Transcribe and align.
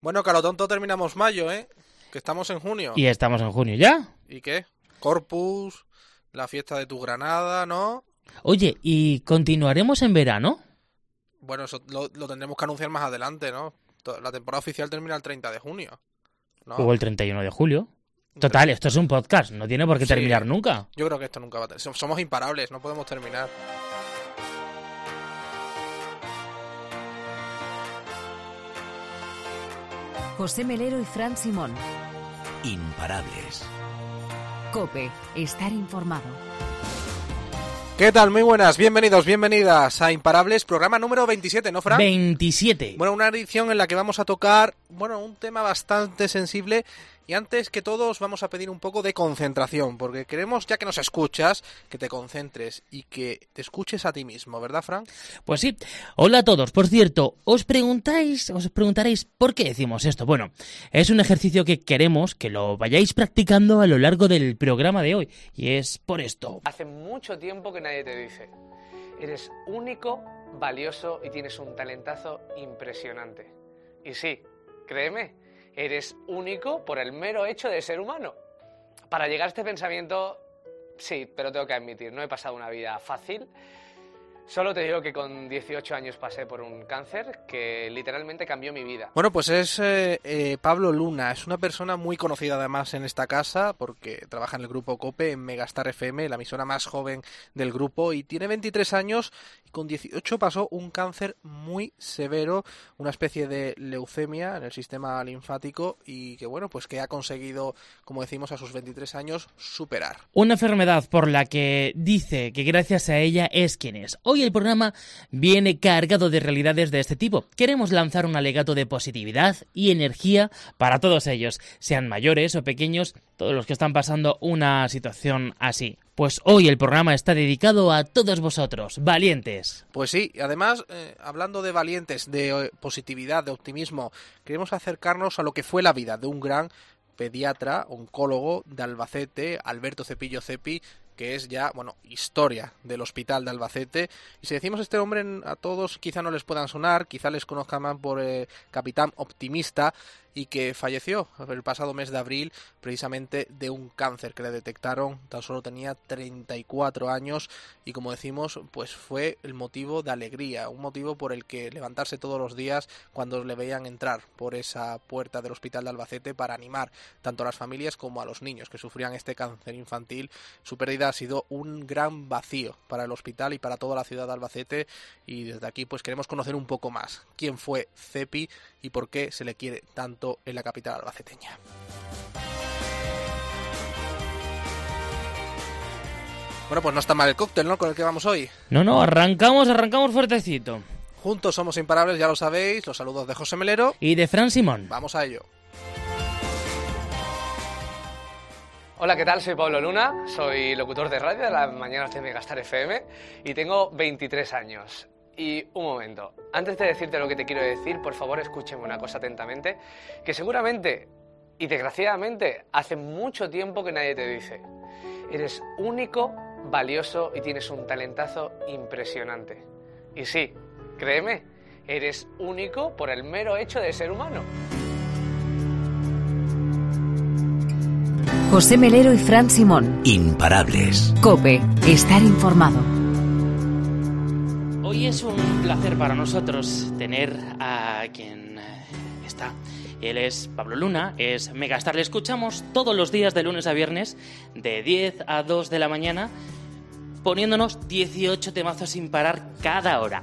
Bueno, 0.00 0.22
Calotonto 0.22 0.68
terminamos 0.68 1.16
mayo, 1.16 1.50
¿eh? 1.50 1.68
Que 2.12 2.18
estamos 2.18 2.48
en 2.50 2.60
junio. 2.60 2.92
Y 2.96 3.06
estamos 3.06 3.40
en 3.40 3.50
junio 3.50 3.74
ya. 3.76 4.14
¿Y 4.28 4.40
qué? 4.40 4.64
Corpus, 5.00 5.84
la 6.32 6.48
fiesta 6.48 6.78
de 6.78 6.86
tu 6.86 7.00
Granada, 7.00 7.66
¿no? 7.66 8.04
Oye, 8.42 8.76
¿y 8.82 9.20
continuaremos 9.20 10.02
en 10.02 10.12
verano? 10.14 10.60
Bueno, 11.40 11.64
eso 11.64 11.82
lo, 11.88 12.08
lo 12.14 12.28
tendremos 12.28 12.56
que 12.56 12.64
anunciar 12.64 12.90
más 12.90 13.02
adelante, 13.02 13.50
¿no? 13.52 13.74
La 14.22 14.32
temporada 14.32 14.60
oficial 14.60 14.88
termina 14.88 15.14
el 15.16 15.22
30 15.22 15.50
de 15.50 15.58
junio. 15.58 16.00
¿no? 16.64 16.76
O 16.76 16.92
el 16.92 16.98
31 16.98 17.42
de 17.42 17.50
julio. 17.50 17.88
Total, 18.38 18.70
esto 18.70 18.88
es 18.88 18.96
un 18.96 19.08
podcast, 19.08 19.50
no 19.50 19.66
tiene 19.66 19.84
por 19.86 19.98
qué 19.98 20.04
Sí. 20.06 20.14
terminar 20.14 20.46
nunca. 20.46 20.86
Yo 20.94 21.06
creo 21.06 21.18
que 21.18 21.24
esto 21.24 21.40
nunca 21.40 21.58
va 21.58 21.64
a... 21.64 21.68
ter- 21.68 21.78
som- 21.78 21.94
Somos 21.94 22.20
imparables, 22.20 22.70
no 22.70 22.80
podemos 22.80 23.04
terminar. 23.04 23.48
José 30.38 30.64
Melero 30.64 31.00
y 31.00 31.04
Fran 31.04 31.36
Simón. 31.36 31.72
Imparables. 32.62 33.64
Cope, 34.72 35.10
estar 35.34 35.72
informado. 35.72 36.22
¿Qué 37.98 38.12
tal? 38.12 38.30
Muy 38.30 38.42
buenas, 38.42 38.76
bienvenidos, 38.76 39.26
bienvenidas 39.26 40.00
a 40.00 40.12
Imparables, 40.12 40.64
programa 40.64 41.00
número 41.00 41.26
27, 41.26 41.72
¿no, 41.72 41.82
Fran? 41.82 41.98
27. 41.98 42.94
Bueno, 42.96 43.12
una 43.12 43.26
edición 43.26 43.72
en 43.72 43.78
la 43.78 43.88
que 43.88 43.96
vamos 43.96 44.20
a 44.20 44.24
tocar, 44.24 44.74
bueno, 44.88 45.18
un 45.18 45.36
tema 45.36 45.62
bastante 45.62 46.28
sensible 46.28 46.84
y 47.26 47.34
antes 47.34 47.68
que 47.68 47.82
todo 47.82 48.08
os 48.08 48.20
vamos 48.20 48.42
a 48.42 48.48
pedir 48.48 48.70
un 48.70 48.80
poco 48.80 49.02
de 49.02 49.12
concentración, 49.12 49.98
porque 49.98 50.24
queremos, 50.24 50.66
ya 50.66 50.78
que 50.78 50.86
nos 50.86 50.96
escuchas, 50.96 51.62
que 51.90 51.98
te 51.98 52.08
concentres 52.08 52.82
y 52.90 53.02
que 53.02 53.48
te 53.52 53.60
escuches 53.60 54.06
a 54.06 54.14
ti 54.14 54.24
mismo, 54.24 54.60
¿verdad, 54.62 54.80
Fran? 54.82 55.04
Pues 55.44 55.60
sí. 55.60 55.76
Hola 56.16 56.38
a 56.38 56.42
todos. 56.42 56.72
Por 56.72 56.86
cierto, 56.86 57.34
os 57.44 57.64
preguntáis, 57.64 58.48
os 58.48 58.70
preguntaréis 58.70 59.26
por 59.26 59.54
qué 59.54 59.64
decimos 59.64 60.06
esto. 60.06 60.24
Bueno, 60.24 60.52
es 60.90 61.10
un 61.10 61.20
ejercicio 61.20 61.66
que 61.66 61.80
queremos 61.80 62.34
que 62.34 62.48
lo 62.48 62.78
vayáis 62.78 63.12
practicando 63.12 63.82
a 63.82 63.86
lo 63.86 63.98
largo 63.98 64.26
del 64.26 64.56
programa 64.56 65.02
de 65.02 65.14
hoy. 65.14 65.28
Y 65.54 65.72
es 65.72 65.98
por 65.98 66.22
esto. 66.22 66.62
Hace 66.64 66.86
mucho 66.86 67.38
tiempo 67.38 67.74
que 67.74 67.82
nadie 67.82 68.04
te 68.04 68.16
dice, 68.16 68.48
eres 69.20 69.50
único, 69.66 70.24
valioso 70.58 71.20
y 71.22 71.28
tienes 71.28 71.58
un 71.58 71.76
talentazo 71.76 72.40
impresionante. 72.56 73.52
Y 74.02 74.14
sí, 74.14 74.40
créeme, 74.88 75.34
eres 75.76 76.16
único 76.26 76.84
por 76.84 76.98
el 76.98 77.12
mero 77.12 77.46
hecho 77.46 77.68
de 77.68 77.80
ser 77.80 78.00
humano. 78.00 78.34
Para 79.08 79.28
llegar 79.28 79.46
a 79.46 79.48
este 79.48 79.62
pensamiento, 79.62 80.40
sí, 80.96 81.32
pero 81.36 81.52
tengo 81.52 81.66
que 81.66 81.74
admitir, 81.74 82.12
no 82.12 82.22
he 82.22 82.28
pasado 82.28 82.56
una 82.56 82.70
vida 82.70 82.98
fácil. 82.98 83.46
Solo 84.48 84.72
te 84.72 84.80
digo 84.80 85.02
que 85.02 85.12
con 85.12 85.46
18 85.46 85.94
años 85.94 86.16
pasé 86.16 86.46
por 86.46 86.62
un 86.62 86.86
cáncer 86.86 87.40
que 87.46 87.90
literalmente 87.90 88.46
cambió 88.46 88.72
mi 88.72 88.82
vida. 88.82 89.10
Bueno, 89.14 89.30
pues 89.30 89.50
es 89.50 89.78
eh, 89.78 90.20
eh, 90.24 90.56
Pablo 90.58 90.90
Luna, 90.90 91.32
es 91.32 91.46
una 91.46 91.58
persona 91.58 91.98
muy 91.98 92.16
conocida 92.16 92.54
además 92.54 92.94
en 92.94 93.04
esta 93.04 93.26
casa 93.26 93.74
porque 93.74 94.24
trabaja 94.30 94.56
en 94.56 94.62
el 94.62 94.68
grupo 94.68 94.96
COPE 94.96 95.32
en 95.32 95.40
Megastar 95.40 95.88
FM, 95.88 96.30
la 96.30 96.36
emisora 96.36 96.64
más 96.64 96.86
joven 96.86 97.20
del 97.52 97.74
grupo 97.74 98.14
y 98.14 98.22
tiene 98.22 98.46
23 98.46 98.94
años 98.94 99.34
y 99.66 99.70
con 99.70 99.86
18 99.86 100.38
pasó 100.38 100.66
un 100.70 100.90
cáncer 100.90 101.36
muy 101.42 101.92
severo, 101.98 102.64
una 102.96 103.10
especie 103.10 103.48
de 103.48 103.74
leucemia 103.76 104.56
en 104.56 104.62
el 104.62 104.72
sistema 104.72 105.22
linfático 105.24 105.98
y 106.06 106.38
que 106.38 106.46
bueno, 106.46 106.70
pues 106.70 106.86
que 106.86 107.00
ha 107.00 107.06
conseguido, 107.06 107.74
como 108.02 108.22
decimos, 108.22 108.50
a 108.52 108.56
sus 108.56 108.72
23 108.72 109.14
años 109.14 109.48
superar. 109.58 110.16
Una 110.32 110.54
enfermedad 110.54 111.06
por 111.10 111.28
la 111.28 111.44
que 111.44 111.92
dice 111.96 112.50
que 112.54 112.62
gracias 112.62 113.10
a 113.10 113.18
ella 113.18 113.44
es 113.52 113.76
quien 113.76 113.96
es. 113.96 114.18
Hoy 114.22 114.37
el 114.42 114.52
programa 114.52 114.94
viene 115.30 115.78
cargado 115.78 116.30
de 116.30 116.40
realidades 116.40 116.90
de 116.90 117.00
este 117.00 117.16
tipo. 117.16 117.44
Queremos 117.56 117.92
lanzar 117.92 118.26
un 118.26 118.36
alegato 118.36 118.74
de 118.74 118.86
positividad 118.86 119.56
y 119.72 119.90
energía 119.90 120.50
para 120.76 121.00
todos 121.00 121.26
ellos, 121.26 121.60
sean 121.78 122.08
mayores 122.08 122.54
o 122.54 122.64
pequeños, 122.64 123.14
todos 123.36 123.54
los 123.54 123.66
que 123.66 123.72
están 123.72 123.92
pasando 123.92 124.38
una 124.40 124.88
situación 124.88 125.54
así. 125.58 125.98
Pues 126.14 126.40
hoy 126.42 126.66
el 126.66 126.78
programa 126.78 127.14
está 127.14 127.32
dedicado 127.34 127.92
a 127.92 128.02
todos 128.02 128.40
vosotros, 128.40 128.98
valientes. 129.02 129.86
Pues 129.92 130.10
sí, 130.10 130.32
además, 130.42 130.84
eh, 130.88 131.14
hablando 131.20 131.62
de 131.62 131.70
valientes, 131.70 132.28
de 132.30 132.48
eh, 132.48 132.70
positividad, 132.80 133.44
de 133.44 133.52
optimismo, 133.52 134.10
queremos 134.44 134.72
acercarnos 134.72 135.38
a 135.38 135.44
lo 135.44 135.52
que 135.52 135.62
fue 135.62 135.80
la 135.80 135.92
vida 135.92 136.16
de 136.16 136.26
un 136.26 136.40
gran 136.40 136.70
pediatra, 137.14 137.86
oncólogo 137.88 138.64
de 138.66 138.82
Albacete, 138.82 139.58
Alberto 139.62 140.02
Cepillo 140.04 140.40
Cepi, 140.40 140.82
que 141.18 141.34
es 141.34 141.48
ya, 141.48 141.72
bueno, 141.74 141.96
historia 142.04 142.72
del 142.84 143.00
hospital 143.02 143.44
de 143.44 143.50
Albacete. 143.50 144.08
Y 144.40 144.46
si 144.46 144.54
decimos 144.54 144.78
este 144.80 144.96
nombre 144.96 145.20
en- 145.20 145.42
a 145.44 145.56
todos, 145.56 145.98
quizá 145.98 146.22
no 146.22 146.30
les 146.30 146.44
puedan 146.44 146.68
sonar, 146.68 147.08
quizá 147.08 147.28
les 147.28 147.44
conozcan 147.44 147.82
más 147.82 147.96
por 147.98 148.20
eh, 148.22 148.48
Capitán 148.70 149.12
Optimista, 149.16 149.92
y 150.38 150.46
que 150.46 150.72
falleció 150.72 151.26
el 151.48 151.64
pasado 151.64 151.94
mes 151.94 152.10
de 152.10 152.18
abril 152.18 152.52
precisamente 152.80 153.48
de 153.50 153.70
un 153.70 153.88
cáncer 153.88 154.34
que 154.34 154.44
le 154.44 154.52
detectaron, 154.52 155.18
tan 155.28 155.42
solo 155.42 155.62
tenía 155.62 155.96
34 155.96 157.10
años 157.10 157.50
y 157.84 157.92
como 157.92 158.12
decimos, 158.12 158.60
pues 158.70 158.94
fue 158.94 159.38
el 159.42 159.52
motivo 159.52 160.04
de 160.04 160.12
alegría, 160.12 160.68
un 160.68 160.80
motivo 160.80 161.16
por 161.16 161.32
el 161.32 161.44
que 161.44 161.72
levantarse 161.72 162.18
todos 162.18 162.38
los 162.38 162.54
días 162.54 162.88
cuando 163.12 163.42
le 163.42 163.56
veían 163.56 163.84
entrar 163.84 164.22
por 164.36 164.54
esa 164.54 165.00
puerta 165.00 165.42
del 165.42 165.50
hospital 165.50 165.82
de 165.82 165.90
Albacete 165.90 166.34
para 166.34 166.54
animar 166.54 166.92
tanto 167.20 167.42
a 167.42 167.46
las 167.46 167.56
familias 167.56 167.96
como 167.96 168.20
a 168.20 168.24
los 168.24 168.40
niños 168.40 168.68
que 168.68 168.78
sufrían 168.78 169.14
este 169.14 169.34
cáncer 169.34 169.74
infantil. 169.74 170.30
Su 170.62 170.78
pérdida 170.78 171.08
ha 171.08 171.12
sido 171.12 171.46
un 171.48 171.84
gran 171.84 172.28
vacío 172.28 172.76
para 172.86 173.02
el 173.02 173.10
hospital 173.10 173.54
y 173.54 173.58
para 173.58 173.76
toda 173.76 173.96
la 173.96 174.04
ciudad 174.04 174.28
de 174.28 174.34
Albacete 174.34 174.86
y 175.26 175.42
desde 175.42 175.66
aquí 175.66 175.84
pues 175.84 176.04
queremos 176.04 176.28
conocer 176.28 176.54
un 176.54 176.66
poco 176.66 176.92
más 176.92 177.26
quién 177.34 177.58
fue 177.58 177.88
Cepi 177.96 178.48
y 178.82 178.90
por 178.90 179.08
qué 179.08 179.32
se 179.32 179.44
le 179.44 179.56
quiere 179.56 179.82
tanto 179.94 180.27
en 180.44 180.54
la 180.54 180.62
capital 180.62 180.96
albaceteña. 180.96 181.58
Bueno, 186.68 186.82
pues 186.82 186.94
no 186.94 187.00
está 187.00 187.14
mal 187.14 187.28
el 187.28 187.36
cóctel, 187.36 187.66
¿no? 187.66 187.78
Con 187.78 187.88
el 187.88 187.94
que 187.94 188.02
vamos 188.02 188.26
hoy. 188.26 188.48
No, 188.68 188.84
no, 188.84 189.00
arrancamos, 189.00 189.68
arrancamos 189.68 190.12
fuertecito. 190.12 190.80
Juntos 191.22 191.54
somos 191.54 191.76
imparables, 191.78 192.18
ya 192.18 192.28
lo 192.28 192.36
sabéis. 192.36 192.86
Los 192.86 192.98
saludos 192.98 193.26
de 193.26 193.34
José 193.34 193.56
Melero. 193.56 193.94
Y 194.00 194.14
de 194.14 194.28
Fran 194.28 194.50
Simón. 194.50 194.86
Vamos 194.88 195.14
a 195.14 195.24
ello. 195.24 195.44
Hola, 198.98 199.16
¿qué 199.16 199.24
tal? 199.24 199.40
Soy 199.40 199.54
Pablo 199.54 199.80
Luna, 199.80 200.26
soy 200.26 200.74
locutor 200.74 201.08
de 201.08 201.20
radio 201.20 201.44
de 201.44 201.50
las 201.50 201.72
mañanas 201.72 202.12
de 202.12 202.20
Megastar 202.20 202.58
FM 202.58 203.04
y 203.44 203.54
tengo 203.54 203.90
23 203.90 204.52
años. 204.54 205.08
Y 205.38 205.64
un 205.74 205.84
momento, 205.84 206.34
antes 206.52 206.76
de 206.76 206.86
decirte 206.86 207.16
lo 207.16 207.28
que 207.28 207.36
te 207.36 207.44
quiero 207.44 207.62
decir, 207.62 208.02
por 208.02 208.12
favor 208.12 208.40
escúcheme 208.40 208.82
una 208.82 208.98
cosa 208.98 209.18
atentamente, 209.18 209.78
que 210.24 210.34
seguramente 210.34 211.06
y 211.58 211.68
desgraciadamente 211.68 212.64
hace 212.72 212.96
mucho 212.96 213.48
tiempo 213.48 213.84
que 213.84 213.92
nadie 213.92 214.16
te 214.16 214.26
dice, 214.26 214.60
eres 215.30 215.62
único, 215.78 216.34
valioso 216.64 217.30
y 217.36 217.40
tienes 217.40 217.70
un 217.70 217.86
talentazo 217.86 218.50
impresionante. 218.66 219.62
Y 220.16 220.24
sí, 220.24 220.52
créeme, 220.98 221.44
eres 221.86 222.26
único 222.40 222.96
por 222.96 223.08
el 223.08 223.22
mero 223.22 223.56
hecho 223.56 223.78
de 223.78 223.92
ser 223.92 224.10
humano. 224.10 224.42
José 228.50 228.76
Melero 228.76 229.12
y 229.12 229.18
Fran 229.18 229.50
Simón. 229.50 230.00
Imparables. 230.02 231.14
Cope, 231.20 231.60
estar 231.86 232.22
informado. 232.22 232.97
Hoy 234.88 235.04
es 235.04 235.22
un 235.22 235.36
placer 235.62 235.98
para 235.98 236.14
nosotros 236.14 236.90
tener 236.96 237.36
a 237.60 238.04
quien 238.10 238.58
está. 239.26 239.52
Él 240.00 240.16
es 240.16 240.48
Pablo 240.56 240.76
Luna, 240.76 241.12
es 241.18 241.52
Megastar. 241.52 241.94
Le 241.94 242.00
escuchamos 242.00 242.64
todos 242.72 242.96
los 242.96 243.12
días 243.12 243.34
de 243.34 243.42
lunes 243.42 243.66
a 243.66 243.74
viernes, 243.74 244.16
de 244.54 244.82
10 244.82 245.24
a 245.26 245.42
2 245.42 245.68
de 245.68 245.78
la 245.78 245.90
mañana, 245.90 246.30
poniéndonos 247.22 247.86
18 247.86 248.54
temazos 248.54 248.88
sin 248.88 249.10
parar 249.10 249.50
cada 249.62 250.00
hora. 250.00 250.22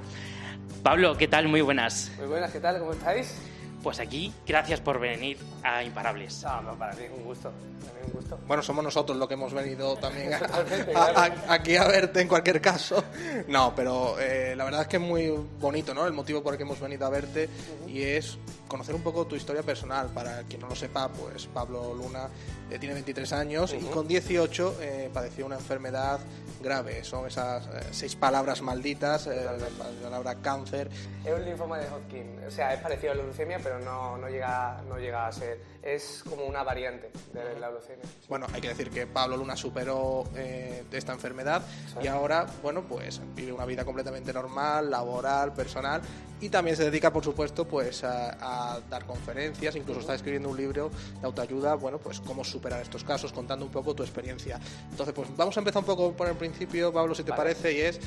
Pablo, 0.82 1.16
¿qué 1.16 1.28
tal? 1.28 1.48
Muy 1.48 1.62
buenas. 1.62 2.12
Muy 2.18 2.26
buenas, 2.26 2.52
¿qué 2.52 2.60
tal? 2.60 2.80
¿Cómo 2.80 2.94
estáis? 2.94 3.38
Pues 3.86 4.00
aquí, 4.00 4.34
gracias 4.48 4.80
por 4.82 5.00
venir 5.00 5.38
a 5.62 5.84
Imparables. 5.84 6.42
No, 6.42 6.60
no, 6.64 6.74
para 6.76 6.94
mí 6.96 7.04
es 7.04 7.12
un 7.16 7.24
gusto. 7.24 7.52
Para 7.82 7.94
mí 7.94 8.00
es 8.02 8.08
un 8.08 8.14
gusto. 8.20 8.40
Bueno, 8.48 8.64
somos 8.64 8.84
nosotros 8.84 9.16
los 9.16 9.28
que 9.28 9.36
hemos 9.36 9.54
venido 9.54 9.96
también 9.98 10.34
a- 10.34 11.30
aquí 11.50 11.76
a 11.76 11.86
verte 11.88 12.22
en 12.22 12.28
cualquier 12.28 12.60
caso. 12.60 13.04
No, 13.48 13.74
pero 13.76 14.20
eh, 14.20 14.56
la 14.56 14.64
verdad 14.64 14.82
es 14.82 14.88
que 14.88 14.98
es 14.98 15.04
muy 15.04 15.30
bonito, 15.62 15.94
¿no? 15.94 16.08
El 16.08 16.14
motivo 16.14 16.42
por 16.42 16.56
el 16.56 16.58
que 16.58 16.64
hemos 16.64 16.80
venido 16.80 17.06
a 17.06 17.10
verte 17.12 17.48
y 17.86 18.02
es 18.02 18.40
conocer 18.68 18.96
un 18.96 19.02
poco 19.02 19.26
tu 19.26 19.36
historia 19.36 19.64
personal. 19.64 20.10
Para 20.10 20.44
quien 20.44 20.62
no 20.62 20.68
lo 20.68 20.76
sepa, 20.76 21.10
pues 21.10 21.48
Pablo 21.48 21.94
Luna 21.94 22.30
eh, 22.70 22.80
tiene 22.80 22.94
23 22.96 23.34
años 23.34 23.74
y 23.74 23.84
con 23.86 24.08
18 24.08 24.78
eh, 24.82 25.10
padeció 25.14 25.46
una 25.46 25.56
enfermedad 25.56 26.20
grave. 26.62 27.04
Son 27.04 27.28
esas 27.28 27.66
eh, 27.68 27.88
seis 27.92 28.16
palabras 28.16 28.62
malditas, 28.62 29.28
la 29.28 29.58
palabra 30.04 30.36
cáncer. 30.36 30.90
Es 31.24 31.34
un 31.34 31.46
linfoma 31.46 31.78
de 31.80 31.88
Hodgkin. 31.88 32.44
O 32.48 32.52
sea, 32.52 32.74
es 32.74 32.80
parecido 32.82 33.14
a 33.14 33.16
la 33.16 33.24
leucemia, 33.24 33.60
pero 33.62 33.80
no, 33.80 34.18
no, 34.18 34.30
llega, 34.30 34.82
no 34.88 34.98
llega 34.98 35.28
a 35.28 35.32
ser. 35.32 35.60
Es 35.82 36.24
como 36.28 36.46
una 36.46 36.64
variante 36.64 37.12
de 37.34 37.60
la 37.60 37.70
leucemia. 37.70 38.06
Bueno, 38.28 38.48
hay 38.54 38.62
que 38.62 38.70
decir 38.70 38.90
que 38.90 39.06
Pablo 39.06 39.38
Luna 39.38 39.56
superó 39.56 40.24
esta 40.36 41.14
enfermedad 41.14 41.62
y 42.02 42.08
ahora, 42.08 42.48
bueno, 42.64 42.84
pues 42.84 43.22
vive 43.36 43.52
una 43.52 43.66
vida 43.66 43.86
completamente 43.86 44.34
normal, 44.34 44.90
laboral, 44.90 45.54
personal 45.54 46.02
y 46.42 46.50
también 46.50 46.76
se 46.76 46.84
dedica, 46.84 47.12
por 47.14 47.24
supuesto, 47.24 47.66
pues 47.68 48.04
a, 48.04 48.74
a 48.76 48.80
dar 48.90 49.06
conferencias, 49.06 49.76
incluso 49.76 50.02
está 50.02 50.16
escribiendo 50.16 50.50
un 50.50 50.58
libro 50.58 50.92
de 51.22 51.26
autoayuda, 51.26 51.76
bueno, 51.76 51.98
pues 51.98 52.20
cómo 52.20 52.44
superar 52.44 52.82
estos 52.82 53.04
casos, 53.04 53.32
contando 53.32 53.66
un 53.66 53.72
poco 53.72 53.96
tu 53.96 54.04
experiencia. 54.04 54.60
Entonces, 54.92 55.16
pues 55.16 55.30
vamos 55.36 55.56
a 55.58 55.60
empezar 55.62 55.80
un 55.82 55.86
poco 55.88 56.12
por 56.14 56.28
el 56.28 56.36
principio, 56.36 56.92
Pablo, 56.92 57.16
si 57.16 57.24
te 57.24 57.32
Vale. 57.32 57.42
parece, 57.44 57.74
y 57.74 57.80
es 57.82 58.00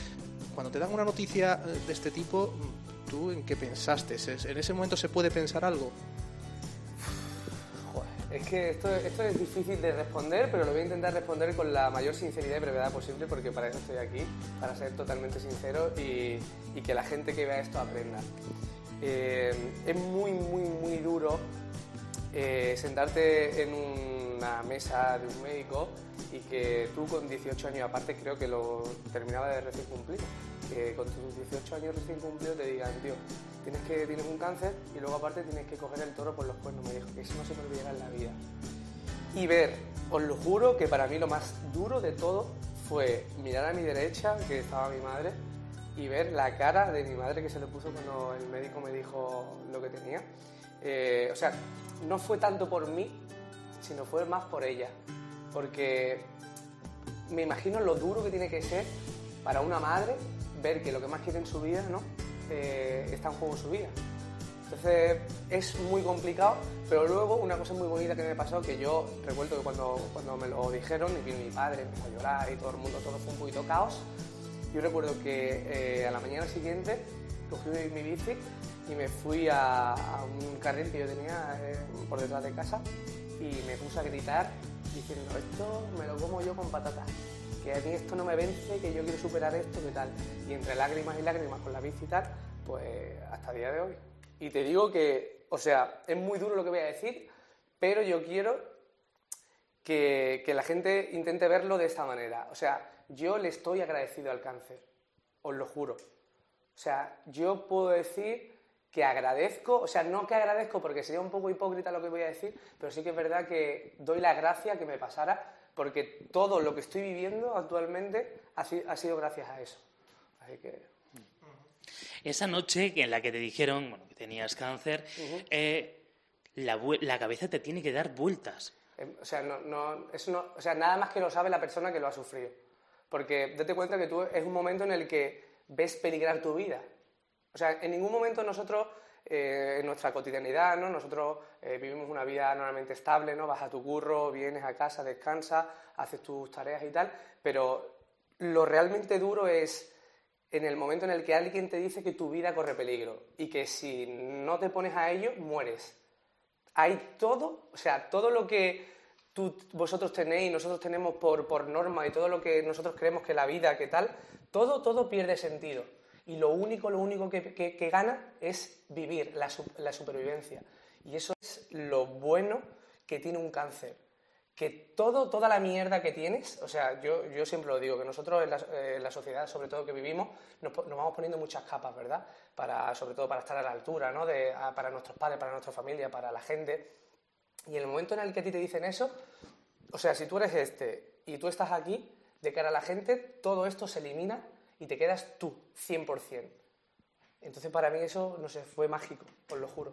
cuando 0.54 0.70
te 0.70 0.78
dan 0.78 0.92
una 0.92 1.04
noticia 1.04 1.60
eh, 1.66 1.78
de 1.86 1.92
este 1.92 2.10
tipo, 2.10 2.52
¿tú 3.08 3.30
en 3.30 3.44
qué 3.44 3.56
pensaste? 3.56 4.16
¿Es- 4.16 4.44
¿En 4.44 4.58
ese 4.58 4.72
momento 4.74 4.96
se 4.96 5.08
puede 5.08 5.30
pensar 5.30 5.64
algo? 5.64 5.90
Es 8.30 8.46
que 8.46 8.70
esto, 8.70 8.94
es 8.94 9.38
difícil 9.38 9.80
de 9.80 9.92
responder, 9.92 10.50
pero 10.50 10.64
lo 10.64 10.72
voy 10.72 10.82
a 10.82 10.84
intentar 10.84 11.14
responder 11.14 11.56
con 11.56 11.72
la 11.72 11.88
mayor 11.88 12.14
sinceridad 12.14 12.58
y 12.58 12.60
brevedad 12.60 12.92
posible, 12.92 13.26
porque 13.26 13.50
para 13.50 13.68
eso 13.68 13.78
estoy 13.78 13.96
aquí, 13.96 14.20
para 14.60 14.76
ser 14.76 14.92
totalmente 14.96 15.40
sincero 15.40 15.92
y, 15.96 16.38
y 16.74 16.82
que 16.84 16.92
la 16.92 17.04
gente 17.04 17.34
que 17.34 17.46
vea 17.46 17.60
esto 17.60 17.78
aprenda. 17.78 18.18
Eh, 19.00 19.54
es 19.86 19.96
muy, 19.96 20.32
muy, 20.32 20.62
muy 20.62 20.98
duro 20.98 21.38
eh, 22.34 22.74
sentarte 22.76 23.62
en 23.62 23.72
una 24.36 24.62
mesa 24.62 25.18
de 25.18 25.26
un 25.26 25.42
médico 25.42 25.88
y 26.32 26.40
que 26.40 26.88
tú 26.94 27.06
con 27.06 27.28
18 27.28 27.68
años, 27.68 27.88
aparte 27.88 28.14
creo 28.14 28.38
que 28.38 28.46
lo 28.48 28.82
terminaba 29.12 29.48
de 29.48 29.60
recién 29.60 29.86
cumplir, 29.86 30.20
que 30.68 30.94
con 30.94 31.06
tus 31.06 31.36
18 31.50 31.76
años 31.76 31.94
recién 31.94 32.18
cumplidos 32.20 32.56
te 32.56 32.66
digan, 32.66 32.92
tío, 33.02 33.14
tienes, 33.64 33.82
que, 33.82 34.06
tienes 34.06 34.26
un 34.26 34.38
cáncer 34.38 34.72
y 34.96 35.00
luego 35.00 35.16
aparte 35.16 35.42
tienes 35.42 35.66
que 35.66 35.76
coger 35.76 36.00
el 36.00 36.14
toro 36.14 36.34
por 36.34 36.46
los 36.46 36.56
cuernos, 36.56 36.84
me 36.84 36.94
dijo, 36.94 37.06
que 37.14 37.22
eso 37.22 37.34
no 37.34 37.44
se 37.44 37.54
me 37.54 37.62
olvidará 37.62 37.90
en 37.90 37.98
la 37.98 38.08
vida. 38.10 38.30
Y 39.34 39.46
ver, 39.46 39.74
os 40.10 40.22
lo 40.22 40.36
juro 40.36 40.76
que 40.76 40.88
para 40.88 41.06
mí 41.06 41.18
lo 41.18 41.26
más 41.26 41.54
duro 41.72 42.00
de 42.00 42.12
todo 42.12 42.46
fue 42.88 43.26
mirar 43.42 43.66
a 43.66 43.72
mi 43.72 43.82
derecha, 43.82 44.36
que 44.48 44.60
estaba 44.60 44.88
mi 44.88 45.00
madre, 45.00 45.32
y 45.96 46.08
ver 46.08 46.32
la 46.32 46.56
cara 46.56 46.92
de 46.92 47.04
mi 47.04 47.14
madre 47.14 47.42
que 47.42 47.50
se 47.50 47.58
le 47.58 47.66
puso 47.66 47.90
cuando 47.90 48.34
el 48.40 48.48
médico 48.48 48.80
me 48.80 48.92
dijo 48.92 49.44
lo 49.72 49.82
que 49.82 49.90
tenía. 49.90 50.22
Eh, 50.80 51.28
o 51.32 51.36
sea, 51.36 51.52
no 52.06 52.18
fue 52.18 52.38
tanto 52.38 52.68
por 52.68 52.88
mí, 52.88 53.10
sino 53.80 54.04
fue 54.04 54.24
más 54.24 54.44
por 54.44 54.64
ella. 54.64 54.88
Porque 55.52 56.22
me 57.30 57.42
imagino 57.42 57.80
lo 57.80 57.96
duro 57.96 58.22
que 58.22 58.30
tiene 58.30 58.48
que 58.48 58.62
ser 58.62 58.84
para 59.42 59.60
una 59.60 59.80
madre 59.80 60.14
ver 60.62 60.82
que 60.82 60.92
lo 60.92 61.00
que 61.00 61.08
más 61.08 61.20
quiere 61.22 61.38
en 61.38 61.46
su 61.46 61.60
vida 61.60 61.84
¿no? 61.90 62.02
Eh, 62.50 63.08
está 63.12 63.28
en 63.28 63.34
juego 63.34 63.56
su 63.56 63.70
vida. 63.70 63.88
Entonces 64.64 65.20
es 65.48 65.78
muy 65.80 66.02
complicado, 66.02 66.56
pero 66.90 67.06
luego 67.08 67.36
una 67.36 67.56
cosa 67.56 67.72
muy 67.72 67.88
bonita 67.88 68.14
que 68.14 68.22
me 68.22 68.34
pasó, 68.34 68.60
que 68.60 68.78
yo 68.78 69.08
recuerdo 69.24 69.56
que 69.56 69.62
cuando, 69.62 69.96
cuando 70.12 70.36
me 70.36 70.46
lo 70.46 70.70
dijeron, 70.70 71.10
y 71.12 71.24
vino 71.24 71.38
mi 71.38 71.50
padre, 71.50 71.82
empezó 71.82 72.04
a 72.04 72.08
llorar 72.10 72.52
y 72.52 72.56
todo 72.56 72.70
el 72.70 72.76
mundo, 72.76 72.98
todo 72.98 73.16
fue 73.16 73.32
un 73.32 73.38
poquito 73.38 73.62
caos, 73.66 73.98
yo 74.74 74.82
recuerdo 74.82 75.14
que 75.22 76.00
eh, 76.02 76.06
a 76.06 76.10
la 76.10 76.20
mañana 76.20 76.46
siguiente 76.46 77.02
cogí 77.48 77.70
mi 77.94 78.02
bici 78.02 78.32
y 78.90 78.94
me 78.94 79.08
fui 79.08 79.48
a, 79.48 79.94
a 79.94 80.24
un 80.24 80.56
carril 80.60 80.90
que 80.90 80.98
yo 80.98 81.06
tenía 81.06 81.58
eh, 81.62 81.76
por 82.08 82.20
detrás 82.20 82.42
de 82.42 82.52
casa 82.52 82.80
y 83.40 83.66
me 83.66 83.76
puse 83.78 84.00
a 84.00 84.02
gritar 84.02 84.50
diciendo 84.94 85.30
esto 85.38 85.82
me 85.98 86.06
lo 86.06 86.16
como 86.16 86.42
yo 86.42 86.54
con 86.54 86.68
patatas, 86.70 87.06
que 87.62 87.72
a 87.72 87.80
mí 87.80 87.92
esto 87.92 88.16
no 88.16 88.24
me 88.24 88.36
vence, 88.36 88.78
que 88.78 88.92
yo 88.92 89.02
quiero 89.02 89.18
superar 89.18 89.54
esto, 89.54 89.80
que 89.80 89.90
tal. 89.90 90.08
Y 90.48 90.54
entre 90.54 90.74
lágrimas 90.74 91.18
y 91.18 91.22
lágrimas 91.22 91.60
con 91.60 91.72
la 91.72 91.80
bici 91.80 92.04
y 92.04 92.08
tal, 92.08 92.24
pues 92.66 93.20
hasta 93.30 93.50
el 93.52 93.56
día 93.56 93.72
de 93.72 93.80
hoy. 93.80 93.96
Y 94.40 94.50
te 94.50 94.62
digo 94.62 94.90
que, 94.90 95.46
o 95.48 95.58
sea, 95.58 96.02
es 96.06 96.16
muy 96.16 96.38
duro 96.38 96.54
lo 96.56 96.64
que 96.64 96.70
voy 96.70 96.78
a 96.78 96.84
decir, 96.84 97.28
pero 97.78 98.02
yo 98.02 98.24
quiero 98.24 98.58
que, 99.82 100.42
que 100.44 100.54
la 100.54 100.62
gente 100.62 101.10
intente 101.12 101.48
verlo 101.48 101.78
de 101.78 101.86
esta 101.86 102.04
manera. 102.04 102.48
O 102.50 102.54
sea, 102.54 102.90
yo 103.08 103.38
le 103.38 103.48
estoy 103.48 103.80
agradecido 103.80 104.30
al 104.30 104.40
cáncer, 104.40 104.80
os 105.42 105.54
lo 105.54 105.66
juro. 105.66 105.94
O 105.94 106.80
sea, 106.80 107.20
yo 107.26 107.66
puedo 107.66 107.88
decir 107.88 108.56
que 108.90 109.04
agradezco, 109.04 109.80
o 109.80 109.86
sea, 109.86 110.02
no 110.02 110.26
que 110.26 110.34
agradezco 110.34 110.80
porque 110.80 111.02
sería 111.02 111.20
un 111.20 111.30
poco 111.30 111.50
hipócrita 111.50 111.90
lo 111.90 112.00
que 112.00 112.08
voy 112.08 112.22
a 112.22 112.28
decir, 112.28 112.58
pero 112.78 112.90
sí 112.90 113.02
que 113.02 113.10
es 113.10 113.16
verdad 113.16 113.46
que 113.46 113.94
doy 113.98 114.20
la 114.20 114.34
gracia 114.34 114.78
que 114.78 114.86
me 114.86 114.98
pasara 114.98 115.57
porque 115.78 116.26
todo 116.32 116.58
lo 116.60 116.74
que 116.74 116.80
estoy 116.80 117.00
viviendo 117.02 117.56
actualmente 117.56 118.40
ha, 118.56 118.64
si- 118.64 118.82
ha 118.86 118.96
sido 118.96 119.16
gracias 119.16 119.48
a 119.48 119.60
eso. 119.62 119.78
Así 120.40 120.58
que... 120.58 120.82
Esa 122.24 122.46
noche 122.48 122.92
en 122.96 123.10
la 123.10 123.22
que 123.22 123.30
te 123.32 123.38
dijeron 123.38 123.90
bueno, 123.90 124.04
que 124.08 124.14
tenías 124.16 124.56
cáncer, 124.56 125.06
eh, 125.50 126.02
la, 126.56 127.18
cabeza 127.18 127.48
te 127.48 127.60
tiene 127.60 127.80
que 127.80 127.92
dar 127.92 128.14
vueltas. 128.14 128.74
Eh, 128.98 129.06
O 129.22 129.24
sea, 129.24 129.40
no, 129.40 129.60
no, 129.60 130.10
eso 130.12 130.32
no, 130.32 130.44
o 130.56 130.60
sea, 130.60 130.74
nada 130.74 130.96
más 130.96 131.10
que 131.10 131.20
lo 131.20 131.30
sabe 131.30 131.48
la 131.48 131.60
persona 131.60 131.92
que 131.92 132.00
lo 132.00 132.08
ha 132.08 132.12
sufrido. 132.12 132.50
Porque 133.08 133.54
date 133.56 133.74
cuenta 133.74 133.96
que 133.96 134.08
tú 134.08 134.22
es 134.22 134.44
un 134.44 134.52
momento 134.52 134.82
en 134.84 134.92
el 134.92 135.06
que 135.06 135.44
ves 135.68 135.96
peligrar 135.96 136.42
tu 136.42 136.54
vida. 136.54 136.82
O 137.54 137.56
sea, 137.56 137.78
en 137.80 137.92
ningún 137.92 138.10
momento 138.12 138.42
nosotros, 138.42 138.88
eh, 139.28 139.78
en 139.80 139.86
nuestra 139.86 140.12
cotidianidad, 140.12 140.76
¿no? 140.76 140.88
nosotros 140.88 141.38
eh, 141.60 141.78
vivimos 141.78 142.08
una 142.08 142.24
vida 142.24 142.54
normalmente 142.54 142.92
estable, 142.92 143.34
¿no? 143.34 143.46
vas 143.46 143.62
a 143.62 143.70
tu 143.70 143.82
curro, 143.82 144.30
vienes 144.32 144.64
a 144.64 144.74
casa, 144.74 145.04
descansas, 145.04 145.66
haces 145.96 146.22
tus 146.22 146.50
tareas 146.50 146.82
y 146.82 146.90
tal, 146.90 147.12
pero 147.42 147.96
lo 148.38 148.64
realmente 148.64 149.18
duro 149.18 149.46
es 149.48 149.94
en 150.50 150.64
el 150.64 150.76
momento 150.76 151.04
en 151.04 151.10
el 151.10 151.24
que 151.24 151.34
alguien 151.34 151.68
te 151.68 151.76
dice 151.76 152.02
que 152.02 152.12
tu 152.12 152.30
vida 152.30 152.54
corre 152.54 152.74
peligro 152.74 153.24
y 153.36 153.48
que 153.50 153.66
si 153.66 154.06
no 154.06 154.58
te 154.58 154.70
pones 154.70 154.96
a 154.96 155.10
ello, 155.10 155.32
mueres 155.36 155.98
hay 156.78 157.14
todo, 157.18 157.70
o 157.72 157.76
sea, 157.76 158.08
todo 158.08 158.30
lo 158.30 158.46
que 158.46 158.86
tú, 159.32 159.56
vosotros 159.72 160.12
tenéis, 160.12 160.52
nosotros 160.52 160.78
tenemos 160.78 161.16
por, 161.16 161.48
por 161.48 161.66
norma 161.66 162.06
y 162.06 162.12
todo 162.12 162.28
lo 162.28 162.40
que 162.40 162.62
nosotros 162.62 162.94
creemos 162.96 163.24
que 163.24 163.34
la 163.34 163.46
vida, 163.46 163.76
que 163.76 163.88
tal, 163.88 164.08
todo, 164.52 164.80
todo 164.80 165.10
pierde 165.10 165.36
sentido. 165.36 165.82
Y 166.28 166.36
lo 166.36 166.50
único, 166.50 166.88
lo 166.90 166.98
único 166.98 167.28
que, 167.28 167.52
que- 167.54 167.76
que 167.76 167.90
gana 167.90 168.34
es 168.40 168.84
vivir, 168.88 169.34
la, 169.34 169.48
la 169.78 169.92
supervivencia. 169.92 170.62
Y 171.04 171.16
eso 171.16 171.32
es 171.40 171.66
lo 171.70 172.06
bueno 172.06 172.60
que 173.06 173.18
tiene 173.18 173.38
un 173.38 173.50
cáncer. 173.50 173.96
Que 174.54 174.70
todo, 174.70 175.30
toda 175.30 175.48
la 175.48 175.58
mierda 175.60 176.02
que 176.02 176.12
tienes, 176.12 176.60
o 176.62 176.68
sea, 176.68 177.00
yo, 177.00 177.24
yo 177.26 177.46
siempre 177.46 177.68
lo 177.70 177.78
digo, 177.78 177.96
que 177.98 178.04
nosotros 178.04 178.42
en 178.42 178.50
la, 178.50 178.58
en 178.96 179.02
la 179.02 179.10
sociedad, 179.10 179.46
sobre 179.46 179.68
todo 179.68 179.84
que 179.86 179.92
vivimos, 179.92 180.28
nos, 180.60 180.76
nos 180.76 180.96
vamos 180.98 181.14
poniendo 181.14 181.38
muchas 181.38 181.62
capas, 181.62 181.94
¿verdad? 181.94 182.26
Para, 182.54 182.94
sobre 182.94 183.14
todo 183.14 183.28
para 183.28 183.40
estar 183.40 183.56
a 183.56 183.62
la 183.62 183.70
altura, 183.70 184.12
¿no? 184.12 184.26
De, 184.26 184.52
a- 184.52 184.74
para 184.74 184.90
nuestros 184.90 185.16
padres, 185.16 185.38
para 185.38 185.52
nuestra 185.52 185.72
familia, 185.72 186.10
para 186.10 186.30
la 186.32 186.40
gente. 186.40 186.92
Y 187.66 187.76
en 187.76 187.82
el 187.82 187.86
momento 187.86 188.14
en 188.14 188.20
el 188.20 188.32
que 188.34 188.40
a 188.40 188.44
ti 188.44 188.50
te 188.52 188.58
dicen 188.58 188.84
eso, 188.84 189.10
o 189.92 189.98
sea, 189.98 190.14
si 190.14 190.26
tú 190.26 190.36
eres 190.38 190.52
este 190.54 191.20
y 191.24 191.38
tú 191.38 191.48
estás 191.48 191.70
aquí, 191.72 192.12
de 192.42 192.52
cara 192.52 192.68
a 192.68 192.72
la 192.72 192.80
gente, 192.82 193.16
todo 193.16 193.64
esto 193.66 193.86
se 193.88 194.00
elimina 194.00 194.44
y 194.78 194.86
te 194.86 194.96
quedas 194.96 195.38
tú, 195.38 195.54
100%. 195.76 196.50
Entonces 197.40 197.70
para 197.70 197.90
mí 197.90 198.00
eso, 198.00 198.36
no 198.40 198.48
sé, 198.48 198.62
fue 198.64 198.88
mágico, 198.88 199.24
os 199.50 199.58
lo 199.58 199.68
juro. 199.68 199.92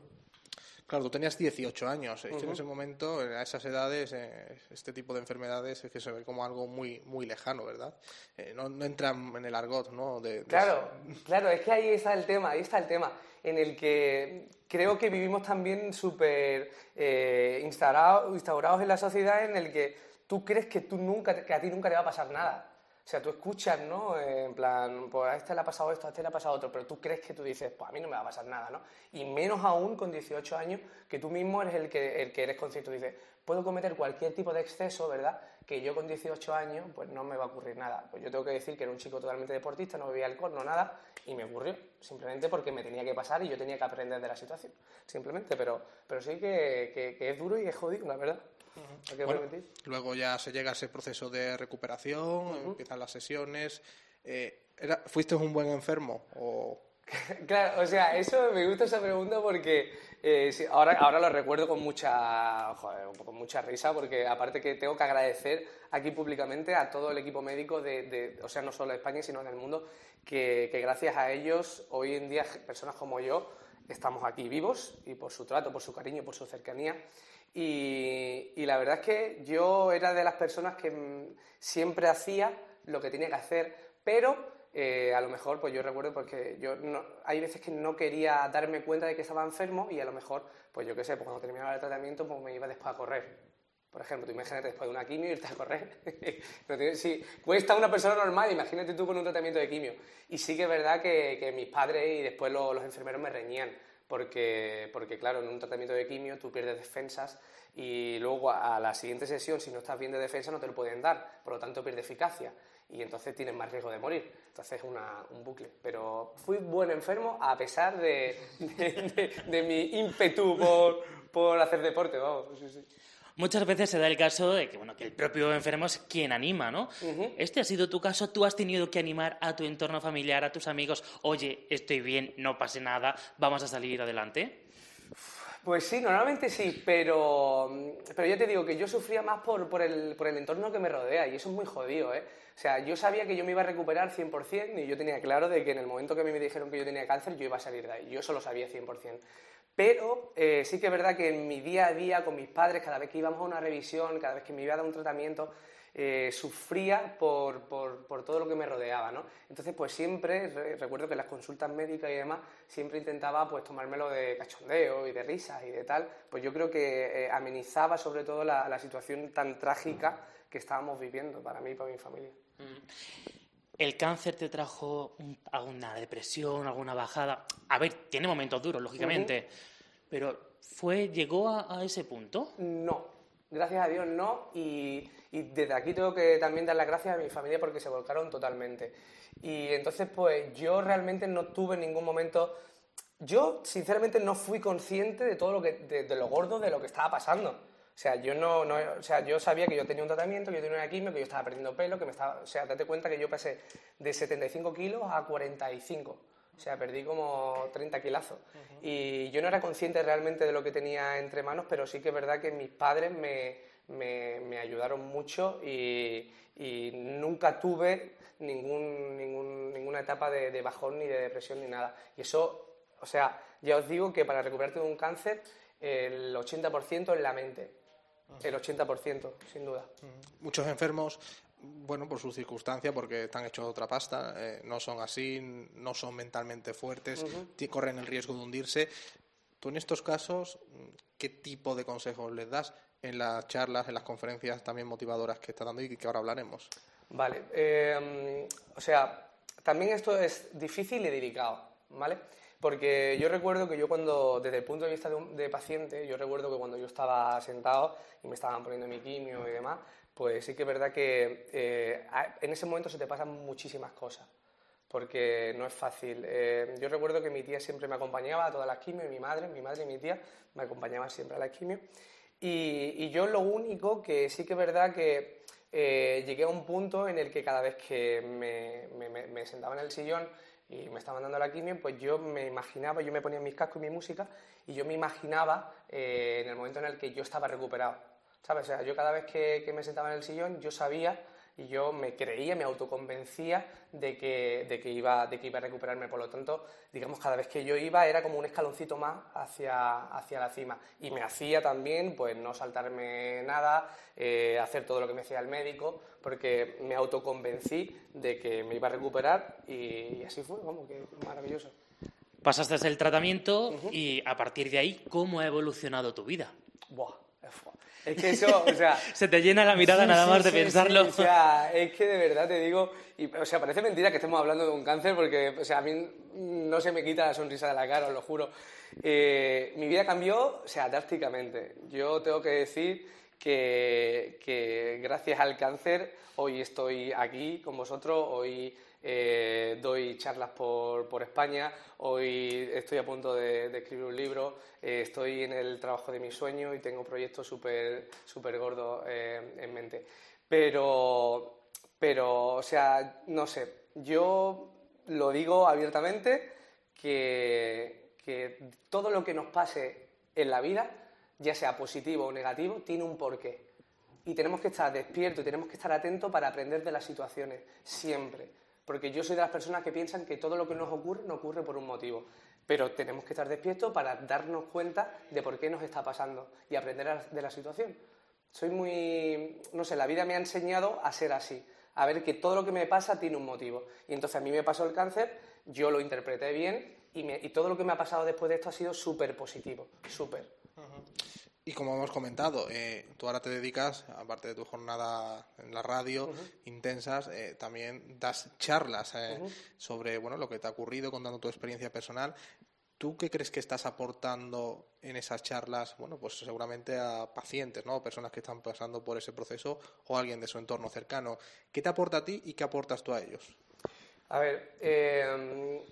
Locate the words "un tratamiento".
99.15-99.59, 105.49-105.93, 154.85-155.51, 200.03-200.51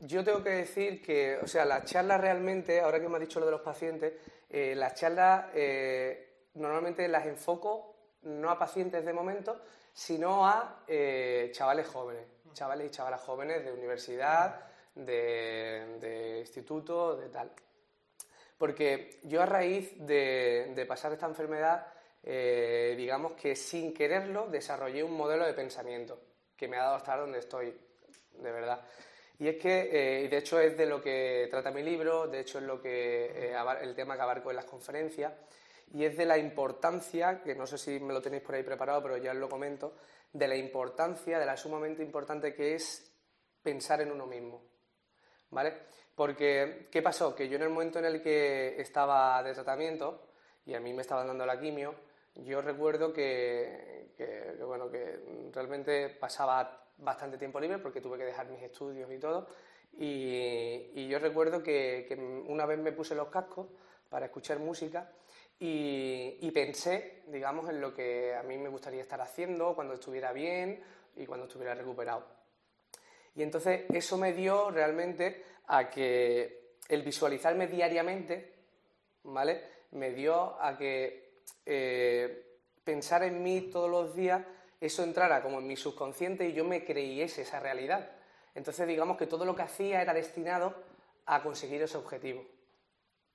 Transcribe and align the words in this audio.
yo 0.00 0.24
tengo 0.24 0.42
que 0.42 0.50
decir 0.50 1.00
que, 1.00 1.36
o 1.36 1.46
sea, 1.46 1.64
las 1.64 1.84
charlas 1.84 2.20
realmente, 2.20 2.80
ahora 2.80 3.00
que 3.00 3.08
me 3.08 3.16
has 3.16 3.20
dicho 3.20 3.40
lo 3.40 3.46
de 3.46 3.52
los 3.52 3.60
pacientes, 3.62 4.14
eh, 4.54 4.74
las 4.74 4.94
charlas 4.94 5.46
eh, 5.54 6.50
normalmente 6.54 7.08
las 7.08 7.26
enfoco 7.26 7.96
no 8.24 8.50
a 8.50 8.58
pacientes 8.58 9.02
de 9.02 9.12
momento, 9.14 9.62
sino 9.94 10.46
a 10.46 10.84
eh, 10.86 11.48
chavales 11.52 11.86
jóvenes, 11.88 12.26
chavales 12.52 12.88
y 12.88 12.90
chavalas 12.90 13.22
jóvenes 13.22 13.64
de 13.64 13.72
universidad, 13.72 14.60
de, 14.94 15.96
de 15.98 16.40
instituto, 16.40 17.16
de 17.16 17.30
tal. 17.30 17.50
Porque 18.58 19.20
yo 19.22 19.40
a 19.40 19.46
raíz 19.46 19.94
de, 20.06 20.72
de 20.74 20.86
pasar 20.86 21.12
esta 21.14 21.26
enfermedad, 21.26 21.86
digamos 22.22 23.32
que 23.32 23.56
sin 23.56 23.92
quererlo, 23.92 24.46
desarrollé 24.46 25.02
un 25.02 25.16
modelo 25.16 25.44
de 25.46 25.54
pensamiento 25.54 26.20
que 26.56 26.68
me 26.68 26.76
ha 26.76 26.82
dado 26.82 26.96
hasta 26.96 27.16
donde 27.16 27.38
estoy, 27.40 27.74
de 28.34 28.52
verdad. 28.52 28.80
Y 29.42 29.48
es 29.48 29.56
que, 29.56 29.88
eh, 30.24 30.28
de 30.28 30.36
hecho 30.38 30.60
es 30.60 30.76
de 30.76 30.86
lo 30.86 31.02
que 31.02 31.48
trata 31.50 31.72
mi 31.72 31.82
libro, 31.82 32.28
de 32.28 32.38
hecho 32.38 32.58
es 32.58 32.64
lo 32.64 32.80
que, 32.80 33.24
eh, 33.50 33.56
el 33.80 33.92
tema 33.96 34.14
que 34.14 34.22
abarco 34.22 34.50
en 34.50 34.54
las 34.56 34.66
conferencias, 34.66 35.32
y 35.92 36.04
es 36.04 36.16
de 36.16 36.24
la 36.26 36.38
importancia, 36.38 37.42
que 37.42 37.56
no 37.56 37.66
sé 37.66 37.76
si 37.76 37.98
me 37.98 38.12
lo 38.14 38.22
tenéis 38.22 38.44
por 38.44 38.54
ahí 38.54 38.62
preparado, 38.62 39.02
pero 39.02 39.16
ya 39.16 39.32
os 39.32 39.38
lo 39.38 39.48
comento, 39.48 39.96
de 40.32 40.46
la 40.46 40.54
importancia, 40.54 41.40
de 41.40 41.46
la 41.46 41.56
sumamente 41.56 42.04
importante 42.04 42.54
que 42.54 42.76
es 42.76 43.12
pensar 43.64 44.00
en 44.00 44.12
uno 44.12 44.26
mismo. 44.26 44.62
¿Vale? 45.50 45.74
Porque, 46.14 46.86
¿qué 46.88 47.02
pasó? 47.02 47.34
Que 47.34 47.48
yo 47.48 47.56
en 47.56 47.62
el 47.62 47.70
momento 47.70 47.98
en 47.98 48.04
el 48.04 48.22
que 48.22 48.80
estaba 48.80 49.42
de 49.42 49.54
tratamiento 49.54 50.22
y 50.66 50.74
a 50.74 50.78
mí 50.78 50.92
me 50.92 51.02
estaban 51.02 51.26
dando 51.26 51.44
la 51.44 51.58
quimio, 51.58 51.96
yo 52.36 52.62
recuerdo 52.62 53.12
que, 53.12 54.12
que- 54.16 54.54
que, 54.56 54.62
bueno, 54.62 54.88
que 54.88 55.18
realmente 55.52 56.10
pasaba 56.10 56.81
bastante 57.02 57.38
tiempo 57.38 57.60
libre 57.60 57.78
porque 57.78 58.00
tuve 58.00 58.18
que 58.18 58.24
dejar 58.24 58.48
mis 58.48 58.62
estudios 58.62 59.10
y 59.10 59.18
todo. 59.18 59.48
Y, 59.98 61.06
yo 61.06 61.18
recuerdo 61.18 61.62
que, 61.62 62.44
una 62.46 62.64
vez 62.64 62.78
me 62.78 62.92
puse 62.92 63.14
los 63.14 63.28
cascos 63.28 63.68
para 64.08 64.26
escuchar 64.26 64.58
música 64.58 65.10
y, 65.58 66.38
y 66.40 66.50
pensé, 66.50 67.22
digamos, 67.26 67.68
en 67.68 67.80
lo 67.80 67.92
que 67.94 68.34
a 68.34 68.42
mí 68.42 68.56
me 68.56 68.68
gustaría 68.68 69.02
estar 69.02 69.20
haciendo 69.20 69.74
cuando 69.74 69.94
estuviera 69.94 70.32
bien 70.32 70.82
y 71.16 71.26
cuando 71.26 71.46
estuviera 71.46 71.74
recuperado. 71.74 72.24
Y 73.34 73.42
entonces 73.42 73.84
eso 73.92 74.16
me 74.16 74.32
dio 74.32 74.70
realmente 74.70 75.44
a 75.66 75.88
que 75.88 76.76
el 76.88 77.02
visualizarme 77.02 77.66
diariamente, 77.66 78.52
¿vale? 79.24 79.62
Me 79.92 80.10
dio 80.10 80.60
a 80.60 80.76
que 80.76 81.42
eh, 81.64 82.58
pensar 82.84 83.22
en 83.22 83.42
mí 83.42 83.70
todos 83.72 83.90
los 83.90 84.14
días, 84.14 84.44
eso 84.82 85.04
entrara 85.04 85.42
como 85.42 85.60
en 85.60 85.66
mi 85.68 85.76
subconsciente 85.76 86.48
y 86.48 86.54
yo 86.54 86.64
me 86.64 86.84
creyese 86.84 87.42
esa 87.42 87.60
realidad. 87.60 88.10
Entonces 88.56 88.88
digamos 88.88 89.16
que 89.16 89.28
todo 89.28 89.44
lo 89.44 89.54
que 89.54 89.62
hacía 89.62 90.02
era 90.02 90.12
destinado 90.12 90.74
a 91.24 91.40
conseguir 91.40 91.80
ese 91.82 91.96
objetivo. 91.96 92.44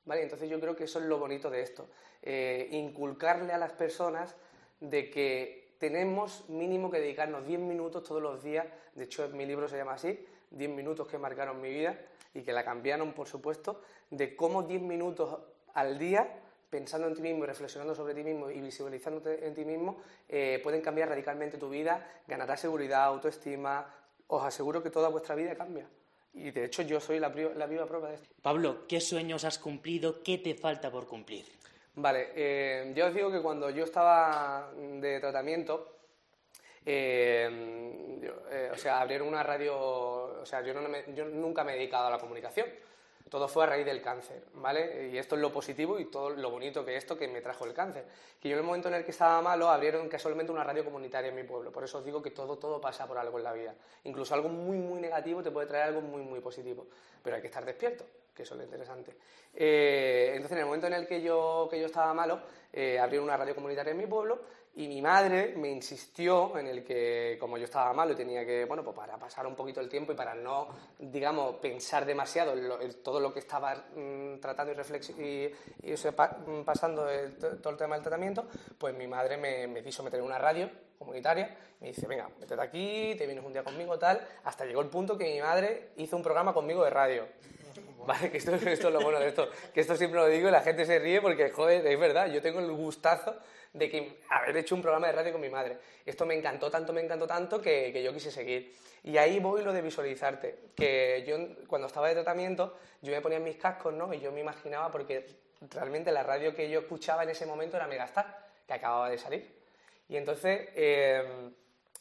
¿Vale? 0.04 0.24
Entonces 0.24 0.50
yo 0.50 0.60
creo 0.60 0.76
que 0.76 0.84
eso 0.84 1.00
es 1.00 1.06
lo 1.06 1.20
bonito 1.20 1.50
de 1.50 1.62
esto, 1.62 1.88
eh, 2.22 2.68
inculcarle 2.72 3.54
a 3.54 3.58
las 3.58 3.72
personas 3.72 4.36
de 4.82 5.10
que 5.10 5.76
tenemos 5.80 6.50
mínimo 6.50 6.92
que 6.92 7.00
dedicarnos 7.00 7.46
10 7.46 7.62
minutos 7.62 8.04
todos 8.04 8.22
los 8.22 8.44
días, 8.44 8.66
de 8.96 9.06
hecho 9.06 9.28
mi 9.30 9.46
libro 9.46 9.70
se 9.70 9.78
llama 9.78 9.94
así, 9.94 10.26
10 10.52 10.70
minutos 10.70 11.08
que 11.08 11.18
marcaron 11.18 11.62
mi 11.62 11.70
vida 11.70 11.98
y 12.34 12.42
que 12.42 12.52
la 12.52 12.64
cambiaron 12.64 13.14
por 13.14 13.28
supuesto, 13.28 13.82
de 14.10 14.36
cómo 14.36 14.64
10 14.64 14.82
minutos 14.82 15.40
al 15.74 15.98
día 15.98 16.42
pensando 16.70 17.08
en 17.08 17.16
ti 17.16 17.22
mismo 17.22 17.44
y 17.44 17.48
reflexionando 17.48 17.96
sobre 17.96 18.14
ti 18.14 18.24
mismo 18.24 18.50
y 18.50 18.60
visualizándote 18.62 19.46
en 19.46 19.54
ti 19.56 19.64
mismo, 19.66 20.02
eh, 20.28 20.60
pueden 20.64 20.82
cambiar 20.82 21.10
radicalmente 21.10 21.58
tu 21.58 21.70
vida, 21.70 22.22
ganarás 22.28 22.60
seguridad, 22.60 23.04
autoestima, 23.06 23.94
os 24.28 24.44
aseguro 24.44 24.84
que 24.84 24.90
toda 24.90 25.10
vuestra 25.10 25.36
vida 25.36 25.56
cambia. 25.56 25.88
Y 26.34 26.52
de 26.52 26.66
hecho 26.66 26.82
yo 26.84 27.00
soy 27.00 27.20
la, 27.20 27.30
viva 27.30 27.86
prueba 27.86 28.10
de 28.10 28.16
esto. 28.16 28.28
Pablo, 28.42 28.86
¿qué 28.88 29.00
sueños 29.00 29.44
has 29.44 29.58
cumplido? 29.58 30.22
¿Qué 30.22 30.38
te 30.38 30.54
falta 30.56 30.92
por 30.92 31.08
cumplir? 31.08 31.46
Vale, 31.96 32.30
eh, 32.36 32.94
yo 32.96 33.08
os 33.08 33.14
digo 33.14 33.32
que 33.32 33.42
cuando 33.42 33.70
yo 33.72 33.84
estaba 33.86 34.72
de 34.76 35.20
tratamiento, 35.20 35.96
eh, 36.86 38.20
yo, 38.22 38.34
eh, 38.52 38.70
o 38.72 38.78
sea, 38.78 39.02
abrieron 39.02 39.28
una 39.30 39.42
radio, 39.42 39.76
o 39.78 40.46
sea, 40.46 40.62
yo, 40.62 40.74
no 40.74 40.88
me- 40.88 41.06
yo 41.16 41.26
nunca 41.26 41.64
me 41.64 41.74
he 41.74 41.78
dedicado 41.78 42.08
a 42.08 42.12
la 42.12 42.20
comunicación. 42.20 42.68
Todo 43.30 43.48
fue 43.48 43.66
a 43.66 43.68
raíz 43.68 43.86
del 43.86 44.02
cáncer, 44.02 44.44
¿vale? 44.54 45.10
Y 45.12 45.18
esto 45.18 45.36
es 45.36 45.42
lo 45.42 45.52
positivo 45.52 46.00
y 46.00 46.06
todo 46.06 46.30
lo 46.30 46.50
bonito 46.50 46.86
que 46.86 46.96
esto 46.96 47.18
que 47.18 47.28
me 47.28 47.42
trajo 47.42 47.66
el 47.66 47.74
cáncer. 47.74 48.06
Que 48.42 48.48
yo 48.48 48.56
en 48.56 48.60
el 48.60 48.66
momento 48.66 48.88
en 48.88 48.94
el 48.94 49.04
que 49.04 49.12
estaba 49.12 49.42
malo 49.42 49.70
abrieron 49.70 50.08
casualmente 50.08 50.52
una 50.52 50.64
radio 50.64 50.86
comunitaria 50.86 51.30
en 51.30 51.36
mi 51.36 51.44
pueblo. 51.44 51.72
Por 51.72 51.84
eso 51.84 51.98
os 51.98 52.06
digo 52.06 52.22
que 52.22 52.32
todo, 52.32 52.58
todo 52.58 52.80
pasa 52.80 53.06
por 53.06 53.18
algo 53.18 53.38
en 53.38 53.44
la 53.44 53.54
vida. 53.54 53.76
Incluso 54.06 54.34
algo 54.34 54.48
muy, 54.48 54.78
muy 54.78 55.02
negativo 55.02 55.44
te 55.44 55.52
puede 55.52 55.68
traer 55.68 55.86
algo 55.86 56.02
muy, 56.02 56.22
muy 56.22 56.40
positivo. 56.40 56.88
Pero 57.22 57.36
hay 57.36 57.42
que 57.42 57.48
estar 57.48 57.66
despierto, 57.66 58.06
que 58.34 58.44
eso 58.44 58.54
es 58.54 58.60
lo 58.60 58.64
interesante. 58.64 59.16
Eh, 59.54 60.32
entonces, 60.36 60.54
en 60.54 60.60
el 60.60 60.66
momento 60.66 60.88
en 60.88 60.94
el 60.94 61.08
que 61.08 61.22
yo, 61.22 61.68
que 61.70 61.80
yo 61.80 61.88
estaba 61.88 62.14
malo, 62.14 62.40
eh, 62.72 62.98
abrieron 62.98 63.26
una 63.26 63.36
radio 63.36 63.56
comunitaria 63.56 63.92
en 63.92 63.98
mi 63.98 64.08
pueblo 64.08 64.40
y 64.78 64.88
mi 64.88 65.02
madre 65.02 65.54
me 65.58 65.70
insistió 65.70 66.58
en 66.58 66.68
el 66.68 66.84
que, 66.84 67.36
como 67.40 67.58
yo 67.58 67.66
estaba 67.66 67.92
malo 67.94 68.14
y 68.14 68.16
tenía 68.16 68.46
que, 68.46 68.66
bueno, 68.66 68.84
pues 68.84 68.96
para 68.96 69.18
pasar 69.18 69.46
un 69.48 69.56
poquito 69.56 69.82
el 69.82 69.90
tiempo 69.90 70.12
y 70.12 70.16
para 70.16 70.36
no, 70.36 70.68
digamos, 71.00 71.56
pensar 71.56 72.06
demasiado 72.06 72.54
en, 72.54 72.68
lo- 72.68 72.80
en 72.80 72.94
todo 73.04 73.20
lo 73.20 73.34
que 73.34 73.40
estaba 73.40 73.74
mm, 73.96 74.40
tratando 74.40 74.74
y, 74.74 75.22
y, 75.24 75.54
y, 75.94 75.96
pa- 76.16 76.38
mm, 76.46 76.64
pasando 76.64 77.10
el- 77.10 77.36
to- 77.38 77.58
todo 77.58 77.72
el 77.72 77.78
tema 77.78 77.96
del 77.96 78.04
tratamiento, 78.04 78.48
pues 78.78 78.96
mi 78.96 79.08
madre 79.08 79.38
me, 79.38 79.68
me 79.68 79.84
quiso 79.84 80.04
meter 80.04 80.20
en 80.20 80.26
una 80.26 80.38
radio 80.38 80.70
comunitaria 80.98 81.56
me 81.80 81.90
dice, 81.90 82.08
venga, 82.08 82.28
métete 82.40 82.60
aquí, 82.60 83.14
te 83.18 83.28
vienes 83.28 83.46
un 83.46 83.54
día 83.54 83.64
conmigo, 83.64 84.00
tal, 84.00 84.20
hasta 84.46 84.66
llegó 84.66 84.82
el 84.82 84.88
punto 84.88 85.16
que 85.16 85.26
mi 85.26 85.40
madre 85.40 85.90
hizo 85.98 86.16
un 86.18 86.24
programa 86.24 86.52
conmigo 86.54 86.84
de 86.84 86.90
radio. 86.90 87.28
Vale, 88.08 88.32
que 88.32 88.38
esto, 88.38 88.56
esto 88.56 88.88
es 88.88 88.94
lo 88.94 89.02
bueno 89.02 89.20
de 89.20 89.28
esto, 89.28 89.48
que 89.74 89.82
esto 89.82 89.96
siempre 89.96 90.20
lo 90.20 90.28
digo 90.28 90.48
y 90.48 90.52
la 90.52 90.62
gente 90.62 90.86
se 90.86 90.98
ríe 90.98 91.22
porque, 91.22 91.50
joder, 91.52 91.86
es 91.86 92.00
verdad, 92.00 92.28
yo 92.32 92.42
tengo 92.42 92.60
el 92.60 92.72
gustazo 92.72 93.36
de 93.78 93.90
que 93.90 94.20
haber 94.30 94.58
hecho 94.58 94.76
un 94.76 94.82
programa 94.82 95.08
de 95.08 95.14
radio 95.14 95.32
con 95.32 95.42
mi 95.42 95.50
madre. 95.50 95.78
Esto 96.06 96.26
me 96.26 96.36
encantó 96.36 96.70
tanto, 96.72 96.94
me 96.94 97.02
encantó 97.02 97.28
tanto 97.28 97.62
que, 97.62 98.02
yo 98.04 98.14
quise 98.14 98.32
seguir. 98.32 98.76
Y 99.04 99.18
ahí 99.18 99.40
voy 99.40 99.64
lo 99.64 99.72
de 99.72 99.82
visualizarte, 99.82 100.72
que 100.76 101.24
yo 101.28 101.38
cuando 101.68 101.88
estaba 101.88 102.08
de 102.08 102.16
tratamiento, 102.16 102.78
yo 103.02 103.12
me 103.12 103.22
ponía 103.22 103.40
mis 103.40 103.58
cascos, 103.58 103.94
¿no? 103.94 104.14
Y 104.14 104.20
yo 104.20 104.32
me 104.32 104.42
imaginaba, 104.42 104.90
porque 104.92 105.26
realmente 105.70 106.12
la 106.12 106.24
radio 106.24 106.56
que 106.56 106.70
yo 106.70 106.80
escuchaba 106.80 107.24
en 107.24 107.30
ese 107.30 107.46
momento 107.46 107.78
era 107.78 107.88
Megastar, 107.88 108.48
que 108.66 108.74
acababa 108.74 109.10
de 109.10 109.18
salir. 109.18 109.56
Y 110.10 110.18
entonces 110.18 110.70
eh, 110.76 111.52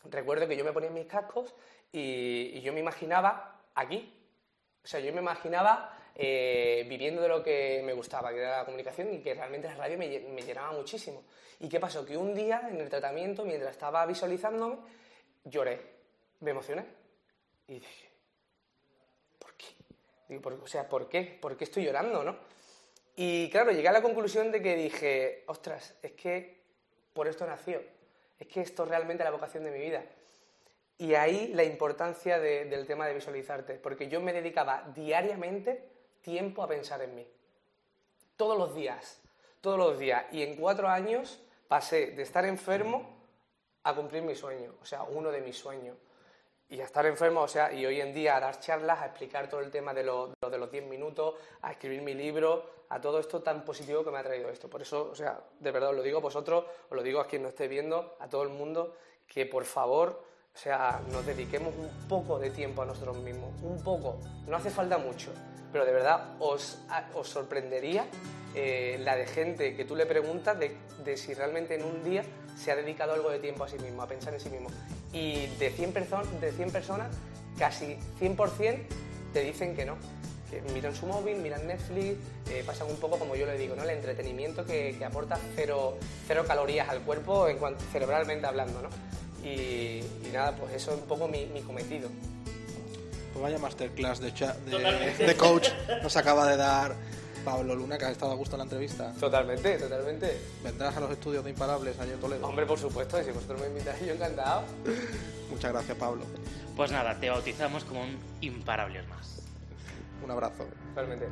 recuerdo 0.05 0.49
que 0.49 0.57
yo 0.57 0.65
me 0.65 0.73
ponía 0.73 0.91
mis 0.91 1.07
cascos 1.07 1.55
y, 1.93 2.53
y 2.55 2.61
yo 2.62 2.73
me 2.73 2.81
imaginaba 2.81 3.61
aquí, 3.75 4.12
o 4.83 4.87
sea, 4.87 5.01
yo 5.01 5.12
me 5.12 5.21
imaginaba 5.21 5.97
eh, 6.18 6.85
viviendo 6.88 7.20
de 7.20 7.29
lo 7.29 7.42
que 7.42 7.83
me 7.85 7.92
gustaba, 7.92 8.31
que 8.33 8.38
era 8.38 8.59
la 8.59 8.64
comunicación 8.64 9.12
y 9.12 9.18
que 9.18 9.35
realmente 9.35 9.68
la 9.68 9.74
radio 9.74 9.98
me, 9.98 10.09
me 10.20 10.42
llenaba 10.42 10.72
muchísimo. 10.72 11.22
¿Y 11.61 11.68
qué 11.68 11.79
pasó? 11.79 12.05
Que 12.05 12.16
un 12.16 12.35
día 12.35 12.68
en 12.70 12.81
el 12.81 12.88
tratamiento, 12.88 13.44
mientras 13.44 13.72
estaba 13.72 14.05
visualizándome, 14.07 14.76
lloré, 15.44 15.81
me 16.40 16.50
emocioné 16.52 16.85
y 17.68 17.74
dije, 17.74 18.09
¿por 19.38 19.55
qué? 19.55 19.66
Digo, 20.29 20.40
por- 20.42 20.55
o 20.55 20.66
sea, 20.66 20.88
¿por 20.88 21.09
qué? 21.09 21.38
¿Por 21.40 21.57
qué 21.57 21.64
estoy 21.64 21.85
llorando, 21.85 22.24
no? 22.24 22.37
Y 23.16 23.48
claro, 23.50 23.70
llegué 23.72 23.88
a 23.88 23.92
la 23.92 24.02
conclusión 24.02 24.50
de 24.52 24.61
que 24.62 24.74
dije, 24.76 25.44
ostras, 25.46 25.94
es 26.02 26.12
que 26.12 26.61
por 27.12 27.26
esto 27.29 27.46
nació, 27.46 27.83
es 28.38 28.46
que 28.46 28.61
esto 28.61 28.83
es 28.85 28.88
realmente 28.90 29.24
la 29.24 29.31
vocación 29.31 29.64
de 29.64 29.70
mi 29.70 29.79
vida. 29.81 30.05
Y 30.98 31.14
ahí 31.14 31.48
la 31.55 31.64
importancia 31.64 32.38
de- 32.38 32.66
del 32.66 32.87
tema 32.87 33.07
de 33.07 33.14
visualizarte, 33.14 33.74
porque 33.74 34.09
yo 34.09 34.20
me 34.20 34.33
dedicaba 34.35 34.90
diariamente 34.94 35.96
tiempo 36.27 36.65
a 36.65 36.67
pensar 36.67 37.01
en 37.03 37.15
mí. 37.15 37.25
Todos 38.37 38.59
los 38.59 38.75
días, 38.75 39.21
todos 39.61 39.79
los 39.79 39.97
días. 39.97 40.25
Y 40.33 40.43
en 40.43 40.57
cuatro 40.57 40.89
años 40.89 41.39
pasé 41.69 42.09
de 42.09 42.23
estar 42.23 42.45
enfermo 42.45 43.09
a 43.85 43.95
cumplir 43.95 44.25
mi 44.25 44.35
sueño, 44.35 44.75
o 44.83 44.85
sea, 44.85 45.05
uno 45.05 45.31
de 45.31 45.41
mis 45.41 45.57
sueños. 45.57 45.97
y 46.69 46.81
a 46.81 46.85
estar 46.85 47.07
enfermo, 47.07 47.43
o 47.43 47.49
sea, 47.49 47.73
y 47.73 47.87
hoy 47.87 48.01
en 48.01 48.12
día 48.12 48.37
a 48.37 48.41
dar 48.41 48.59
charlas, 48.59 49.01
a 49.01 49.07
explicar 49.07 49.49
todo 49.49 49.61
el 49.61 49.71
tema 49.71 49.95
de, 49.95 50.03
lo, 50.03 50.33
de 50.51 50.59
los 50.59 50.69
10 50.69 50.89
minutos, 50.89 51.37
a 51.62 51.71
escribir 51.71 52.03
mi 52.03 52.12
libro, 52.12 52.69
a 52.89 53.01
todo 53.01 53.21
esto 53.21 53.41
tan 53.41 53.65
positivo 53.65 54.03
que 54.03 54.11
me 54.11 54.19
ha 54.19 54.25
traído 54.25 54.49
esto. 54.49 54.69
Por 54.69 54.83
eso, 54.83 55.09
o 55.12 55.15
sea, 55.15 55.41
de 55.61 55.71
verdad 55.71 55.91
os 55.91 55.97
lo 55.97 56.03
digo 56.03 56.19
a 56.19 56.23
vosotros, 56.23 56.65
os 56.91 56.97
lo 56.97 57.05
digo 57.05 57.21
a 57.21 57.29
quien 57.29 57.43
nos 57.43 57.51
esté 57.51 57.69
viendo, 57.69 58.17
a 58.19 58.29
todo 58.29 58.43
el 58.43 58.49
mundo, 58.49 58.97
que 59.29 59.47
por 59.47 59.65
favor, 59.65 60.25
o 60.53 60.59
sea, 60.59 61.01
nos 61.12 61.25
dediquemos 61.25 61.73
un 61.77 62.09
poco 62.09 62.41
de 62.41 62.51
tiempo 62.51 62.83
a 62.83 62.87
nosotros 62.87 63.17
mismos, 63.19 63.53
un 63.62 63.81
poco, 63.85 64.19
no 64.49 64.57
hace 64.57 64.71
falta 64.71 64.99
mucho, 64.99 65.31
pero 65.77 65.85
de 65.85 65.93
verdad 65.93 66.37
os, 66.39 66.79
os 67.12 67.29
sorprendería 67.29 68.07
eh, 68.55 68.97
la 69.05 69.15
de 69.15 69.27
gente 69.27 69.77
que 69.77 69.85
tú 69.85 69.95
le 69.95 70.07
preguntas 70.07 70.59
de, 70.59 70.75
de 71.05 71.19
si 71.19 71.35
realmente 71.35 71.75
en 71.75 71.85
un 71.85 72.03
día 72.03 72.25
se 72.57 72.73
ha 72.73 72.77
dedicado 72.77 73.12
algo 73.12 73.29
de 73.29 73.41
tiempo 73.41 73.65
a 73.65 73.69
sí 73.69 73.79
mismo, 73.79 74.01
a 74.01 74.09
pensar 74.09 74.33
en 74.33 74.41
sí 74.41 74.49
mismo 74.49 74.71
y 75.12 75.49
de 75.59 75.69
100, 75.69 75.93
de 76.41 76.53
100 76.53 76.71
personas, 76.71 77.15
casi 77.59 77.99
100% 78.19 78.79
te 79.35 79.43
dicen 79.43 79.77
que 79.77 79.85
no. 79.85 79.99
Miran 80.73 80.95
su 80.95 81.05
móvil, 81.05 81.37
miran 81.43 81.67
Netflix, 81.67 82.17
eh, 82.51 82.62
pasan 82.65 82.89
un 82.89 82.97
poco 82.97 83.19
como 83.19 83.37
yo 83.37 83.45
le 83.45 83.59
digo, 83.59 83.77
¿no? 83.77 83.83
el 83.83 83.91
entretenimiento 83.91 84.65
que, 84.65 84.97
aporta 85.05 85.39
cero, 85.57 85.99
cero, 86.27 86.45
calorías 86.47 86.89
al 86.89 87.03
cuerpo 87.03 87.49
cerebralmente 87.93 88.47
hablando. 88.47 88.81
¿no? 88.81 88.89
Y, 89.47 90.01
nada, 90.33 90.57
pues 90.57 90.73
eso 90.73 90.95
es 90.95 91.01
un 91.03 91.07
poco 91.07 91.29
mi, 91.29 91.47
cometido. 91.67 92.09
Pues 93.37 93.53
vaya 93.53 93.59
masterclass 93.59 94.18
de, 94.18 94.31
de, 94.31 95.27
de 95.27 95.37
coach 95.37 95.68
nos 96.03 96.16
acaba 96.16 96.46
de 96.46 96.57
dar 96.57 96.96
Pablo 97.44 97.75
Luna, 97.75 97.99
que 97.99 98.07
has 98.07 98.12
estado 98.12 98.33
a 98.33 98.35
gusto 98.35 98.57
en 98.57 98.61
la 98.61 98.64
entrevista. 98.64 99.12
Totalmente, 99.20 99.77
totalmente. 99.77 100.40
¿Vendrás 100.64 100.96
a 100.96 101.01
los 101.01 101.11
estudios 101.11 101.44
de 101.44 101.51
Imparables 101.51 102.01
allá 102.01 102.14
en 102.14 102.18
Toledo? 102.20 102.46
Hombre, 102.46 102.64
por 102.64 102.79
supuesto, 102.79 103.22
si 103.22 103.31
vosotros 103.33 103.61
me 103.61 103.66
invitáis, 103.66 104.07
yo 104.07 104.14
encantado. 104.14 104.62
Muchas 105.51 105.70
gracias, 105.70 105.99
Pablo. 105.99 106.25
Pues 106.77 106.90
nada, 106.90 107.20
te 107.20 107.29
bautizamos 107.29 107.85
como 107.85 108.05
un 108.05 108.16
Imparables 108.40 109.07
más. 109.07 109.42
Un 110.25 110.31
abrazo. 110.31 110.66
Totalmente. 110.94 111.29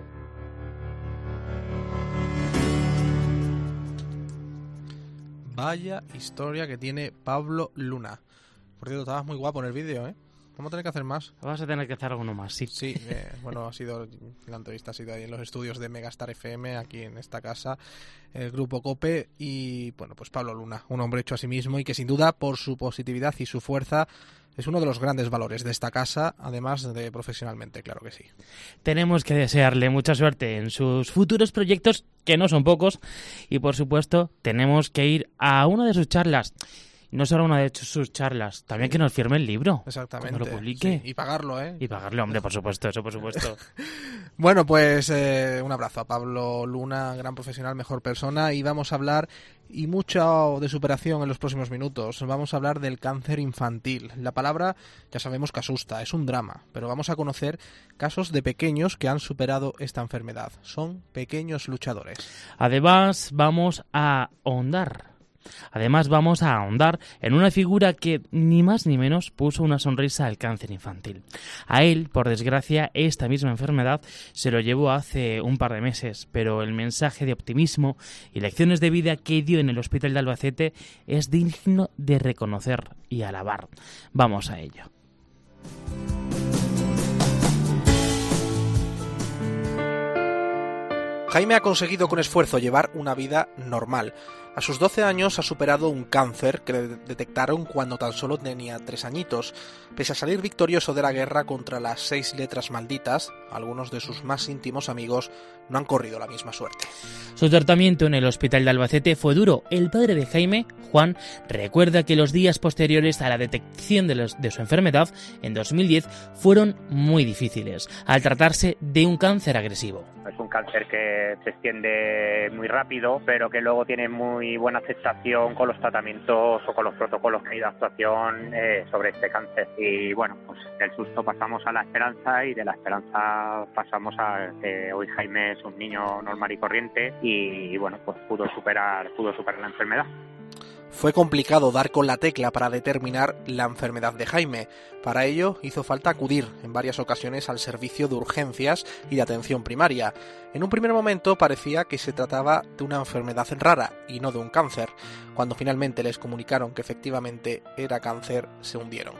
Vaya 5.54 6.02
historia 6.12 6.66
que 6.66 6.76
tiene 6.76 7.12
Pablo 7.12 7.72
Luna. 7.76 8.20
Por 8.78 8.88
cierto, 8.88 9.04
estabas 9.04 9.24
muy 9.24 9.36
guapo 9.36 9.60
en 9.60 9.66
el 9.68 9.72
vídeo, 9.72 10.06
¿eh? 10.06 10.14
Vamos 10.56 10.70
a 10.70 10.76
tener 10.76 10.84
que 10.84 10.88
hacer 10.88 11.04
más. 11.04 11.32
Vas 11.40 11.60
a 11.60 11.66
tener 11.66 11.86
que 11.86 11.94
hacer 11.94 12.12
alguno 12.12 12.32
más, 12.32 12.54
sí. 12.54 12.66
Sí, 12.68 12.94
eh, 13.08 13.32
bueno, 13.42 13.66
ha 13.66 13.72
sido 13.72 14.06
la 14.46 14.56
entrevista 14.56 14.92
ha 14.92 14.94
sido 14.94 15.12
ahí 15.12 15.24
en 15.24 15.30
los 15.30 15.40
estudios 15.40 15.78
de 15.78 15.88
Megastar 15.88 16.30
FM, 16.30 16.76
aquí 16.76 17.02
en 17.02 17.18
esta 17.18 17.40
casa, 17.40 17.76
el 18.32 18.50
grupo 18.52 18.80
COPE 18.80 19.30
y, 19.36 19.90
bueno, 19.92 20.14
pues 20.14 20.30
Pablo 20.30 20.54
Luna, 20.54 20.84
un 20.88 21.00
hombre 21.00 21.22
hecho 21.22 21.34
a 21.34 21.38
sí 21.38 21.48
mismo 21.48 21.78
y 21.78 21.84
que 21.84 21.94
sin 21.94 22.06
duda 22.06 22.32
por 22.32 22.56
su 22.56 22.76
positividad 22.76 23.34
y 23.38 23.46
su 23.46 23.60
fuerza 23.60 24.06
es 24.56 24.68
uno 24.68 24.78
de 24.78 24.86
los 24.86 25.00
grandes 25.00 25.30
valores 25.30 25.64
de 25.64 25.72
esta 25.72 25.90
casa, 25.90 26.36
además 26.38 26.94
de 26.94 27.10
profesionalmente, 27.10 27.82
claro 27.82 28.00
que 28.02 28.12
sí. 28.12 28.24
Tenemos 28.84 29.24
que 29.24 29.34
desearle 29.34 29.90
mucha 29.90 30.14
suerte 30.14 30.56
en 30.58 30.70
sus 30.70 31.10
futuros 31.10 31.50
proyectos, 31.50 32.04
que 32.24 32.36
no 32.36 32.48
son 32.48 32.62
pocos, 32.62 33.00
y 33.48 33.58
por 33.58 33.74
supuesto 33.74 34.30
tenemos 34.42 34.90
que 34.90 35.06
ir 35.08 35.30
a 35.38 35.66
una 35.66 35.86
de 35.86 35.94
sus 35.94 36.08
charlas 36.08 36.54
no 37.16 37.27
solo 37.27 37.44
una 37.44 37.61
de 37.61 37.70
sus 37.72 38.12
charlas, 38.12 38.64
también 38.64 38.90
que 38.90 38.98
nos 38.98 39.12
firme 39.12 39.37
el 39.37 39.46
libro. 39.46 39.85
Exactamente. 39.87 40.38
lo 40.38 40.46
publique. 40.46 41.00
y 41.05 41.14
pagarlo, 41.14 41.61
¿eh? 41.61 41.77
Y 41.79 41.87
pagarlo, 41.87 42.24
hombre, 42.24 42.42
por 42.42 42.53
supuesto, 42.53 42.88
eso 42.88 43.03
por 43.03 43.12
supuesto. 43.12 43.57
bueno, 44.37 44.66
pues 44.66 45.11
eh, 45.11 45.62
un 45.64 45.70
abrazo 45.70 46.00
a 46.00 46.07
Pablo 46.07 46.66
Luna, 46.66 47.14
gran 47.14 47.35
profesional, 47.35 47.77
mejor 47.77 48.03
persona, 48.03 48.53
y 48.53 48.62
vamos 48.62 48.92
a 48.92 48.96
hablar, 48.96 49.29
y 49.68 49.87
mucho 49.87 50.59
de 50.61 50.68
superación 50.68 51.22
en 51.22 51.29
los 51.29 51.38
próximos 51.38 51.70
minutos, 51.70 52.20
vamos 52.27 52.53
a 52.53 52.57
hablar 52.57 52.81
del 52.81 52.98
cáncer 52.98 53.38
infantil. 53.38 54.11
La 54.16 54.33
palabra 54.33 54.74
ya 55.12 55.20
sabemos 55.20 55.53
que 55.53 55.61
asusta, 55.61 56.03
es 56.03 56.14
un 56.14 56.27
drama, 56.27 56.64
pero 56.72 56.88
vamos 56.88 57.11
a 57.11 57.16
conocer 57.16 57.59
casos 57.96 58.33
de 58.33 58.42
pequeños 58.42 58.96
que 58.96 59.09
han 59.09 59.20
superado 59.20 59.74
esta 59.79 60.00
enfermedad. 60.00 60.53
Son 60.62 61.03
pequeños 61.12 61.68
luchadores. 61.68 62.18
Además, 62.59 63.31
vamos 63.33 63.85
a 63.92 64.31
ahondar 64.44 65.13
Además, 65.72 66.09
vamos 66.09 66.42
a 66.42 66.57
ahondar 66.57 66.98
en 67.20 67.35
una 67.35 67.50
figura 67.50 67.92
que 67.92 68.22
ni 68.30 68.62
más 68.62 68.87
ni 68.87 68.98
menos 68.98 69.30
puso 69.30 69.62
una 69.62 69.78
sonrisa 69.78 70.26
al 70.26 70.38
cáncer 70.38 70.70
infantil. 70.70 71.22
A 71.66 71.85
él, 71.85 72.09
por 72.11 72.28
desgracia, 72.28 72.90
esta 72.94 73.28
misma 73.28 73.50
enfermedad 73.50 74.00
se 74.33 74.50
lo 74.50 74.61
llevó 74.61 74.90
hace 74.90 75.40
un 75.40 75.59
par 75.59 75.72
de 75.72 75.80
meses, 75.80 76.28
pero 76.33 76.62
el 76.62 76.72
mensaje 76.72 77.26
de 77.26 77.33
optimismo 77.33 77.96
y 78.33 78.40
lecciones 78.40 78.80
de 78.80 78.90
vida 78.90 79.16
que 79.16 79.42
dio 79.42 79.61
en 79.61 79.70
el 79.70 79.78
hospital 79.78 80.12
de 80.12 80.18
Albacete 80.18 80.72
es 81.07 81.30
digno 81.30 81.90
de 81.96 82.18
reconocer 82.18 82.90
y 83.09 83.22
alabar. 83.22 83.68
Vamos 84.12 84.50
a 84.50 84.61
ello. 84.61 84.90
Jaime 91.35 91.57
ha 91.57 91.62
conseguido 91.62 92.07
con 92.07 92.20
esfuerzo 92.20 92.61
llevar 92.61 92.92
una 92.94 93.16
vida 93.16 93.48
normal. 93.57 94.14
A 94.56 94.60
sus 94.60 94.78
12 94.78 95.02
años 95.02 95.40
ha 95.40 95.42
superado 95.42 95.88
un 95.88 96.04
cáncer 96.04 96.62
que 96.62 96.72
le 96.72 96.88
detectaron 96.88 97.64
cuando 97.64 97.98
tan 97.98 98.12
solo 98.12 98.38
tenía 98.38 98.78
3 98.78 99.04
añitos. 99.04 99.52
Pese 99.96 100.12
a 100.12 100.14
salir 100.14 100.40
victorioso 100.40 100.94
de 100.94 101.02
la 101.02 101.12
guerra 101.12 101.42
contra 101.42 101.80
las 101.80 102.00
seis 102.00 102.34
letras 102.36 102.70
malditas, 102.70 103.32
algunos 103.50 103.90
de 103.90 103.98
sus 103.98 104.22
más 104.22 104.48
íntimos 104.48 104.88
amigos 104.88 105.32
no 105.68 105.78
han 105.78 105.84
corrido 105.84 106.20
la 106.20 106.28
misma 106.28 106.52
suerte. 106.52 106.86
Su 107.34 107.50
tratamiento 107.50 108.06
en 108.06 108.14
el 108.14 108.26
hospital 108.26 108.64
de 108.64 108.70
Albacete 108.70 109.16
fue 109.16 109.34
duro. 109.34 109.64
El 109.70 109.90
padre 109.90 110.14
de 110.14 110.26
Jaime, 110.26 110.66
Juan, 110.92 111.16
recuerda 111.48 112.04
que 112.04 112.14
los 112.14 112.30
días 112.30 112.60
posteriores 112.60 113.22
a 113.22 113.28
la 113.28 113.38
detección 113.38 114.06
de, 114.06 114.30
de 114.38 114.50
su 114.52 114.60
enfermedad, 114.60 115.12
en 115.42 115.54
2010, 115.54 116.06
fueron 116.34 116.76
muy 116.90 117.24
difíciles, 117.24 117.88
al 118.06 118.22
tratarse 118.22 118.76
de 118.80 119.04
un 119.04 119.16
cáncer 119.16 119.56
agresivo. 119.56 120.13
Es 120.28 120.38
un 120.38 120.48
cáncer 120.48 120.87
que 120.87 121.37
se 121.44 121.50
extiende 121.50 122.50
muy 122.54 122.66
rápido, 122.66 123.20
pero 123.26 123.50
que 123.50 123.60
luego 123.60 123.84
tiene 123.84 124.08
muy 124.08 124.56
buena 124.56 124.78
aceptación 124.78 125.54
con 125.54 125.68
los 125.68 125.78
tratamientos 125.80 126.62
o 126.66 126.74
con 126.74 126.84
los 126.84 126.94
protocolos 126.94 127.42
que 127.42 127.50
hay 127.50 127.58
de 127.58 127.66
actuación 127.66 128.54
eh, 128.54 128.84
sobre 128.90 129.10
este 129.10 129.30
cáncer. 129.30 129.68
Y 129.76 130.14
bueno, 130.14 130.37
pues 130.46 130.58
del 130.78 130.94
susto 130.96 131.22
pasamos 131.22 131.66
a 131.66 131.72
la 131.72 131.82
esperanza 131.82 132.44
y 132.44 132.54
de 132.54 132.64
la 132.64 132.72
esperanza 132.72 133.66
pasamos 133.74 134.14
a 134.18 134.50
que 134.62 134.92
hoy 134.92 135.06
Jaime 135.08 135.52
es 135.52 135.64
un 135.64 135.78
niño 135.78 136.22
normal 136.22 136.52
y 136.52 136.56
corriente 136.56 137.14
y, 137.20 137.76
bueno, 137.76 137.98
pues 138.04 138.16
pudo 138.28 138.48
superar, 138.54 139.10
pudo 139.16 139.34
superar 139.34 139.60
la 139.60 139.68
enfermedad. 139.68 140.06
Fue 140.96 141.12
complicado 141.12 141.70
dar 141.70 141.90
con 141.90 142.07
la 142.07 142.16
tecla 142.16 142.50
para 142.50 142.70
determinar 142.70 143.37
la 143.46 143.64
enfermedad 143.64 144.14
de 144.14 144.24
Jaime. 144.26 144.68
Para 145.02 145.26
ello 145.26 145.59
hizo 145.61 145.83
falta 145.83 146.09
acudir 146.09 146.46
en 146.62 146.72
varias 146.72 146.98
ocasiones 146.98 147.48
al 147.50 147.59
servicio 147.59 148.09
de 148.09 148.14
urgencias 148.14 148.87
y 149.11 149.16
de 149.16 149.22
atención 149.22 149.62
primaria. 149.64 150.14
En 150.54 150.62
un 150.62 150.70
primer 150.70 150.92
momento 150.92 151.37
parecía 151.37 151.85
que 151.85 151.98
se 151.98 152.12
trataba 152.12 152.62
de 152.78 152.85
una 152.85 152.96
enfermedad 152.96 153.46
rara 153.59 153.92
y 154.09 154.20
no 154.20 154.33
de 154.33 154.38
un 154.38 154.48
cáncer. 154.48 154.88
Cuando 155.35 155.54
finalmente 155.54 156.02
les 156.02 156.16
comunicaron 156.16 156.72
que 156.72 156.80
efectivamente 156.80 157.62
era 157.76 158.00
cáncer, 158.00 158.48
se 158.62 158.78
hundieron. 158.78 159.14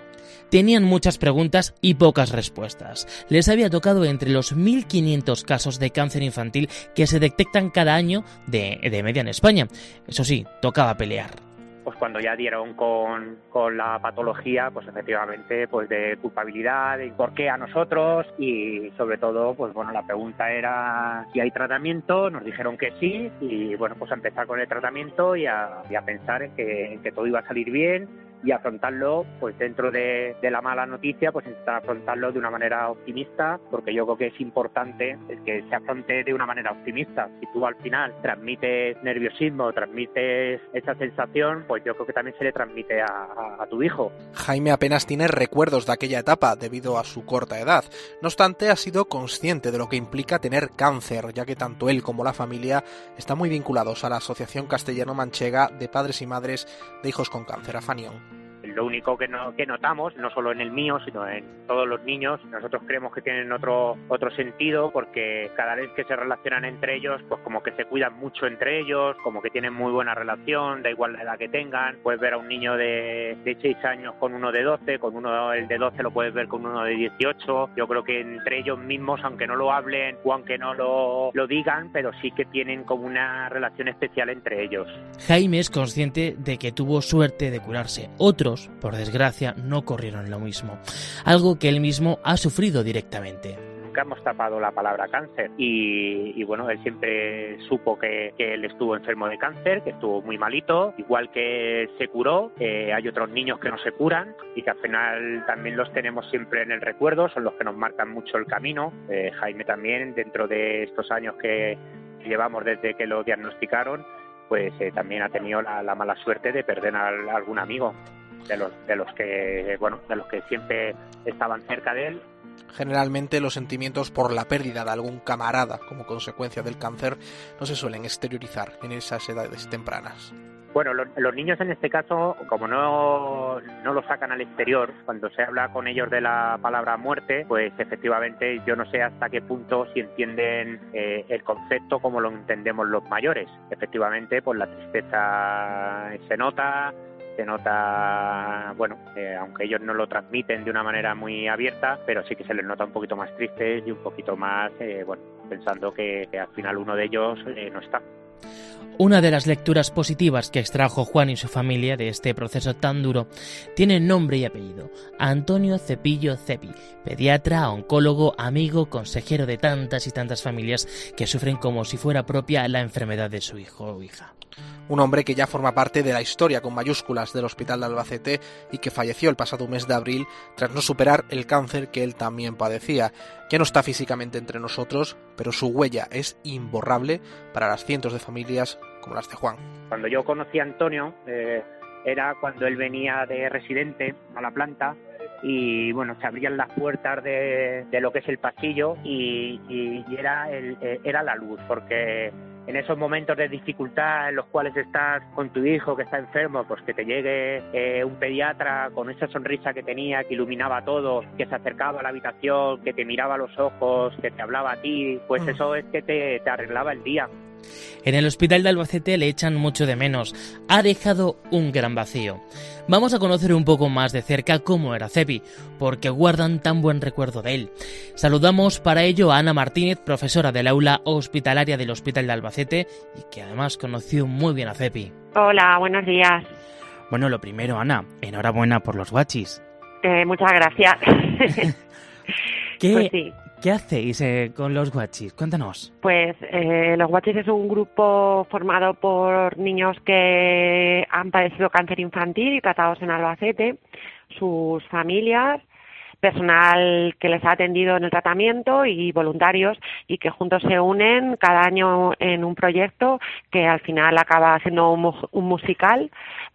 Tenían 0.51 0.85
muchas 0.85 1.19
preguntas 1.19 1.75
y 1.83 1.95
pocas 1.95 2.31
respuestas. 2.31 3.07
Les 3.29 3.49
había 3.49 3.69
tocado 3.69 4.07
entre 4.07 4.31
los 4.31 4.57
1.500 4.57 5.45
casos 5.45 5.79
de 5.79 5.91
cáncer 5.91 6.23
infantil 6.23 6.71
que 6.95 7.07
se 7.07 7.21
detectan 7.21 7.69
cada 7.69 7.95
año 7.95 8.25
de, 8.47 8.79
de 8.91 9.03
media 9.03 9.21
en 9.21 9.29
España. 9.29 9.69
Eso 10.07 10.25
sí, 10.25 10.47
tocaba 10.63 10.97
pelear 10.97 11.44
pues 11.85 11.97
cuando 11.99 12.18
ya 12.18 12.35
dieron 12.35 12.75
con, 12.75 13.38
con, 13.51 13.77
la 13.77 13.99
patología, 14.01 14.70
pues 14.73 14.88
efectivamente, 14.88 15.68
pues 15.68 15.88
de 15.88 16.16
culpabilidad, 16.20 16.99
de 16.99 17.09
por 17.12 17.35
qué 17.35 17.51
a 17.51 17.59
nosotros 17.59 18.27
y 18.38 18.90
sobre 18.97 19.18
todo, 19.18 19.55
pues 19.55 19.73
bueno, 19.75 19.92
la 19.92 20.05
pregunta 20.05 20.51
era 20.51 21.27
si 21.33 21.40
hay 21.40 21.51
tratamiento, 21.51 22.31
nos 22.31 22.44
dijeron 22.44 22.79
que 22.79 22.92
sí 22.99 23.31
y 23.40 23.75
bueno, 23.77 23.97
pues 23.99 24.11
a 24.11 24.14
empezar 24.14 24.47
con 24.47 24.61
el 24.61 24.68
tratamiento 24.68 25.37
y 25.37 25.47
a, 25.47 25.83
y 25.90 25.94
a 25.94 26.03
pensar 26.03 26.51
que, 26.57 26.99
que 27.03 27.12
todo 27.12 27.27
iba 27.27 27.40
a 27.40 27.47
salir 27.47 27.70
bien 27.70 28.09
y 28.45 28.53
afrontarlo, 28.53 29.25
pues 29.41 29.57
dentro 29.59 29.91
de, 29.91 30.37
la 30.43 30.61
mala 30.61 30.87
noticia, 30.87 31.33
pues 31.33 31.47
intentar 31.47 31.77
afrontarlo 31.77 32.31
de 32.31 32.39
una 32.39 32.51
manera 32.51 32.91
optimista, 32.91 33.59
porque 33.71 33.95
yo 33.95 34.05
creo 34.05 34.17
que 34.17 34.27
es 34.27 34.41
importante 34.41 35.19
que 35.45 35.65
se 35.69 35.75
afronte 35.75 36.23
de 36.23 36.35
una 36.35 36.47
manera 36.47 36.73
optimista. 36.73 37.29
Si 37.41 37.47
tú 37.53 37.67
al 37.67 37.75
final 37.77 38.15
transmites 38.23 39.03
nerviosismo, 39.03 39.73
transmites 39.73 40.61
esa 40.73 40.95
sensación, 40.97 41.65
pues 41.67 41.83
yo 41.85 41.95
creo 41.95 42.07
que 42.07 42.13
también 42.13 42.37
se 42.39 42.45
le 42.45 42.53
transmite 42.53 43.01
a, 43.01 43.57
a 43.59 43.67
tu 43.69 43.83
hijo. 43.83 44.13
Jaime 44.35 44.71
apenas 44.71 45.07
tiene 45.07 45.27
recuerdos 45.27 45.87
de 45.87 45.93
aquella 45.93 46.19
etapa 46.19 46.55
debido 46.55 46.99
a 46.99 47.05
su 47.05 47.25
corta 47.25 47.59
edad. 47.59 47.85
No 48.21 48.29
obstante, 48.29 48.69
ha 48.69 48.77
sido 48.77 49.07
consciente 49.07 49.73
de 49.73 49.79
lo 49.79 49.89
que 49.89 49.97
implica 49.97 50.39
tener 50.39 50.71
cáncer, 50.77 51.33
ya 51.33 51.47
que 51.47 51.57
tanto 51.57 51.89
él 51.89 52.03
como 52.03 52.23
la 52.23 52.35
familia 52.35 52.85
están 53.17 53.39
muy 53.39 53.49
vinculados 53.49 54.05
a 54.05 54.11
la 54.11 54.17
Asociación 54.17 54.67
Castellano-Manchega 54.67 55.69
de 55.69 55.89
Padres 55.89 56.21
y 56.23 56.27
Madres 56.27 56.67
de 57.03 57.09
Hijos 57.09 57.31
con 57.31 57.45
Cáncer, 57.45 57.77
AFANION 57.77 58.34
lo 58.75 58.85
único 58.85 59.17
que, 59.17 59.29
no, 59.29 59.55
que 59.55 59.67
notamos, 59.67 60.17
no 60.17 60.31
solo 60.31 60.53
en 60.53 60.61
el 60.61 60.71
mío, 60.71 60.99
sino 61.05 61.27
en 61.29 61.45
todos 61.67 61.87
los 61.87 62.03
niños, 62.03 62.45
nosotros 62.47 62.83
creemos 62.87 63.13
que 63.13 63.23
tienen 63.23 63.51
otro, 63.53 63.97
otro 64.09 64.31
sentido 64.33 64.91
porque 64.93 65.51
cada 65.57 65.75
vez 65.75 65.91
que 65.93 66.05
se 66.05 66.17
relacionan 66.17 66.65
entre 66.65 66.97
ellos, 66.97 67.21
pues 67.29 67.41
como 67.43 67.63
que 67.63 67.73
se 67.73 67.85
cuidan 67.85 68.19
mucho 68.19 68.47
entre 68.47 68.81
ellos, 68.81 69.17
como 69.23 69.41
que 69.41 69.51
tienen 69.51 69.73
muy 69.73 69.93
buena 69.93 70.15
relación, 70.15 70.83
da 70.83 70.91
igual 70.91 71.15
la 71.15 71.23
edad 71.23 71.39
que 71.39 71.49
tengan, 71.49 71.97
puedes 72.03 72.21
ver 72.21 72.35
a 72.35 72.39
un 72.39 72.49
niño 72.49 72.77
de, 72.77 73.37
de 73.45 73.57
6 73.61 73.77
años 73.85 74.15
con 74.19 74.35
uno 74.35 74.53
de 74.53 74.63
12, 74.63 74.99
con 74.99 75.17
uno 75.17 75.53
el 75.53 75.69
de 75.69 75.79
12 75.79 76.03
lo 76.03 76.11
puedes 76.11 76.35
ver 76.35 76.49
con 76.49 76.67
uno 76.67 76.85
de 76.85 76.95
18, 76.95 77.71
yo 77.77 77.89
creo 77.89 78.05
que 78.05 78.21
entre 78.21 78.61
ellos 78.61 78.79
mismos, 78.79 79.21
aunque 79.25 79.47
no 79.47 79.57
lo 79.57 79.73
hablen 79.73 80.17
o 80.25 80.33
aunque 80.33 80.59
no 80.59 80.75
lo, 80.75 81.31
lo 81.33 81.47
digan, 81.47 81.91
pero 81.93 82.11
sí 82.21 82.31
que 82.31 82.45
tienen 82.45 82.85
como 82.85 83.05
una 83.05 83.49
relación 83.49 83.89
especial 83.89 84.29
entre 84.31 84.65
ellos. 84.65 84.89
Jaime 85.27 85.59
es 85.59 85.71
consciente 85.71 86.35
de 86.39 86.59
que 86.59 86.73
tuvo 86.73 87.03
suerte 87.03 87.51
de 87.51 87.61
curarse. 87.61 88.11
Otros, 88.19 88.63
por 88.81 88.96
desgracia, 88.96 89.55
no 89.57 89.85
corrieron 89.85 90.31
lo 90.31 90.38
mismo. 90.38 90.79
Algo 91.24 91.59
que 91.59 91.68
él 91.68 91.81
mismo 91.81 92.18
ha 92.22 92.37
sufrido 92.37 92.83
directamente 92.83 93.59
nunca 93.94 94.03
hemos 94.03 94.24
tapado 94.24 94.59
la 94.59 94.72
palabra 94.72 95.07
cáncer 95.07 95.53
y, 95.57 96.33
y 96.35 96.42
bueno, 96.42 96.68
él 96.68 96.83
siempre 96.83 97.61
supo 97.68 97.96
que, 97.96 98.35
que, 98.37 98.55
él 98.55 98.64
estuvo 98.64 98.96
enfermo 98.96 99.29
de 99.29 99.38
cáncer, 99.38 99.83
que 99.83 99.90
estuvo 99.90 100.20
muy 100.20 100.37
malito, 100.37 100.92
igual 100.98 101.31
que 101.31 101.88
se 101.96 102.09
curó, 102.09 102.50
eh, 102.59 102.92
hay 102.92 103.07
otros 103.07 103.31
niños 103.31 103.61
que 103.61 103.70
no 103.70 103.79
se 103.79 103.92
curan 103.92 104.35
y 104.57 104.62
que 104.62 104.70
al 104.70 104.79
final 104.79 105.44
también 105.46 105.77
los 105.77 105.92
tenemos 105.92 106.29
siempre 106.29 106.62
en 106.62 106.72
el 106.72 106.81
recuerdo, 106.81 107.29
son 107.29 107.44
los 107.44 107.55
que 107.55 107.62
nos 107.62 107.77
marcan 107.77 108.11
mucho 108.11 108.37
el 108.37 108.46
camino. 108.46 108.92
Eh, 109.09 109.31
Jaime 109.38 109.64
también, 109.64 110.12
dentro 110.14 110.48
de 110.48 110.83
estos 110.83 111.12
años 111.12 111.37
que 111.40 111.79
llevamos 112.27 112.64
desde 112.64 112.94
que 112.94 113.07
lo 113.07 113.22
diagnosticaron, 113.22 114.05
pues 114.48 114.72
eh, 114.81 114.90
también 114.92 115.22
ha 115.22 115.29
tenido 115.29 115.62
la, 115.62 115.85
la, 115.85 115.94
mala 115.94 116.16
suerte 116.16 116.50
de 116.50 116.64
perder 116.64 116.96
a, 116.96 117.09
a 117.09 117.37
algún 117.37 117.61
amigo 117.61 117.94
de 118.49 118.57
los, 118.57 118.73
de 118.87 118.97
los 118.97 119.13
que 119.15 119.77
bueno 119.79 120.01
de 120.09 120.17
los 120.17 120.27
que 120.29 120.43
siempre 120.43 120.95
estaban 121.25 121.63
cerca 121.63 121.95
de 121.95 122.09
él 122.09 122.23
Generalmente 122.73 123.41
los 123.41 123.55
sentimientos 123.55 124.11
por 124.11 124.33
la 124.33 124.47
pérdida 124.47 124.85
de 124.85 124.91
algún 124.91 125.21
camarada 125.21 125.79
como 125.89 126.07
consecuencia 126.07 126.63
del 126.63 126.79
cáncer 126.79 127.17
no 127.61 127.67
se 127.67 127.77
suelen 127.77 128.05
exteriorizar 128.05 128.73
en 128.83 128.93
esas 128.93 129.29
edades 129.29 129.69
tempranas. 129.69 130.35
Bueno, 130.73 130.93
los, 130.93 131.07
los, 131.17 131.33
niños 131.33 131.61
en 131.61 131.71
este 131.71 131.89
caso, 131.89 132.37
como 132.49 132.67
no, 132.67 133.61
no 133.61 133.95
lo 133.95 134.03
sacan 134.09 134.33
al 134.33 134.41
exterior, 134.41 134.93
cuando 135.05 135.31
se 135.31 135.45
habla 135.45 135.73
con 135.73 135.87
ellos 135.87 136.11
de 136.11 136.21
la 136.21 136.59
palabra 136.61 136.97
muerte, 136.97 137.45
pues 137.47 137.73
efectivamente 137.79 138.61
yo 138.67 138.75
no 138.75 138.85
sé 138.91 139.01
hasta 139.01 139.31
qué 139.31 139.41
punto 139.41 139.87
si 139.95 140.01
entienden 140.01 140.81
eh, 140.93 141.27
el 141.29 141.45
concepto 141.45 142.01
como 142.01 142.21
lo 142.21 142.29
entendemos 142.29 142.89
los 142.89 143.05
mayores. 143.05 143.49
Efectivamente, 143.71 144.43
pues 144.43 144.59
la 144.59 144.67
tristeza 144.67 146.11
se 146.27 146.37
nota, 146.37 146.93
se 147.37 147.44
nota, 147.44 148.73
bueno, 148.77 148.99
eh, 149.16 149.35
aunque 149.38 149.64
ellos 149.64 149.81
no 149.81 149.94
lo 149.94 150.07
transmiten 150.07 150.64
de 150.64 150.70
una 150.70 150.83
manera 150.83 151.14
muy 151.14 151.49
abierta, 151.49 151.99
pero 152.07 152.23
sí 152.25 152.37
que 152.37 152.44
se 152.44 152.55
les 152.55 152.64
nota 152.64 152.85
un 152.85 152.92
poquito 152.92 153.16
más 153.16 153.35
tristes 153.37 153.87
y 153.87 153.90
un 153.90 154.03
poquito 154.03 154.37
más, 154.37 154.73
eh, 154.81 155.03
bueno, 155.05 155.23
pensando 155.49 155.92
que, 155.92 156.29
al 156.33 156.49
final 156.55 156.79
uno 156.79 156.97
de 156.97 157.05
ellos 157.05 157.38
eh, 157.57 157.70
no 157.73 157.81
está. 157.81 158.01
Una 158.97 159.20
de 159.20 159.33
las 159.33 159.49
lecturas 159.49 159.90
positivas 159.90 160.51
que 160.51 160.61
extrajo 160.61 161.05
Juan 161.05 161.29
y 161.29 161.37
su 161.37 161.49
familia 161.49 161.97
de 161.97 162.07
este 162.07 162.33
proceso 162.33 162.75
tan 162.75 163.03
duro 163.03 163.27
tiene 163.75 163.99
nombre 163.99 164.37
y 164.37 164.44
apellido. 164.44 164.88
Antonio 165.18 165.79
Cepillo 165.79 166.37
Cepi, 166.37 166.70
pediatra, 167.05 167.70
oncólogo, 167.70 168.37
amigo, 168.38 168.88
consejero 168.88 169.47
de 169.47 169.59
tantas 169.59 170.07
y 170.07 170.12
tantas 170.12 170.42
familias 170.42 170.87
que 171.16 171.27
sufren 171.27 171.57
como 171.57 171.85
si 171.85 171.97
fuera 171.97 172.25
propia 172.25 172.68
la 172.68 172.83
enfermedad 172.83 173.31
de 173.31 173.40
su 173.40 173.59
hijo 173.59 173.97
o 173.97 174.03
hija. 174.03 174.35
Un 174.88 175.01
hombre 175.01 175.25
que 175.25 175.35
ya 175.35 175.47
forma 175.47 175.75
parte 175.75 176.03
de 176.03 176.12
la 176.12 176.23
historia 176.23 176.61
con 176.61 176.75
mayúsculas 176.75 177.33
del 177.33 177.47
Hospital 177.47 177.81
de 177.81 177.87
Albacete 177.87 178.40
y 178.70 178.79
que 178.79 178.90
falleció 178.90 179.31
el 179.31 179.37
pasado 179.37 179.66
mes 179.66 179.88
de 179.88 179.94
abril 179.94 180.27
tras 180.57 180.70
no 180.73 180.83
superar 180.83 181.25
el 181.31 181.47
cáncer 181.47 181.90
que 181.90 182.05
él 182.05 182.14
también 182.14 182.55
padecía. 182.55 183.12
Ya 183.51 183.59
no 183.59 183.65
está 183.65 183.83
físicamente 183.83 184.39
entre 184.39 184.59
nosotros, 184.59 185.17
pero 185.37 185.53
su 185.53 185.69
huella 185.69 186.09
es 186.11 186.41
imborrable 186.45 187.21
para 187.53 187.69
las 187.69 187.85
cientos 187.85 188.13
de 188.13 188.19
familias 188.19 188.79
como 189.01 189.15
las 189.15 189.29
de 189.29 189.37
Juan. 189.37 189.57
Cuando 189.89 190.09
yo 190.09 190.25
conocí 190.25 190.59
a 190.59 190.63
Antonio, 190.63 191.15
eh, 191.27 191.63
era 192.05 192.35
cuando 192.41 192.67
él 192.67 192.77
venía 192.77 193.27
de 193.27 193.49
residente 193.49 194.15
a 194.35 194.41
la 194.41 194.51
planta 194.51 194.97
y 195.43 195.93
bueno, 195.93 196.17
se 196.21 196.27
abrían 196.27 196.57
las 196.57 196.73
puertas 196.73 197.23
de, 197.23 197.85
de 197.91 198.01
lo 198.01 198.13
que 198.13 198.21
es 198.21 198.29
el 198.29 198.39
pasillo 198.39 198.97
y, 199.05 199.61
y, 199.69 200.05
y 200.09 200.17
era, 200.17 200.51
el, 200.51 200.79
eh, 200.81 201.01
era 201.05 201.23
la 201.23 201.35
luz, 201.37 201.61
porque 201.69 202.33
en 202.66 202.77
esos 202.77 202.96
momentos 202.96 203.37
de 203.37 203.48
dificultad 203.48 204.31
en 204.31 204.37
los 204.37 204.46
cuales 204.46 204.77
estás 204.77 205.22
con 205.35 205.50
tu 205.50 205.64
hijo 205.64 205.96
que 205.96 206.05
está 206.05 206.18
enfermo, 206.18 206.64
pues 206.64 206.83
que 206.83 206.94
te 206.94 207.05
llegue 207.05 207.62
eh, 207.72 208.05
un 208.05 208.14
pediatra 208.16 208.90
con 208.94 209.11
esa 209.11 209.27
sonrisa 209.29 209.74
que 209.74 209.83
tenía, 209.83 210.24
que 210.24 210.35
iluminaba 210.35 210.85
todo, 210.85 211.22
que 211.37 211.46
se 211.46 211.55
acercaba 211.55 212.00
a 212.00 212.03
la 212.03 212.09
habitación, 212.09 212.83
que 212.83 212.92
te 212.92 213.05
miraba 213.05 213.35
a 213.35 213.38
los 213.38 213.59
ojos, 213.59 214.14
que 214.20 214.31
te 214.31 214.42
hablaba 214.42 214.72
a 214.72 214.77
ti, 214.81 215.20
pues 215.29 215.42
mm. 215.42 215.48
eso 215.50 215.74
es 215.74 215.85
que 215.87 216.03
te, 216.03 216.40
te 216.40 216.50
arreglaba 216.50 216.92
el 216.92 217.03
día. 217.03 217.29
En 218.05 218.14
el 218.14 218.27
hospital 218.27 218.62
de 218.62 218.69
Albacete 218.69 219.17
le 219.17 219.29
echan 219.29 219.55
mucho 219.55 219.87
de 219.87 219.97
menos. 219.97 220.35
Ha 220.69 220.83
dejado 220.83 221.38
un 221.51 221.73
gran 221.73 221.95
vacío. 221.95 222.40
Vamos 222.87 223.14
a 223.14 223.19
conocer 223.19 223.55
un 223.55 223.64
poco 223.64 223.88
más 223.88 224.12
de 224.12 224.21
cerca 224.21 224.59
cómo 224.59 224.95
era 224.95 225.09
Cepi, 225.09 225.43
porque 225.79 226.11
guardan 226.11 226.61
tan 226.61 226.83
buen 226.83 227.01
recuerdo 227.01 227.40
de 227.40 227.55
él. 227.55 227.71
Saludamos 228.14 228.79
para 228.79 229.05
ello 229.05 229.33
a 229.33 229.38
Ana 229.38 229.55
Martínez, 229.55 229.99
profesora 230.05 230.53
del 230.53 230.67
aula 230.67 231.01
hospitalaria 231.05 231.79
del 231.79 231.90
Hospital 231.90 232.27
de 232.27 232.33
Albacete 232.33 232.87
y 233.17 233.23
que 233.35 233.43
además 233.43 233.79
conoció 233.79 234.27
muy 234.27 234.53
bien 234.53 234.69
a 234.69 234.75
Cepi. 234.75 235.11
Hola, 235.35 235.79
buenos 235.79 236.05
días. 236.05 236.45
Bueno, 237.11 237.31
lo 237.31 237.40
primero, 237.40 237.79
Ana, 237.79 238.05
enhorabuena 238.21 238.81
por 238.81 238.97
los 238.97 239.11
guachis. 239.11 239.62
Eh, 240.03 240.27
muchas 240.27 240.53
gracias. 240.53 240.95
¿Qué, 242.79 242.93
pues 242.93 243.09
sí. 243.11 243.33
¿Qué 243.64 243.72
hacéis 243.72 244.20
eh, 244.20 244.53
con 244.55 244.74
los 244.74 244.92
guachis? 244.92 245.33
Cuéntanos. 245.33 245.90
Pues 246.03 246.37
eh, 246.42 246.96
los 246.98 247.09
guachis 247.09 247.37
es 247.37 247.48
un 247.48 247.66
grupo 247.66 248.46
formado 248.50 248.92
por 248.92 249.57
niños 249.57 249.96
que 250.05 251.07
han 251.11 251.31
padecido 251.31 251.70
cáncer 251.70 251.98
infantil 251.98 252.57
y 252.57 252.61
tratados 252.61 253.00
en 253.00 253.11
Albacete, 253.11 253.79
sus 254.38 254.85
familias, 254.88 255.62
personal 256.20 257.16
que 257.18 257.31
les 257.31 257.42
ha 257.42 257.53
atendido 257.53 257.96
en 257.96 258.05
el 258.05 258.11
tratamiento 258.11 258.85
y 258.85 259.12
voluntarios 259.12 259.79
y 260.09 260.18
que 260.18 260.29
juntos 260.29 260.62
se 260.68 260.79
unen 260.79 261.38
cada 261.38 261.62
año 261.62 262.12
en 262.18 262.44
un 262.44 262.55
proyecto 262.55 263.18
que 263.50 263.66
al 263.66 263.81
final 263.81 264.18
acaba 264.18 264.59
siendo 264.59 264.92
un, 264.92 265.11
un 265.31 265.44
musical 265.46 266.11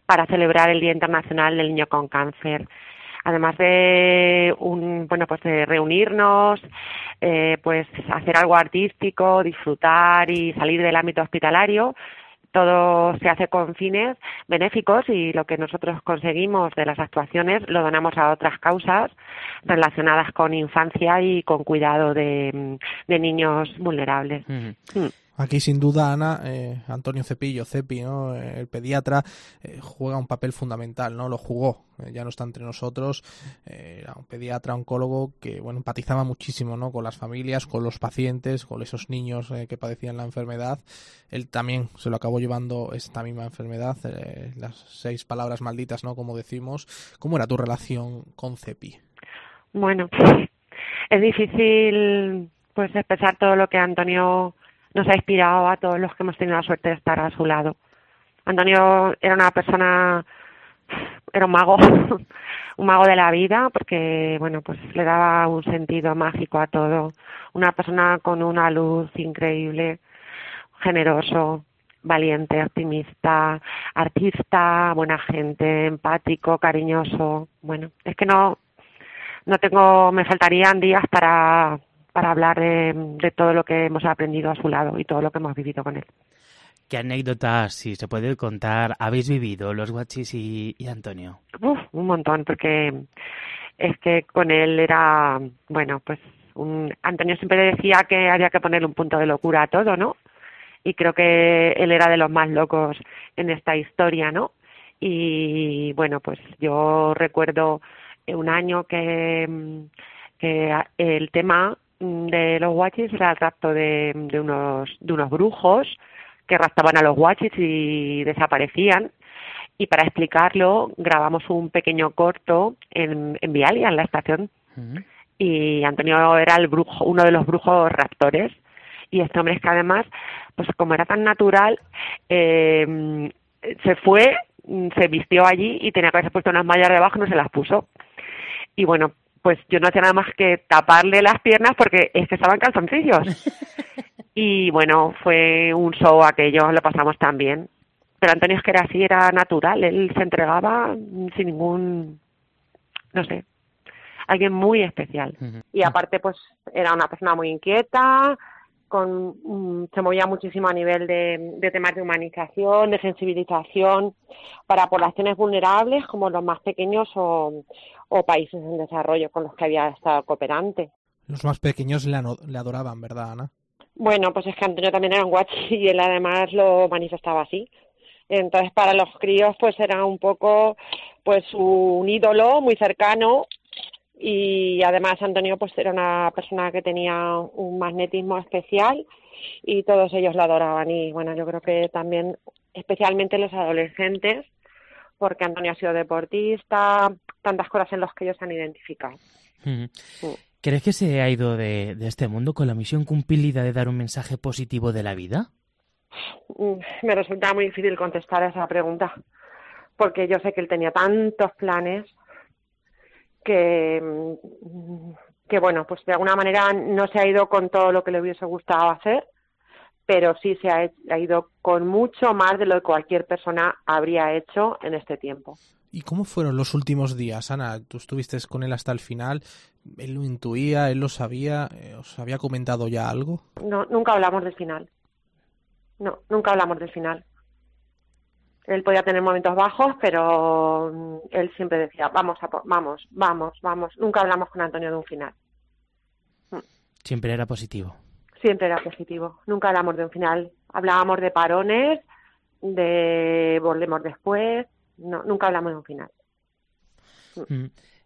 para 0.06 0.28
celebrar 0.28 0.70
el 0.70 0.80
Día 0.80 0.92
Internacional 0.92 1.58
del 1.58 1.70
Niño 1.70 1.88
con 1.88 2.08
Cáncer 2.08 2.68
además 3.24 3.58
de 3.58 4.56
un 4.60 5.08
bueno 5.08 5.28
pues 5.28 5.42
de 5.42 5.66
reunirnos 5.66 6.62
eh, 7.22 7.58
pues 7.62 7.88
hacer 8.12 8.38
algo 8.38 8.56
artístico 8.56 9.44
disfrutar 9.44 10.30
y 10.30 10.54
salir 10.54 10.82
del 10.82 10.96
ámbito 10.96 11.22
hospitalario 11.22 11.96
todo 12.52 13.16
se 13.20 13.30
hace 13.30 13.48
con 13.48 13.76
fines 13.76 14.18
benéficos 14.48 15.08
y 15.08 15.34
lo 15.34 15.46
que 15.46 15.58
nosotros 15.58 16.02
conseguimos 16.04 16.74
de 16.76 16.86
las 16.86 17.00
actuaciones 17.00 17.64
lo 17.68 17.82
donamos 17.82 18.18
a 18.18 18.32
otras 18.32 18.60
causas 18.60 19.12
relacionadas 19.64 20.32
con 20.32 20.54
infancia 20.54 21.22
y 21.22 21.44
con 21.44 21.64
cuidado 21.64 22.14
de, 22.14 22.80
de 23.08 23.20
niños 23.20 23.70
vulnerables. 23.78 24.44
Mm. 24.48 25.08
Aquí 25.40 25.62
sin 25.62 25.80
duda, 25.80 26.12
Ana, 26.12 26.42
eh, 26.44 26.82
Antonio 26.90 27.24
Cepillo, 27.24 27.64
Cepi, 27.64 28.02
¿no? 28.02 28.36
el 28.36 28.68
pediatra, 28.68 29.24
eh, 29.64 29.80
juega 29.82 30.18
un 30.18 30.28
papel 30.28 30.52
fundamental, 30.52 31.16
¿no? 31.16 31.30
Lo 31.30 31.38
jugó, 31.38 31.86
eh, 32.04 32.12
ya 32.12 32.24
no 32.26 32.30
está 32.30 32.44
entre 32.44 32.66
nosotros, 32.66 33.24
eh, 33.66 34.02
era 34.04 34.16
un 34.18 34.26
pediatra, 34.26 34.76
oncólogo 34.76 35.32
que, 35.40 35.62
bueno, 35.62 35.78
empatizaba 35.78 36.26
muchísimo, 36.26 36.76
¿no? 36.76 36.92
Con 36.92 37.06
las 37.06 37.16
familias, 37.16 37.68
con 37.68 37.86
los 37.86 38.00
pacientes, 38.00 38.66
con 38.66 38.82
esos 38.82 39.10
niños 39.10 39.50
que 39.70 39.78
padecían 39.78 40.18
la 40.18 40.26
enfermedad. 40.26 40.80
Él 41.30 41.48
también 41.48 41.88
se 41.96 42.10
lo 42.10 42.18
acabó 42.18 42.42
llevando 42.42 42.92
esta 42.92 43.24
misma 43.24 43.46
enfermedad, 43.46 43.96
las 44.58 44.76
seis 44.90 45.24
palabras 45.24 45.62
malditas, 45.62 46.04
¿no? 46.04 46.16
Como 46.16 46.36
decimos. 46.36 46.86
¿Cómo 47.18 47.38
era 47.38 47.48
tu 47.48 47.56
relación 47.56 48.24
con 48.36 48.58
Cepi? 48.58 48.98
Bueno, 49.72 50.10
es 51.10 51.22
difícil, 51.22 52.50
pues, 52.74 52.94
expresar 52.94 53.38
todo 53.38 53.56
lo 53.56 53.68
que 53.68 53.78
Antonio 53.78 54.54
nos 54.94 55.08
ha 55.08 55.16
inspirado 55.16 55.68
a 55.68 55.78
todos 55.78 56.00
los 56.00 56.14
que 56.16 56.24
hemos 56.24 56.38
tenido 56.38 56.58
la 56.58 56.64
suerte 56.64 56.90
de 56.90 56.96
estar 56.96 57.20
a 57.20 57.30
su 57.32 57.46
lado. 57.46 57.76
Antonio 58.46 59.16
era 59.22 59.36
una 59.36 59.52
persona, 59.52 60.26
era 61.32 61.46
un 61.46 61.52
mago, 61.52 61.78
un 62.78 62.86
mago 62.86 63.06
de 63.06 63.16
la 63.16 63.32
vida, 63.32 63.70
porque 63.70 64.38
bueno, 64.40 64.62
pues 64.62 64.80
le 64.96 65.04
daba 65.04 65.48
un 65.48 65.64
sentido 65.64 66.16
mágico 66.16 66.60
a 66.60 66.68
todo. 66.68 67.14
Una 67.54 67.72
persona 67.72 68.20
con 68.22 68.42
una 68.42 68.70
luz 68.72 69.10
increíble, 69.16 70.00
generoso, 70.80 71.66
valiente, 72.04 72.64
optimista, 72.64 73.62
artista, 73.94 74.94
buena 74.96 75.20
gente, 75.20 75.88
empático, 75.88 76.58
cariñoso. 76.58 77.48
Bueno, 77.62 77.92
es 78.04 78.16
que 78.16 78.26
no, 78.26 78.58
no 79.46 79.58
tengo, 79.58 80.12
me 80.12 80.26
faltarían 80.26 80.80
días 80.80 81.04
para 81.10 81.80
para 82.20 82.32
hablar 82.32 82.60
de, 82.60 82.92
de, 82.96 83.32
todo 83.32 83.54
lo 83.54 83.64
que 83.64 83.86
hemos 83.86 84.04
aprendido 84.04 84.52
a 84.52 84.56
su 84.56 84.68
lado 84.68 85.00
y 85.00 85.06
todo 85.06 85.22
lo 85.22 85.32
que 85.32 85.38
hemos 85.38 85.56
vivido 85.56 85.86
con 85.86 85.96
él. 85.96 86.04
¿Qué 86.90 86.98
anécdotas, 86.98 87.74
si 87.74 87.96
se 87.96 88.10
puede 88.10 88.36
contar, 88.36 88.94
habéis 89.00 89.30
vivido 89.30 89.74
los 89.74 89.90
guachis 89.90 90.34
y, 90.34 90.76
y 90.78 90.88
Antonio? 90.88 91.40
Uf, 91.62 91.80
un 91.94 92.08
montón, 92.08 92.44
porque 92.44 92.94
es 93.78 93.98
que 94.00 94.24
con 94.24 94.52
él 94.52 94.82
era, 94.82 95.40
bueno, 95.70 96.02
pues 96.02 96.20
un, 96.56 96.94
Antonio 97.04 97.38
siempre 97.38 97.72
decía 97.72 98.06
que 98.10 98.30
había 98.30 98.50
que 98.50 98.60
ponerle 98.60 98.88
un 98.88 98.94
punto 98.94 99.18
de 99.18 99.26
locura 99.26 99.62
a 99.62 99.68
todo, 99.68 99.96
¿no? 99.96 100.18
Y 100.84 100.96
creo 100.96 101.14
que 101.14 101.72
él 101.72 101.94
era 101.94 102.10
de 102.10 102.18
los 102.18 102.30
más 102.30 102.50
locos 102.50 102.98
en 103.38 103.50
esta 103.50 103.78
historia, 103.78 104.30
¿no? 104.30 104.52
Y 105.00 105.94
bueno, 105.94 106.20
pues 106.20 106.40
yo 106.60 107.14
recuerdo 107.14 107.80
un 108.28 108.50
año 108.50 108.84
que, 108.84 109.48
que 110.38 110.84
el 110.98 111.32
tema 111.32 111.78
de 112.00 112.60
los 112.60 112.74
guachis 112.74 113.14
era 113.14 113.32
el 113.32 113.38
rapto 113.38 113.74
de, 113.74 114.14
de 114.16 114.40
unos 114.40 114.90
de 115.00 115.14
unos 115.14 115.30
brujos 115.30 115.88
que 116.48 116.58
raptaban 116.58 116.98
a 116.98 117.04
los 117.04 117.16
guachis 117.16 117.52
y 117.58 118.24
desaparecían 118.24 119.12
y 119.80 119.88
para 119.88 120.04
explicarlo 120.04 120.92
grabamos 120.98 121.50
un 121.50 121.70
pequeño 121.70 122.12
corto 122.12 122.76
en, 122.92 123.38
en 123.42 123.54
Vialia, 123.54 123.88
en 123.88 123.96
la 123.96 124.04
estación. 124.04 124.50
Y 125.38 125.84
Antonio 125.86 126.38
era 126.38 126.58
el 126.58 126.68
brujo, 126.68 127.06
uno 127.06 127.24
de 127.24 127.32
los 127.32 127.46
brujos 127.46 127.90
raptores. 127.90 128.52
Y 129.10 129.22
este 129.22 129.40
hombre 129.40 129.56
es 129.56 129.62
que 129.62 129.70
además, 129.70 130.06
pues 130.56 130.68
como 130.76 130.94
era 130.94 131.06
tan 131.06 131.24
natural, 131.24 131.80
eh, 132.28 133.32
se 133.84 133.96
fue, 133.96 134.36
se 134.96 135.08
vistió 135.08 135.46
allí 135.46 135.80
y 135.82 135.94
tenía 135.94 136.12
que 136.12 136.18
haberse 136.18 136.32
puesto 136.32 136.50
unas 136.50 136.66
mallas 136.66 136.90
debajo 136.90 137.18
y 137.18 137.22
no 137.22 137.28
se 137.28 137.36
las 137.36 137.50
puso. 137.50 137.88
Y 138.76 138.84
bueno, 138.84 139.14
pues 139.42 139.60
yo 139.70 139.80
no 139.80 139.88
hacía 139.88 140.02
nada 140.02 140.14
más 140.14 140.28
que 140.36 140.66
taparle 140.68 141.22
las 141.22 141.40
piernas 141.42 141.72
porque 141.78 142.12
es 142.14 142.28
que 142.28 142.36
estaban 142.36 142.60
calzoncillos. 142.60 143.46
y 144.36 144.70
bueno, 144.72 145.14
fue 145.24 145.74
un 145.74 145.92
show 145.92 146.24
aquello, 146.24 146.72
lo 146.72 146.82
pasamos 146.82 147.18
tan 147.18 147.38
bien 147.38 147.70
pero 148.20 148.34
Antonio 148.34 148.58
es 148.58 148.64
que 148.64 148.72
era 148.72 148.82
así, 148.82 149.02
era 149.02 149.32
natural, 149.32 149.84
él 149.84 150.12
se 150.16 150.22
entregaba 150.22 150.94
sin 151.36 151.46
ningún, 151.46 152.20
no 153.14 153.24
sé, 153.24 153.46
alguien 154.28 154.52
muy 154.52 154.84
especial. 154.84 155.36
Y 155.72 155.84
aparte, 155.84 156.20
pues 156.20 156.38
era 156.74 156.94
una 156.94 157.08
persona 157.08 157.34
muy 157.34 157.50
inquieta, 157.50 158.38
con, 158.90 159.38
mm, 159.44 159.88
se 159.94 160.02
movía 160.02 160.26
muchísimo 160.26 160.68
a 160.68 160.74
nivel 160.74 161.08
de, 161.08 161.54
de, 161.58 161.72
temas 161.72 161.96
de 161.96 162.02
humanización, 162.02 162.92
de 162.92 163.00
sensibilización 163.00 164.14
para 164.68 164.88
poblaciones 164.88 165.38
vulnerables 165.38 166.06
como 166.08 166.30
los 166.30 166.44
más 166.44 166.60
pequeños 166.60 167.08
o, 167.16 167.64
o 168.10 168.24
países 168.26 168.62
en 168.62 168.78
desarrollo 168.78 169.30
con 169.30 169.44
los 169.44 169.56
que 169.56 169.66
había 169.66 169.88
estado 169.90 170.24
cooperante. 170.24 170.90
Los 171.28 171.46
más 171.46 171.60
pequeños 171.60 172.06
le, 172.06 172.20
le 172.48 172.58
adoraban, 172.58 173.00
¿verdad, 173.00 173.32
Ana? 173.32 173.52
Bueno, 173.96 174.34
pues 174.34 174.48
es 174.48 174.56
que 174.56 174.66
Antonio 174.66 174.92
también 174.92 175.14
era 175.14 175.26
un 175.26 175.32
guachi 175.32 175.56
y 175.76 175.88
él 175.88 176.00
además 176.00 176.52
lo 176.52 176.90
manifestaba 176.90 177.44
así. 177.44 177.70
Entonces 178.28 178.72
para 178.74 178.94
los 178.94 179.10
críos 179.20 179.56
pues 179.60 179.80
era 179.80 180.06
un 180.06 180.20
poco 180.20 180.78
pues 181.24 181.44
un 181.54 182.08
ídolo 182.08 182.62
muy 182.62 182.76
cercano 182.76 183.46
y 184.22 184.84
además 184.84 185.22
Antonio 185.22 185.58
pues 185.58 185.72
era 185.78 185.92
una 185.92 186.32
persona 186.36 186.72
que 186.72 186.82
tenía 186.82 187.38
un 187.38 187.80
magnetismo 187.80 188.38
especial 188.38 189.06
y 189.64 189.84
todos 189.84 190.14
ellos 190.14 190.36
lo 190.36 190.44
adoraban 190.44 190.92
y 190.92 191.14
bueno 191.14 191.34
yo 191.36 191.46
creo 191.46 191.62
que 191.62 191.90
también 191.90 192.38
especialmente 192.74 193.38
los 193.38 193.54
adolescentes 193.54 194.46
porque 195.18 195.46
Antonio 195.46 195.72
ha 195.72 195.76
sido 195.76 195.94
deportista 195.94 197.10
tantas 197.42 197.70
cosas 197.70 197.94
en 197.94 198.02
las 198.02 198.14
que 198.14 198.26
ellos 198.26 198.38
se 198.38 198.46
han 198.46 198.52
identificado 198.52 199.16
mm. 199.64 199.86
¿Crees 200.62 200.84
que 200.84 200.92
se 200.92 201.22
ha 201.22 201.30
ido 201.30 201.56
de, 201.56 201.96
de 201.96 202.08
este 202.08 202.28
mundo 202.28 202.54
con 202.54 202.68
la 202.68 202.76
misión 202.76 203.06
cumplida 203.06 203.64
de 203.64 203.72
dar 203.72 203.88
un 203.88 203.98
mensaje 203.98 204.38
positivo 204.38 204.92
de 204.92 205.04
la 205.04 205.16
vida? 205.16 205.52
Mm, 206.58 206.80
me 207.04 207.16
resulta 207.16 207.54
muy 207.54 207.66
difícil 207.68 207.96
contestar 207.96 208.44
a 208.44 208.50
esa 208.50 208.68
pregunta, 208.68 209.14
porque 209.96 210.28
yo 210.28 210.38
sé 210.40 210.52
que 210.52 210.60
él 210.60 210.68
tenía 210.68 210.92
tantos 210.92 211.52
planes 211.58 212.06
que, 213.50 214.00
que 215.50 215.60
bueno, 215.60 215.88
pues 215.88 216.06
de 216.06 216.14
alguna 216.14 216.36
manera 216.36 216.72
no 216.72 217.08
se 217.08 217.18
ha 217.18 217.28
ido 217.28 217.50
con 217.50 217.70
todo 217.70 217.92
lo 217.92 218.04
que 218.04 218.12
le 218.12 218.22
hubiese 218.22 218.46
gustado 218.46 218.92
hacer, 218.92 219.28
pero 220.06 220.36
sí 220.40 220.56
se 220.62 220.70
ha, 220.70 220.92
ha 221.10 221.18
ido 221.18 221.50
con 221.64 221.88
mucho 221.88 222.36
más 222.36 222.60
de 222.60 222.68
lo 222.68 222.76
que 222.76 222.82
cualquier 222.82 223.26
persona 223.26 223.76
habría 223.88 224.36
hecho 224.36 224.78
en 224.84 224.94
este 224.94 225.18
tiempo. 225.18 225.58
¿Y 225.92 226.02
cómo 226.04 226.26
fueron 226.26 226.58
los 226.58 226.76
últimos 226.76 227.18
días, 227.18 227.50
Ana? 227.50 227.80
Tú 227.84 227.98
estuviste 227.98 228.38
con 228.48 228.62
él 228.62 228.72
hasta 228.72 228.92
el 228.92 229.00
final. 229.00 229.42
¿Él 229.98 230.14
lo 230.14 230.24
intuía? 230.24 230.92
¿Él 230.92 231.00
lo 231.00 231.10
sabía? 231.10 231.70
Eh, 231.74 231.96
¿Os 231.96 232.20
había 232.20 232.38
comentado 232.38 232.88
ya 232.88 233.10
algo? 233.10 233.42
No, 233.64 233.86
nunca 233.86 234.14
hablamos 234.14 234.44
del 234.44 234.54
final. 234.54 234.92
No, 235.98 236.20
nunca 236.30 236.52
hablamos 236.52 236.78
del 236.78 236.92
final. 236.92 237.26
Él 238.70 238.84
podía 238.84 239.02
tener 239.02 239.22
momentos 239.22 239.56
bajos, 239.56 239.96
pero 240.00 240.92
mm, 240.94 241.18
él 241.32 241.52
siempre 241.56 241.80
decía, 241.80 242.08
vamos, 242.10 242.38
a 242.42 242.50
vamos, 242.64 243.08
vamos, 243.10 243.58
vamos. 243.62 243.98
Nunca 243.98 244.22
hablamos 244.22 244.50
con 244.50 244.62
Antonio 244.62 244.92
de 244.92 244.96
un 244.96 245.04
final. 245.04 245.34
Mm. 246.52 246.60
Siempre 247.04 247.34
era 247.34 247.46
positivo. 247.46 247.96
Siempre 248.42 248.68
era 248.68 248.78
positivo. 248.78 249.40
Nunca 249.48 249.70
hablamos 249.70 249.98
de 249.98 250.04
un 250.06 250.12
final. 250.12 250.52
Hablábamos 250.72 251.20
de 251.20 251.32
parones, 251.32 252.00
de 252.62 253.60
volvemos 253.62 254.04
después. 254.04 254.68
No, 254.98 255.24
nunca 255.24 255.48
hablamos 255.48 255.72
de 255.72 255.78
un 255.78 255.84
final. 255.84 256.12
Mm. 257.48 257.66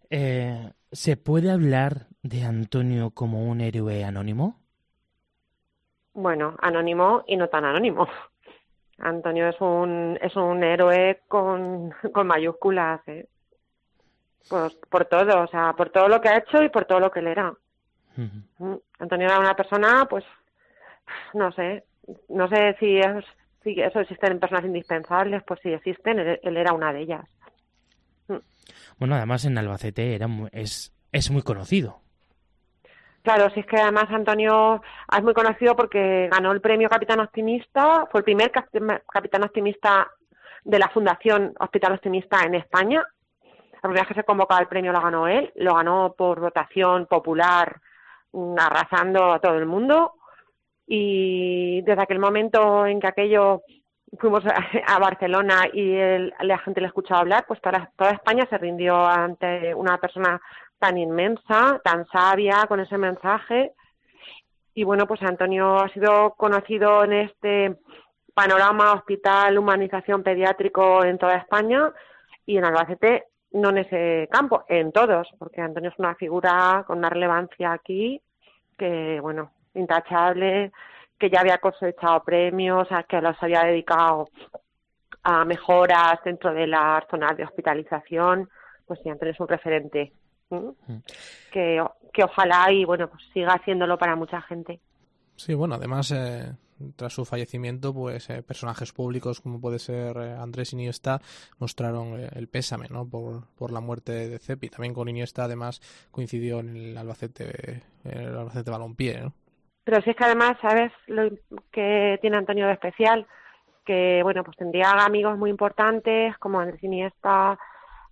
Eh, 0.10 0.72
¿Se 0.92 1.18
puede 1.18 1.52
hablar 1.52 2.08
de 2.22 2.44
Antonio 2.46 3.12
como 3.12 3.50
un 3.50 3.62
héroe 3.62 4.04
anónimo? 4.04 4.64
bueno, 6.14 6.56
anónimo 6.62 7.24
y 7.28 7.36
no 7.38 7.50
tan 7.50 7.66
anónimo. 7.66 8.08
Antonio 9.00 9.50
es 9.50 9.60
un, 9.60 10.18
es 10.22 10.36
un 10.36 10.64
héroe 10.64 11.22
con, 11.28 11.92
con 12.14 12.28
mayúsculas, 12.28 13.02
¿eh? 13.08 13.28
Pues 14.50 14.74
por 14.90 15.06
todo, 15.06 15.44
o 15.44 15.48
sea, 15.48 15.74
por 15.74 15.90
todo 15.90 16.08
lo 16.08 16.20
que 16.20 16.30
ha 16.30 16.38
hecho 16.38 16.62
y 16.62 16.70
por 16.70 16.86
todo 16.86 17.00
lo 17.00 17.12
que 17.12 17.20
él 17.20 17.28
era. 17.28 17.54
Mm, 18.16 18.76
Antonio 19.00 19.28
era 19.28 19.40
una 19.40 19.56
persona, 19.56 20.06
pues, 20.10 20.26
no 21.34 21.52
sé, 21.54 21.84
no 22.30 22.48
sé 22.50 22.76
si, 22.80 23.00
es, 23.00 23.26
si 23.64 23.80
eso 23.80 24.02
existen 24.02 24.34
en 24.34 24.40
personas 24.40 24.66
indispensables, 24.66 25.44
pues 25.44 25.60
sí 25.64 25.72
existen, 25.72 26.20
él, 26.20 26.40
él 26.44 26.58
era 26.58 26.74
una 26.74 26.92
de 26.92 27.02
ellas. 27.02 27.26
Mm. 28.28 28.38
Bueno, 28.98 29.16
además 29.16 29.46
en 29.46 29.58
Albacete 29.58 30.14
era 30.14 30.28
es, 30.52 30.94
es 31.12 31.32
muy 31.32 31.42
conocido. 31.42 32.02
Claro, 33.24 33.50
si 33.52 33.62
es 33.62 33.66
que 33.66 33.78
además 33.78 34.08
Antonio 34.10 34.82
es 35.16 35.24
muy 35.24 35.34
conocido 35.34 35.78
porque 35.78 36.28
ganó 36.30 36.52
el 36.52 36.60
premio 36.60 36.90
Capitán 36.90 37.22
Optimista, 37.22 38.06
fue 38.12 38.20
el 38.20 38.26
primer 38.26 38.52
Capitán 38.52 39.44
Optimista 39.44 40.12
de 40.66 40.78
la 40.78 40.90
Fundación 40.90 41.54
Hospital 41.58 41.94
Optimista 41.94 42.44
en 42.44 42.56
España. 42.56 43.02
La 43.76 43.80
primera 43.82 44.02
vez 44.02 44.08
que 44.10 44.14
se 44.22 44.26
convocaba 44.26 44.60
el 44.60 44.68
premio 44.68 44.92
lo 44.92 45.02
ganó 45.02 45.28
él, 45.30 45.54
lo 45.56 45.76
ganó 45.76 46.14
por 46.18 46.42
votación 46.42 47.06
popular, 47.06 47.80
mm, 48.34 48.56
arrasando 48.60 49.32
a 49.32 49.40
todo 49.40 49.58
el 49.58 49.68
mundo. 49.68 50.16
Y 50.86 51.82
desde 51.84 52.02
aquel 52.02 52.20
momento 52.20 52.86
en 52.86 53.00
que 53.00 53.08
aquello 53.08 53.62
fuimos 54.20 54.44
a, 54.86 55.00
Barcelona 55.00 55.68
y 55.72 55.96
la 56.42 56.58
gente 56.60 56.82
le 56.82 56.88
escuchaba 56.88 57.22
hablar, 57.22 57.46
pues 57.48 57.62
toda 57.62 58.12
España 58.12 58.46
se 58.50 58.58
rindió 58.58 59.06
ante 59.06 59.74
una 59.74 59.98
persona 59.98 60.42
tan 60.84 60.98
inmensa, 60.98 61.80
tan 61.82 62.06
sabia 62.08 62.66
con 62.68 62.82
ese 62.82 62.98
mensaje. 62.98 63.72
Y 64.74 64.84
bueno, 64.84 65.08
pues 65.08 65.24
Antonio 65.24 65.78
ha 65.78 65.88
sido 65.94 66.34
conocido 66.34 67.06
en 67.06 67.14
este 67.14 67.78
panorama 68.34 68.92
hospital, 68.92 69.58
humanización 69.58 70.24
pediátrico 70.24 71.06
en 71.06 71.18
toda 71.18 71.38
España 71.38 71.90
y 72.46 72.58
en 72.58 72.66
Albacete 72.66 73.28
no 73.52 73.70
en 73.70 73.78
ese 73.78 74.28
campo, 74.30 74.66
en 74.68 74.92
todos, 74.92 75.30
porque 75.40 75.62
Antonio 75.62 75.90
es 75.90 76.00
una 76.00 76.16
figura 76.16 76.84
con 76.86 76.98
una 76.98 77.10
relevancia 77.10 77.72
aquí 77.72 78.22
que, 78.78 79.22
bueno, 79.22 79.52
intachable, 79.76 80.74
que 81.18 81.30
ya 81.30 81.40
había 81.40 81.60
cosechado 81.60 82.24
premios, 82.26 82.92
a 82.92 83.04
que 83.04 83.22
los 83.22 83.42
había 83.42 83.64
dedicado 83.64 84.28
a 85.22 85.46
mejoras 85.46 86.20
dentro 86.26 86.54
de 86.54 86.68
las 86.68 87.06
zonas 87.10 87.38
de 87.38 87.46
hospitalización, 87.46 88.50
pues 88.86 89.00
sí, 89.02 89.10
Antonio 89.10 89.32
es 89.32 89.40
un 89.40 89.48
referente 89.48 90.12
que, 91.52 91.84
que 92.14 92.24
ojalá 92.24 92.72
y 92.72 92.86
bueno, 92.86 93.10
pues 93.10 93.24
siga 93.34 93.54
haciéndolo 93.54 93.98
para 93.98 94.16
mucha 94.16 94.42
gente. 94.42 94.80
Sí, 95.36 95.54
bueno, 95.54 95.76
además, 95.76 96.12
eh, 96.12 96.54
tras 96.96 97.14
su 97.14 97.26
fallecimiento, 97.26 97.94
pues 97.94 98.30
eh, 98.30 98.44
personajes 98.44 98.92
públicos 98.94 99.42
como 99.42 99.60
puede 99.60 99.80
ser 99.80 100.18
eh, 100.18 100.34
Andrés 100.34 100.74
Iniesta 100.74 101.20
mostraron 101.60 102.20
el 102.20 102.48
pésame, 102.48 102.88
¿no? 102.90 103.08
Por, 103.08 103.48
por 103.56 103.72
la 103.72 103.80
muerte 103.80 104.30
de 104.30 104.40
Cepi. 104.40 104.70
También 104.70 104.94
con 104.94 105.10
Iniesta, 105.10 105.46
además, 105.46 105.82
coincidió 106.12 106.60
en 106.60 106.76
el 106.76 106.98
Albacete, 106.98 107.84
en 108.04 108.20
el 108.20 108.38
Albacete 108.38 108.72
Balompié, 108.72 109.22
¿no? 109.22 109.34
Pero 109.84 110.02
si 110.02 110.12
es 110.12 110.16
que 110.16 110.24
además, 110.24 110.56
¿sabes 110.62 110.92
lo 111.08 111.30
que 111.72 112.18
tiene 112.22 112.38
Antonio 112.38 112.68
de 112.68 112.74
especial? 112.74 113.28
Que, 113.86 114.22
bueno, 114.24 114.44
pues 114.44 114.56
tendría 114.56 114.92
amigos 114.92 115.38
muy 115.38 115.50
importantes 115.50 116.38
como 116.38 116.60
Andrés 116.60 116.82
Iniesta, 116.84 117.60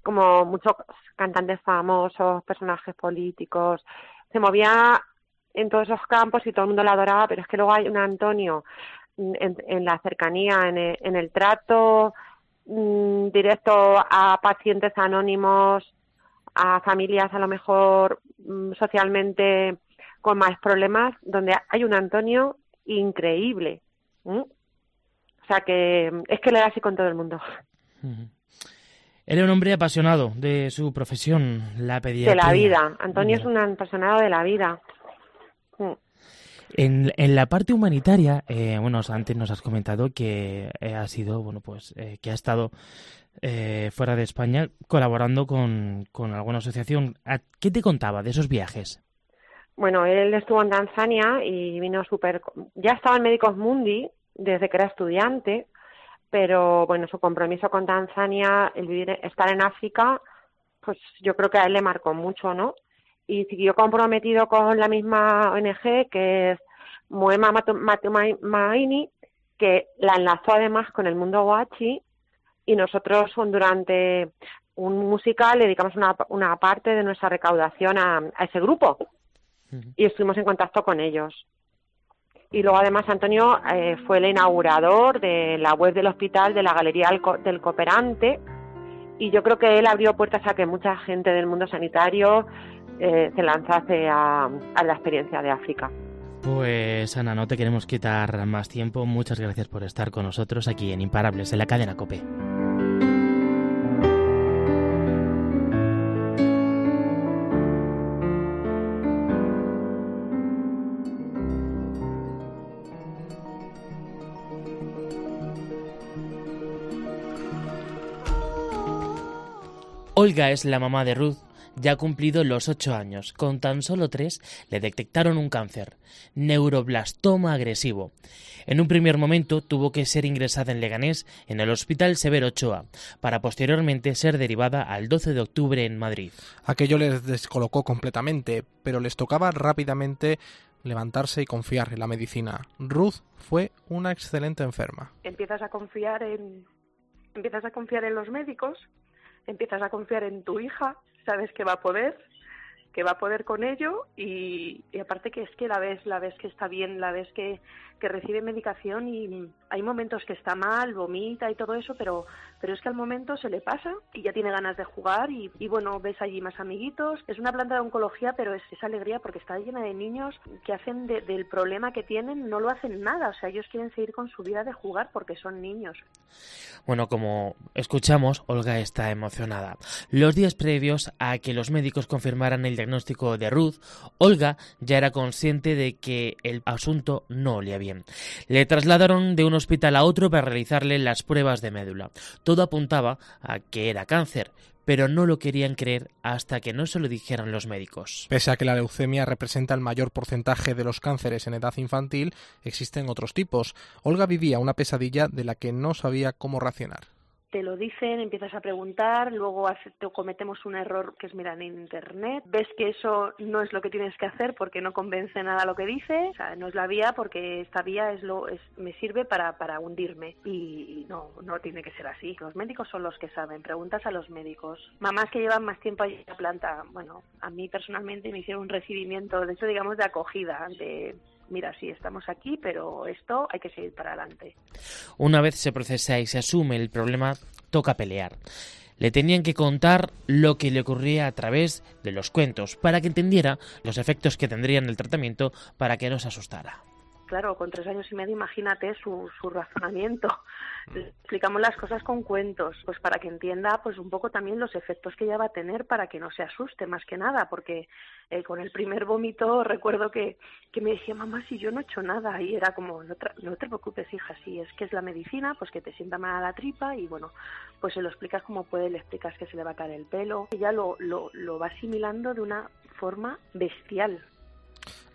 como 0.03 0.45
muchos 0.45 0.73
cantantes 1.15 1.59
famosos, 1.61 2.43
personajes 2.43 2.95
políticos, 2.95 3.83
se 4.31 4.39
movía 4.39 5.01
en 5.53 5.69
todos 5.69 5.87
esos 5.89 6.05
campos 6.07 6.45
y 6.45 6.53
todo 6.53 6.63
el 6.63 6.69
mundo 6.69 6.83
la 6.83 6.93
adoraba, 6.93 7.27
pero 7.27 7.41
es 7.41 7.47
que 7.47 7.57
luego 7.57 7.73
hay 7.73 7.87
un 7.87 7.97
Antonio 7.97 8.63
en, 9.17 9.57
en 9.67 9.85
la 9.85 9.99
cercanía, 9.99 10.67
en 10.67 10.77
el, 10.77 10.97
en 11.01 11.15
el 11.15 11.31
trato 11.31 12.13
mm, 12.65 13.29
directo 13.29 13.97
a 13.97 14.39
pacientes 14.41 14.93
anónimos, 14.95 15.93
a 16.55 16.81
familias 16.81 17.33
a 17.33 17.39
lo 17.39 17.47
mejor 17.47 18.21
mm, 18.39 18.73
socialmente 18.73 19.77
con 20.21 20.37
más 20.37 20.59
problemas, 20.59 21.15
donde 21.21 21.55
hay 21.69 21.83
un 21.83 21.93
Antonio 21.93 22.57
increíble. 22.85 23.81
¿m? 24.25 24.39
O 24.39 25.45
sea 25.47 25.61
que 25.61 26.09
mm, 26.11 26.23
es 26.27 26.39
que 26.39 26.51
le 26.51 26.59
da 26.59 26.67
así 26.67 26.79
con 26.79 26.95
todo 26.95 27.07
el 27.07 27.15
mundo. 27.15 27.39
Ujú. 28.03 28.27
Era 29.25 29.43
un 29.43 29.49
hombre 29.49 29.71
apasionado 29.73 30.31
de 30.35 30.69
su 30.71 30.93
profesión, 30.93 31.61
la 31.77 31.95
De 31.95 32.01
pediatría. 32.01 32.43
la 32.47 32.53
vida. 32.53 32.97
Antonio 32.99 33.37
es 33.37 33.45
un 33.45 33.57
apasionado 33.57 34.19
de 34.21 34.29
la 34.29 34.43
vida. 34.43 34.81
Mm. 35.77 35.91
En, 36.73 37.11
en 37.17 37.35
la 37.35 37.45
parte 37.47 37.73
humanitaria, 37.73 38.43
eh, 38.47 38.77
bueno, 38.79 39.01
antes 39.09 39.35
nos 39.35 39.51
has 39.51 39.61
comentado 39.61 40.09
que 40.13 40.71
eh, 40.79 40.95
ha 40.95 41.07
sido, 41.07 41.41
bueno, 41.43 41.59
pues 41.61 41.93
eh, 41.97 42.17
que 42.21 42.31
ha 42.31 42.33
estado 42.33 42.71
eh, 43.41 43.89
fuera 43.93 44.15
de 44.15 44.23
España 44.23 44.69
colaborando 44.87 45.45
con, 45.47 46.05
con 46.11 46.33
alguna 46.33 46.59
asociación. 46.59 47.17
¿A- 47.25 47.39
¿Qué 47.59 47.71
te 47.71 47.81
contaba 47.81 48.23
de 48.23 48.29
esos 48.31 48.47
viajes? 48.47 49.01
Bueno, 49.75 50.05
él 50.05 50.33
estuvo 50.33 50.61
en 50.61 50.69
Tanzania 50.69 51.43
y 51.43 51.79
vino 51.79 52.03
súper... 52.05 52.41
Ya 52.75 52.91
estaba 52.93 53.17
en 53.17 53.23
Médicos 53.23 53.55
Mundi 53.57 54.09
desde 54.35 54.69
que 54.69 54.77
era 54.77 54.87
estudiante, 54.87 55.67
pero 56.31 56.87
bueno, 56.87 57.07
su 57.07 57.19
compromiso 57.19 57.69
con 57.69 57.85
Tanzania, 57.85 58.71
el 58.73 58.87
vivir, 58.87 59.11
estar 59.21 59.49
en 59.51 59.61
África, 59.61 60.19
pues 60.79 60.97
yo 61.21 61.35
creo 61.35 61.49
que 61.51 61.59
a 61.59 61.65
él 61.65 61.73
le 61.73 61.81
marcó 61.81 62.13
mucho, 62.15 62.53
¿no? 62.55 62.73
Y 63.27 63.45
siguió 63.45 63.75
comprometido 63.75 64.47
con 64.47 64.79
la 64.79 64.87
misma 64.87 65.51
ONG 65.51 66.09
que 66.09 66.51
es 66.51 66.59
Moema 67.09 67.51
Matu- 67.51 67.77
Matumaini, 67.77 69.09
que 69.57 69.89
la 69.99 70.15
enlazó 70.15 70.53
además 70.53 70.89
con 70.91 71.05
el 71.05 71.15
mundo 71.15 71.43
guachi 71.43 72.01
y 72.65 72.75
nosotros 72.75 73.31
durante 73.35 74.29
un 74.75 74.97
musical 75.09 75.59
le 75.59 75.65
dedicamos 75.65 75.95
una, 75.95 76.15
una 76.29 76.55
parte 76.55 76.95
de 76.95 77.03
nuestra 77.03 77.29
recaudación 77.29 77.97
a, 77.97 78.21
a 78.35 78.45
ese 78.45 78.59
grupo 78.61 78.97
y 79.95 80.05
estuvimos 80.05 80.37
en 80.37 80.45
contacto 80.45 80.83
con 80.83 80.99
ellos. 80.99 81.45
Y 82.53 82.63
luego 82.63 82.77
además 82.77 83.05
Antonio 83.07 83.59
eh, 83.73 83.95
fue 84.05 84.17
el 84.17 84.25
inaugurador 84.25 85.21
de 85.21 85.57
la 85.57 85.73
web 85.73 85.93
del 85.93 86.07
hospital 86.07 86.53
de 86.53 86.63
la 86.63 86.73
Galería 86.73 87.07
del, 87.09 87.21
Co- 87.21 87.37
del 87.37 87.61
Cooperante 87.61 88.41
y 89.19 89.31
yo 89.31 89.41
creo 89.41 89.57
que 89.57 89.79
él 89.79 89.87
abrió 89.87 90.17
puertas 90.17 90.41
a 90.45 90.53
que 90.53 90.65
mucha 90.65 90.97
gente 90.97 91.29
del 91.29 91.45
mundo 91.47 91.65
sanitario 91.67 92.45
eh, 92.99 93.31
se 93.33 93.41
lanzase 93.41 94.09
a, 94.09 94.49
a 94.75 94.83
la 94.83 94.93
experiencia 94.93 95.41
de 95.41 95.49
África. 95.49 95.89
Pues 96.43 97.15
Ana, 97.15 97.35
no 97.35 97.47
te 97.47 97.55
queremos 97.55 97.85
quitar 97.85 98.45
más 98.45 98.67
tiempo. 98.67 99.05
Muchas 99.05 99.39
gracias 99.39 99.69
por 99.69 99.83
estar 99.83 100.11
con 100.11 100.25
nosotros 100.25 100.67
aquí 100.67 100.91
en 100.91 100.99
Imparables, 100.99 101.53
en 101.53 101.59
la 101.59 101.67
cadena 101.67 101.95
Cope. 101.95 102.21
Olga 120.21 120.51
es 120.51 120.65
la 120.65 120.77
mamá 120.77 121.03
de 121.03 121.15
Ruth. 121.15 121.37
Ya 121.75 121.93
ha 121.93 121.95
cumplido 121.95 122.43
los 122.43 122.69
ocho 122.69 122.93
años. 122.93 123.33
Con 123.33 123.59
tan 123.59 123.81
solo 123.81 124.07
tres 124.07 124.39
le 124.69 124.79
detectaron 124.79 125.35
un 125.39 125.49
cáncer, 125.49 125.97
neuroblastoma 126.35 127.53
agresivo. 127.53 128.11
En 128.67 128.79
un 128.79 128.87
primer 128.87 129.17
momento 129.17 129.61
tuvo 129.61 129.91
que 129.91 130.05
ser 130.05 130.25
ingresada 130.25 130.73
en 130.73 130.79
Leganés, 130.79 131.25
en 131.47 131.59
el 131.59 131.71
Hospital 131.71 132.17
Severo 132.17 132.49
Ochoa, 132.49 132.85
para 133.19 133.41
posteriormente 133.41 134.13
ser 134.13 134.37
derivada 134.37 134.83
al 134.83 135.09
12 135.09 135.33
de 135.33 135.41
octubre 135.41 135.85
en 135.85 135.97
Madrid. 135.97 136.31
Aquello 136.65 136.99
les 136.99 137.25
descolocó 137.25 137.81
completamente, 137.81 138.63
pero 138.83 138.99
les 138.99 139.15
tocaba 139.15 139.49
rápidamente 139.49 140.37
levantarse 140.83 141.41
y 141.41 141.45
confiar 141.45 141.93
en 141.93 141.99
la 141.99 142.05
medicina. 142.05 142.61
Ruth 142.77 143.23
fue 143.37 143.71
una 143.89 144.11
excelente 144.11 144.61
enferma. 144.61 145.13
empiezas 145.23 145.63
a 145.63 145.69
confiar 145.69 146.21
en 146.21 146.63
empiezas 147.33 147.65
a 147.65 147.71
confiar 147.71 148.03
en 148.03 148.13
los 148.13 148.29
médicos, 148.29 148.77
empiezas 149.47 149.81
a 149.81 149.89
confiar 149.89 150.23
en 150.23 150.43
tu 150.43 150.59
hija, 150.59 150.95
sabes 151.25 151.51
que 151.53 151.63
va 151.63 151.73
a 151.73 151.81
poder, 151.81 152.17
que 152.93 153.03
va 153.03 153.11
a 153.11 153.19
poder 153.19 153.45
con 153.45 153.63
ello 153.63 154.05
y, 154.17 154.83
aparte 154.99 155.31
que 155.31 155.43
es 155.43 155.49
que 155.57 155.67
la 155.67 155.79
ves, 155.79 156.05
la 156.05 156.19
ves 156.19 156.35
que 156.39 156.47
está 156.47 156.67
bien, 156.67 156.99
la 156.99 157.11
ves 157.11 157.27
que, 157.33 157.61
que 157.99 158.07
recibe 158.09 158.41
medicación 158.41 159.07
y 159.07 159.49
hay 159.69 159.81
momentos 159.81 160.23
que 160.25 160.33
está 160.33 160.55
mal, 160.55 160.93
vomita 160.93 161.49
y 161.49 161.55
todo 161.55 161.73
eso, 161.75 161.95
pero 161.97 162.25
pero 162.59 162.73
es 162.75 162.81
que 162.81 162.89
al 162.89 162.95
momento 162.95 163.37
se 163.37 163.49
le 163.49 163.59
pasa 163.59 163.91
y 164.13 164.21
ya 164.21 164.33
tiene 164.33 164.51
ganas 164.51 164.77
de 164.77 164.83
jugar 164.83 165.31
y, 165.31 165.49
bueno, 165.67 165.99
ves 165.99 166.15
allí 166.21 166.41
más 166.41 166.59
amiguitos. 166.59 167.19
Es 167.27 167.39
una 167.39 167.51
planta 167.51 167.73
de 167.73 167.81
oncología, 167.81 168.33
pero 168.37 168.53
es 168.53 168.61
esa 168.71 168.85
alegría 168.85 169.17
porque 169.17 169.39
está 169.39 169.57
llena 169.57 169.81
de 169.81 169.95
niños 169.95 170.39
que 170.63 170.71
hacen 170.73 171.07
de- 171.07 171.21
del 171.21 171.47
problema 171.47 171.91
que 171.91 172.03
tienen, 172.03 172.49
no 172.49 172.59
lo 172.59 172.69
hacen 172.69 173.01
nada, 173.01 173.29
o 173.29 173.33
sea, 173.33 173.49
ellos 173.49 173.65
quieren 173.71 173.89
seguir 173.95 174.13
con 174.13 174.29
su 174.29 174.43
vida 174.43 174.63
de 174.63 174.73
jugar 174.73 175.09
porque 175.11 175.35
son 175.37 175.59
niños. 175.59 175.97
Bueno, 176.85 177.07
como 177.07 177.55
escuchamos, 177.73 178.43
Olga 178.45 178.77
está 178.77 179.09
emocionada. 179.09 179.77
Los 180.11 180.35
días 180.35 180.53
previos 180.53 181.11
a 181.17 181.39
que 181.39 181.55
los 181.55 181.71
médicos 181.71 182.05
confirmaran 182.05 182.65
el 182.67 182.75
diagnóstico 182.81 183.37
de 183.37 183.49
Ruth, 183.49 183.75
Olga 184.17 184.57
ya 184.79 184.97
era 184.97 185.11
consciente 185.11 185.75
de 185.75 185.93
que 185.93 186.37
el 186.43 186.61
asunto 186.65 187.25
no 187.29 187.55
olía 187.55 187.77
bien. 187.77 188.03
Le 188.47 188.65
trasladaron 188.65 189.35
de 189.35 189.45
un 189.45 189.53
hospital 189.53 189.95
a 189.95 190.03
otro 190.03 190.29
para 190.29 190.43
realizarle 190.43 190.99
las 190.99 191.23
pruebas 191.23 191.61
de 191.61 191.71
médula. 191.71 192.11
Todo 192.43 192.63
apuntaba 192.63 193.17
a 193.41 193.59
que 193.59 193.89
era 193.89 194.05
cáncer, 194.05 194.51
pero 194.85 195.07
no 195.07 195.25
lo 195.25 195.39
querían 195.39 195.75
creer 195.75 196.11
hasta 196.23 196.59
que 196.59 196.73
no 196.73 196.85
se 196.85 196.99
lo 196.99 197.07
dijeran 197.07 197.51
los 197.51 197.67
médicos. 197.67 198.25
Pese 198.29 198.51
a 198.51 198.57
que 198.57 198.65
la 198.65 198.75
leucemia 198.75 199.25
representa 199.25 199.73
el 199.73 199.81
mayor 199.81 200.11
porcentaje 200.11 200.73
de 200.73 200.83
los 200.83 200.99
cánceres 200.99 201.47
en 201.47 201.53
edad 201.53 201.73
infantil, 201.77 202.33
existen 202.63 203.09
otros 203.09 203.33
tipos. 203.33 203.75
Olga 204.03 204.25
vivía 204.25 204.59
una 204.59 204.73
pesadilla 204.73 205.27
de 205.27 205.43
la 205.43 205.55
que 205.55 205.71
no 205.71 205.93
sabía 205.93 206.33
cómo 206.33 206.59
reaccionar. 206.59 207.07
Te 207.51 207.63
lo 207.63 207.75
dicen, 207.75 208.19
empiezas 208.21 208.53
a 208.53 208.61
preguntar, 208.61 209.31
luego 209.31 209.67
cometemos 210.13 210.65
un 210.65 210.75
error 210.75 211.15
que 211.19 211.27
es 211.27 211.35
mirar 211.35 211.61
en 211.61 211.79
internet, 211.79 212.43
ves 212.47 212.67
que 212.77 212.89
eso 212.89 213.33
no 213.39 213.61
es 213.61 213.73
lo 213.73 213.81
que 213.81 213.89
tienes 213.89 214.15
que 214.17 214.25
hacer 214.25 214.55
porque 214.55 214.81
no 214.81 214.93
convence 214.93 215.43
nada 215.43 215.65
lo 215.65 215.75
que 215.75 215.85
dice, 215.85 216.29
o 216.29 216.33
sea, 216.33 216.55
no 216.55 216.67
es 216.67 216.75
la 216.75 216.87
vía 216.87 217.13
porque 217.15 217.61
esta 217.61 217.81
vía 217.81 218.13
es 218.13 218.23
lo 218.23 218.47
es, 218.47 218.61
me 218.77 218.93
sirve 218.93 219.25
para, 219.25 219.57
para 219.57 219.79
hundirme 219.79 220.37
y, 220.45 221.03
y 221.03 221.05
no, 221.09 221.31
no 221.43 221.59
tiene 221.59 221.83
que 221.83 221.91
ser 221.91 222.07
así. 222.07 222.35
Los 222.39 222.55
médicos 222.55 222.87
son 222.89 223.03
los 223.03 223.17
que 223.19 223.29
saben, 223.29 223.61
preguntas 223.61 224.05
a 224.05 224.11
los 224.11 224.29
médicos. 224.29 224.79
Mamás 224.99 225.29
que 225.29 225.39
llevan 225.39 225.65
más 225.65 225.79
tiempo 225.81 226.03
allí 226.03 226.15
en 226.15 226.25
la 226.27 226.37
planta, 226.37 226.83
bueno, 226.91 227.21
a 227.41 227.49
mí 227.49 227.67
personalmente 227.67 228.31
me 228.31 228.39
hicieron 228.39 228.63
un 228.63 228.69
recibimiento, 228.69 229.45
de 229.45 229.53
hecho 229.53 229.65
digamos 229.65 229.97
de 229.97 230.05
acogida, 230.05 230.67
de 230.79 231.15
mira, 231.51 231.73
sí, 231.79 231.89
estamos 231.89 232.27
aquí, 232.27 232.57
pero 232.57 233.05
esto 233.05 233.47
hay 233.51 233.59
que 233.59 233.69
seguir 233.69 233.93
para 233.93 234.13
adelante. 234.13 234.55
Una 235.17 235.41
vez 235.41 235.55
se 235.55 235.71
procesa 235.71 236.19
y 236.19 236.25
se 236.25 236.39
asume 236.39 236.77
el 236.77 236.89
problema, 236.89 237.33
toca 237.69 237.95
pelear. 237.95 238.37
Le 238.97 239.11
tenían 239.11 239.43
que 239.43 239.53
contar 239.53 240.11
lo 240.27 240.57
que 240.57 240.71
le 240.71 240.81
ocurría 240.81 241.27
a 241.27 241.31
través 241.31 241.83
de 242.03 242.11
los 242.11 242.29
cuentos, 242.29 242.75
para 242.75 243.01
que 243.01 243.07
entendiera 243.07 243.59
los 243.83 243.97
efectos 243.97 244.37
que 244.37 244.47
tendría 244.47 244.79
en 244.79 244.89
el 244.89 244.97
tratamiento 244.97 245.51
para 245.77 245.97
que 245.97 246.09
no 246.09 246.19
se 246.19 246.27
asustara. 246.27 246.83
Claro, 247.31 247.55
con 247.55 247.71
tres 247.71 247.87
años 247.87 248.11
y 248.11 248.15
medio, 248.15 248.33
imagínate 248.33 248.93
su, 248.95 249.31
su 249.39 249.49
razonamiento. 249.49 250.27
Le 250.93 251.07
explicamos 251.07 251.61
las 251.61 251.77
cosas 251.77 252.03
con 252.03 252.23
cuentos, 252.23 252.75
pues 252.85 252.99
para 252.99 253.19
que 253.21 253.29
entienda 253.29 253.79
pues 253.81 253.97
un 253.97 254.09
poco 254.09 254.29
también 254.29 254.59
los 254.59 254.75
efectos 254.75 255.15
que 255.15 255.23
ella 255.23 255.37
va 255.37 255.45
a 255.45 255.49
tener 255.53 255.85
para 255.85 256.07
que 256.07 256.19
no 256.19 256.29
se 256.29 256.43
asuste 256.43 256.87
más 256.87 257.05
que 257.05 257.15
nada, 257.15 257.47
porque 257.49 257.87
eh, 258.29 258.43
con 258.43 258.59
el 258.59 258.69
primer 258.71 259.05
vómito 259.05 259.63
recuerdo 259.63 260.11
que, 260.11 260.37
que 260.73 260.81
me 260.81 260.91
decía, 260.91 261.15
mamá, 261.15 261.41
si 261.47 261.57
yo 261.57 261.71
no 261.71 261.79
he 261.79 261.83
hecho 261.83 262.01
nada, 262.01 262.41
y 262.41 262.53
era 262.53 262.73
como, 262.75 263.01
no, 263.01 263.15
tra- 263.15 263.33
no 263.41 263.55
te 263.55 263.67
preocupes, 263.67 264.13
hija, 264.13 264.35
si 264.43 264.59
es 264.59 264.67
que 264.73 264.83
es 264.83 264.91
la 264.91 265.01
medicina, 265.01 265.55
pues 265.57 265.71
que 265.71 265.79
te 265.79 265.93
sienta 265.93 266.17
mal 266.17 266.43
la 266.43 266.51
tripa, 266.51 266.97
y 266.97 267.07
bueno, 267.07 267.31
pues 267.79 267.93
se 267.93 268.01
lo 268.01 268.09
explicas 268.09 268.43
como 268.43 268.65
puede, 268.65 268.89
le 268.89 268.97
explicas 268.97 269.37
que 269.37 269.45
se 269.45 269.55
le 269.55 269.63
va 269.63 269.71
a 269.71 269.75
caer 269.75 269.91
el 269.91 270.05
pelo, 270.05 270.49
ella 270.51 270.73
lo, 270.73 270.97
lo, 270.99 271.29
lo 271.31 271.57
va 271.59 271.67
asimilando 271.67 272.33
de 272.33 272.41
una 272.41 272.69
forma 272.99 273.39
bestial, 273.53 274.21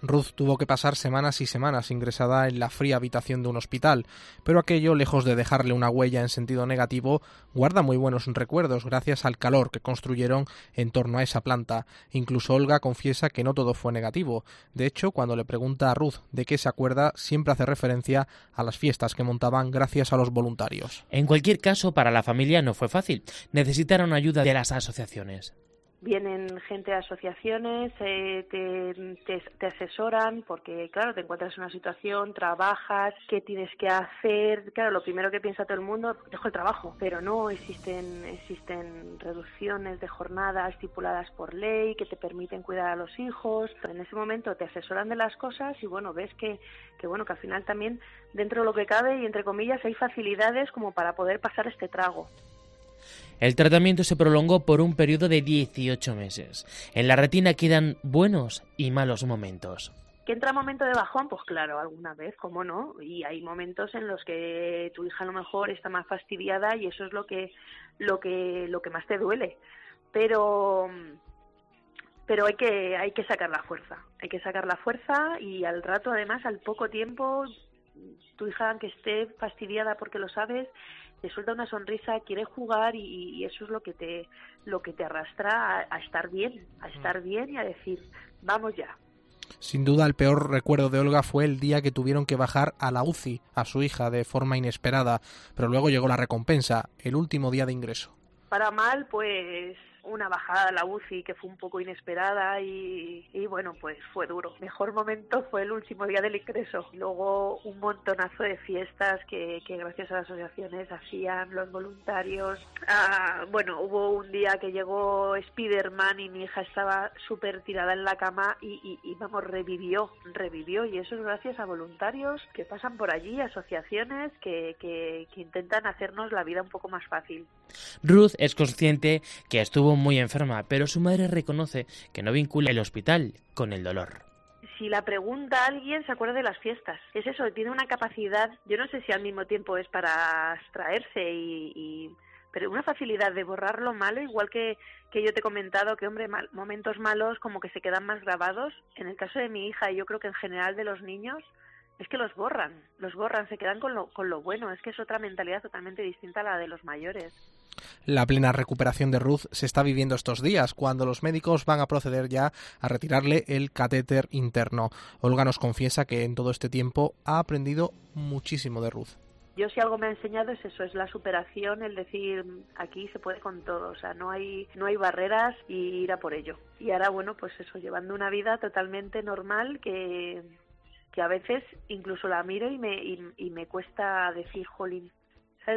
Ruth 0.03 0.33
tuvo 0.35 0.59
que 0.59 0.67
pasar 0.67 0.97
semanas 0.97 1.41
y 1.41 1.47
semanas 1.47 1.91
ingresada 1.91 2.49
en 2.49 2.59
la 2.59 2.71
fría 2.71 2.97
habitación 2.97 3.43
de 3.43 3.49
un 3.49 3.57
hospital, 3.57 4.07
pero 4.45 4.59
aquello, 4.59 4.95
lejos 4.95 5.25
de 5.25 5.37
dejarle 5.37 5.73
una 5.73 5.91
huella 5.91 6.21
en 6.21 6.29
sentido 6.29 6.67
negativo, 6.67 7.23
guarda 7.55 7.83
muy 7.83 7.97
buenos 7.97 8.27
recuerdos 8.27 8.85
gracias 8.85 9.25
al 9.25 9.39
calor 9.39 9.71
que 9.71 9.81
construyeron 9.81 10.47
en 10.75 10.91
torno 10.91 11.19
a 11.19 11.23
esa 11.23 11.41
planta. 11.41 11.87
Incluso 12.11 12.55
Olga 12.55 12.81
confiesa 12.81 13.31
que 13.31 13.45
no 13.45 13.55
todo 13.55 13.75
fue 13.75 13.93
negativo. 13.93 14.45
De 14.75 14.87
hecho, 14.87 15.11
cuando 15.11 15.37
le 15.37 15.45
pregunta 15.45 15.91
a 15.91 15.95
Ruth 15.95 16.17
de 16.33 16.45
qué 16.45 16.59
se 16.59 16.69
acuerda, 16.69 17.13
siempre 17.17 17.53
hace 17.53 17.67
referencia 17.67 18.29
a 18.53 18.63
las 18.63 18.79
fiestas 18.79 19.15
que 19.15 19.25
montaban 19.25 19.71
gracias 19.71 20.13
a 20.13 20.17
los 20.17 20.31
voluntarios. 20.31 21.05
En 21.11 21.27
cualquier 21.27 21.59
caso, 21.59 21.93
para 21.93 22.11
la 22.11 22.23
familia 22.23 22.63
no 22.63 22.75
fue 22.75 22.89
fácil. 22.89 23.25
Necesitaron 23.53 24.13
ayuda 24.13 24.43
de 24.43 24.55
las 24.55 24.73
asociaciones. 24.73 25.55
Vienen 26.07 26.61
gente 26.69 26.93
de 26.93 26.99
asociaciones, 26.99 27.93
eh, 27.99 28.47
te, 28.49 29.41
te, 29.59 29.67
asesoran 29.67 30.45
porque, 30.47 30.89
claro, 30.93 31.13
te 31.13 31.23
encuentras 31.23 31.53
en 31.57 31.65
una 31.65 31.73
situación, 31.73 32.33
trabajas, 32.33 33.13
qué 33.29 33.41
tienes 33.41 33.71
que 33.77 33.89
hacer. 33.89 34.73
Claro, 34.73 34.93
lo 34.93 35.03
primero 35.03 35.33
que 35.33 35.41
piensa 35.41 35.65
todo 35.65 35.75
el 35.75 35.85
mundo, 35.85 36.17
dejo 36.31 36.47
el 36.47 36.53
trabajo, 36.53 36.95
pero 37.01 37.21
no 37.21 37.51
existen, 37.51 38.25
existen 38.25 39.19
reducciones 39.19 39.99
de 39.99 40.07
jornada 40.07 40.69
estipuladas 40.69 41.29
por 41.33 41.55
ley 41.55 41.97
que 41.97 42.07
te 42.07 42.17
permiten 42.17 42.63
cuidar 42.63 42.87
a 42.87 42.97
los 42.97 43.19
hijos. 43.19 43.69
En 43.83 44.01
ese 44.01 44.15
momento 44.15 44.55
te 44.55 44.65
asesoran 44.65 45.09
de 45.09 45.17
las 45.17 45.37
cosas 45.37 45.77
y, 45.83 45.87
bueno, 45.87 46.13
ves 46.13 46.33
que, 46.35 46.61
que, 47.01 47.09
bueno, 47.09 47.25
que 47.25 47.33
al 47.33 47.39
final 47.41 47.65
también, 47.65 48.01
dentro 48.33 48.61
de 48.61 48.67
lo 48.67 48.75
que 48.75 48.87
cabe 48.87 49.19
y 49.19 49.27
entre 49.27 49.43
comillas, 49.43 49.85
hay 49.85 49.95
facilidades 49.95 50.71
como 50.71 50.93
para 50.93 51.17
poder 51.17 51.41
pasar 51.41 51.67
este 51.67 51.89
trago. 51.89 52.29
El 53.39 53.55
tratamiento 53.55 54.03
se 54.03 54.17
prolongó 54.17 54.65
por 54.65 54.81
un 54.81 54.97
periodo 54.97 55.29
de 55.29 55.43
18 55.43 56.15
meses. 56.15 56.65
En 56.95 57.07
la 57.07 57.17
retina 57.17 57.53
quedan 57.53 57.97
buenos 58.03 58.65
y 58.79 58.91
malos 58.91 59.25
momentos. 59.25 59.93
¿Que 60.25 60.33
entra 60.33 60.53
momento 60.53 60.85
de 60.85 60.95
bajón? 60.95 61.29
Pues 61.29 61.43
claro, 61.43 61.79
alguna 61.79 62.15
vez, 62.15 62.35
cómo 62.37 62.65
no. 62.65 62.95
Y 63.01 63.25
hay 63.25 63.43
momentos 63.43 63.95
en 63.95 64.09
los 64.09 64.25
que 64.25 64.91
tu 64.95 65.05
hija 65.05 65.23
a 65.23 65.27
lo 65.27 65.33
mejor 65.33 65.71
está 65.71 65.89
más 65.89 66.07
fastidiada 66.07 66.75
y 66.77 66.87
eso 66.87 67.05
es 67.05 67.13
lo 67.13 67.27
que, 67.27 67.53
lo 67.99 68.19
que, 68.19 68.67
lo 68.69 68.81
que 68.81 68.91
más 68.91 69.07
te 69.07 69.19
duele. 69.19 69.59
Pero, 70.13 70.89
pero 72.27 72.47
hay 72.47 72.55
que, 72.55 72.97
hay 72.97 73.13
que 73.13 73.25
sacar 73.25 73.51
la 73.51 73.63
fuerza. 73.65 73.99
Hay 74.21 74.31
que 74.31 74.41
sacar 74.41 74.67
la 74.67 74.77
fuerza 74.77 75.39
y 75.41 75.65
al 75.65 75.83
rato, 75.83 76.11
además, 76.11 76.45
al 76.47 76.59
poco 76.59 76.89
tiempo, 76.89 77.45
tu 78.37 78.47
hija, 78.47 78.71
aunque 78.71 78.89
esté 78.89 79.27
fastidiada 79.39 79.97
porque 79.97 80.19
lo 80.19 80.29
sabes, 80.29 80.67
te 81.27 81.35
suelta 81.35 81.53
una 81.53 81.67
sonrisa, 81.67 82.21
quiere 82.21 82.45
jugar 82.45 82.95
y, 82.95 83.45
eso 83.45 83.65
es 83.65 83.71
lo 83.71 83.81
que 83.81 83.93
te, 83.93 84.29
lo 84.65 84.81
que 84.81 84.93
te 84.93 85.05
arrastra 85.05 85.89
a, 85.91 85.99
estar 85.99 86.31
bien, 86.31 86.65
a 86.81 86.89
estar 86.89 87.21
bien 87.21 87.51
y 87.51 87.57
a 87.57 87.65
decir, 87.65 88.01
vamos 88.43 88.77
ya. 88.77 88.97
Sin 89.59 89.85
duda 89.85 90.07
el 90.07 90.15
peor 90.15 90.51
recuerdo 90.51 90.89
de 90.89 91.01
Olga 91.01 91.25
fue 91.25 91.45
el 91.45 91.59
día 91.59 91.83
que 91.83 91.91
tuvieron 91.91 92.27
que 92.27 92.37
bajar 92.37 92.75
a 92.79 92.93
la 92.93 93.03
UCI 93.03 93.41
a 93.57 93.65
su 93.65 93.83
hija 93.83 94.11
de 94.11 94.25
forma 94.25 94.57
inesperada, 94.57 95.21
pero 95.57 95.69
luego 95.69 95.89
llegó 95.89 96.07
la 96.07 96.17
recompensa, 96.17 96.91
el 97.01 97.17
último 97.17 97.51
día 97.51 97.67
de 97.67 97.73
ingreso. 97.73 98.15
Para 98.49 98.71
mal, 98.71 99.07
pues 99.09 99.77
una 100.07 100.29
bajada 100.29 100.69
a 100.69 100.73
la 100.73 100.85
UCI 100.85 101.23
que 101.23 101.35
fue 101.35 101.51
un 101.51 101.57
poco 101.57 101.81
inesperada 101.81 102.61
y, 102.61 103.47
bueno, 103.49 103.75
pues 103.81 103.99
fue 104.13 104.27
duro. 104.27 104.55
Mejor 104.61 104.93
momento 104.93 105.47
fue 105.51 105.63
el 105.63 105.73
último 105.73 106.07
día 106.07 106.21
del 106.21 106.37
ingreso. 106.37 106.87
Luego 106.93 107.59
un 107.61 107.79
montonazo 107.79 108.43
de 108.43 108.57
fiestas 108.59 109.21
que, 109.27 109.63
gracias 109.69 110.11
a 110.11 110.17
las 110.17 110.25
asociaciones 110.25 110.91
hacían 110.91 111.55
los 111.55 111.71
voluntarios. 111.71 112.59
Ah, 112.89 113.45
bueno, 113.51 113.81
hubo 113.81 114.11
un 114.11 114.31
día 114.31 114.59
que 114.61 114.73
llegó 114.73 115.35
Spiderman 115.49 116.21
y 116.21 116.29
mi 116.29 116.45
hija 116.45 116.63
estaba 116.63 117.11
súper 117.27 117.63
tirada 117.63 117.93
en 117.93 118.05
la 118.05 118.17
cama 118.17 118.57
y, 118.61 118.99
vamos, 119.19 119.45
revivió, 119.45 120.11
revivió 120.33 120.85
y 120.85 120.99
eso 120.99 121.15
es 121.15 121.23
gracias 121.23 121.59
a 121.59 121.65
voluntarios 121.65 122.43
que 122.55 122.65
pasan 122.65 122.97
por 122.97 123.13
allí, 123.13 123.41
asociaciones 123.41 124.33
que, 124.41 124.77
que 124.81 125.41
intentan 125.41 125.87
hacernos 125.87 126.33
la 126.33 126.45
vida 126.45 126.63
un 126.63 126.69
poco 126.69 126.89
más 126.89 127.05
fácil. 127.07 127.47
Ruth 128.03 128.33
es 128.39 128.55
consciente 128.55 129.23
que 129.49 129.61
estuvo 129.61 129.97
muy 129.97 130.19
enferma, 130.19 130.65
pero 130.69 130.87
su 130.87 131.01
madre 131.01 131.29
reconoce 131.29 131.87
que 132.13 132.23
no 132.23 132.33
vincula 132.33 132.71
el 132.71 132.79
hospital 132.79 133.35
con 133.55 133.73
el 133.73 133.83
dolor 133.83 134.27
si 134.79 134.89
la 134.89 135.03
pregunta 135.03 135.65
a 135.65 135.69
alguien 135.69 136.05
se 136.05 136.13
acuerda 136.13 136.35
de 136.35 136.43
las 136.43 136.59
fiestas. 136.59 137.01
Es 137.15 137.27
eso, 137.27 137.51
tiene 137.53 137.71
una 137.71 137.87
capacidad, 137.87 138.51
yo 138.67 138.77
no 138.77 138.87
sé 138.89 139.01
si 139.03 139.13
al 139.13 139.23
mismo 139.23 139.47
tiempo 139.47 139.77
es 139.77 139.89
para 139.89 140.53
abstraerse 140.53 141.33
y, 141.33 142.11
pero 142.53 142.71
una 142.71 142.83
facilidad 142.83 143.33
de 143.33 143.45
borrar 143.45 143.81
lo 143.81 143.95
malo, 143.95 144.21
igual 144.21 144.51
que, 144.51 144.79
que 145.11 145.23
yo 145.23 145.33
te 145.33 145.41
he 145.41 145.43
comentado 145.43 145.97
que, 145.97 146.07
hombre, 146.07 146.29
momentos 146.53 146.99
malos 146.99 147.39
como 147.39 147.61
que 147.61 147.71
se 147.71 147.81
quedan 147.81 148.07
más 148.07 148.23
grabados. 148.23 148.73
En 148.97 149.09
el 149.09 149.17
caso 149.17 149.39
de 149.39 149.49
mi 149.49 149.69
hija, 149.69 149.91
y 149.91 149.97
yo 149.97 150.07
creo 150.07 150.21
que 150.21 150.29
en 150.29 150.35
general 150.35 150.77
de 150.77 150.85
los 150.85 151.03
niños, 151.03 151.43
es 151.99 152.09
que 152.09 152.19
los 152.19 152.35
borran, 152.35 152.73
los 152.99 153.15
borran, 153.15 153.49
se 153.49 153.59
quedan 153.59 153.81
con 153.81 153.95
lo, 153.95 154.07
con 154.09 154.29
lo 154.29 154.43
bueno. 154.43 154.71
Es 154.73 154.81
que 154.83 154.91
es 154.91 155.01
otra 155.01 155.19
mentalidad 155.19 155.63
totalmente 155.63 156.03
distinta 156.03 156.41
a 156.41 156.45
la 156.45 156.59
de 156.59 156.69
los 156.69 156.85
mayores. 156.85 157.33
La 158.05 158.27
plena 158.27 158.53
recuperación 158.53 159.11
de 159.11 159.19
Ruth 159.19 159.47
se 159.51 159.67
está 159.67 159.83
viviendo 159.83 160.15
estos 160.15 160.43
días, 160.43 160.75
cuando 160.75 161.05
los 161.05 161.23
médicos 161.23 161.65
van 161.65 161.81
a 161.81 161.87
proceder 161.87 162.29
ya 162.29 162.53
a 162.81 162.89
retirarle 162.89 163.45
el 163.49 163.71
catéter 163.71 164.29
interno. 164.31 164.91
Olga 165.21 165.45
nos 165.45 165.59
confiesa 165.59 166.07
que 166.07 166.25
en 166.25 166.35
todo 166.35 166.51
este 166.51 166.69
tiempo 166.69 167.15
ha 167.25 167.39
aprendido 167.39 167.91
muchísimo 168.15 168.81
de 168.81 168.91
Ruth. 168.91 169.17
Yo 169.57 169.71
si 169.71 169.81
algo 169.81 169.97
me 169.97 170.09
ha 170.09 170.11
enseñado 170.11 170.53
es 170.53 170.63
eso, 170.63 170.85
es 170.85 170.95
la 170.95 171.07
superación, 171.07 171.83
el 171.83 171.95
decir 171.95 172.45
aquí 172.77 173.09
se 173.09 173.19
puede 173.19 173.41
con 173.41 173.63
todo, 173.63 173.89
o 173.89 173.97
sea, 173.97 174.13
no 174.13 174.31
hay 174.31 174.69
no 174.75 174.85
hay 174.85 174.97
barreras 174.97 175.57
y 175.67 176.03
ir 176.03 176.13
a 176.13 176.19
por 176.19 176.35
ello. 176.35 176.59
Y 176.79 176.91
ahora 176.91 177.09
bueno, 177.09 177.35
pues 177.35 177.55
eso, 177.59 177.79
llevando 177.79 178.15
una 178.15 178.29
vida 178.29 178.59
totalmente 178.59 179.23
normal 179.23 179.81
que 179.81 180.43
que 181.17 181.23
a 181.23 181.29
veces 181.29 181.65
incluso 181.89 182.29
la 182.29 182.43
miro 182.43 182.71
y 182.71 182.77
me 182.77 183.03
y 183.39 183.51
me 183.51 183.67
cuesta 183.67 184.31
decir, 184.33 184.67
jolín, 184.67 185.11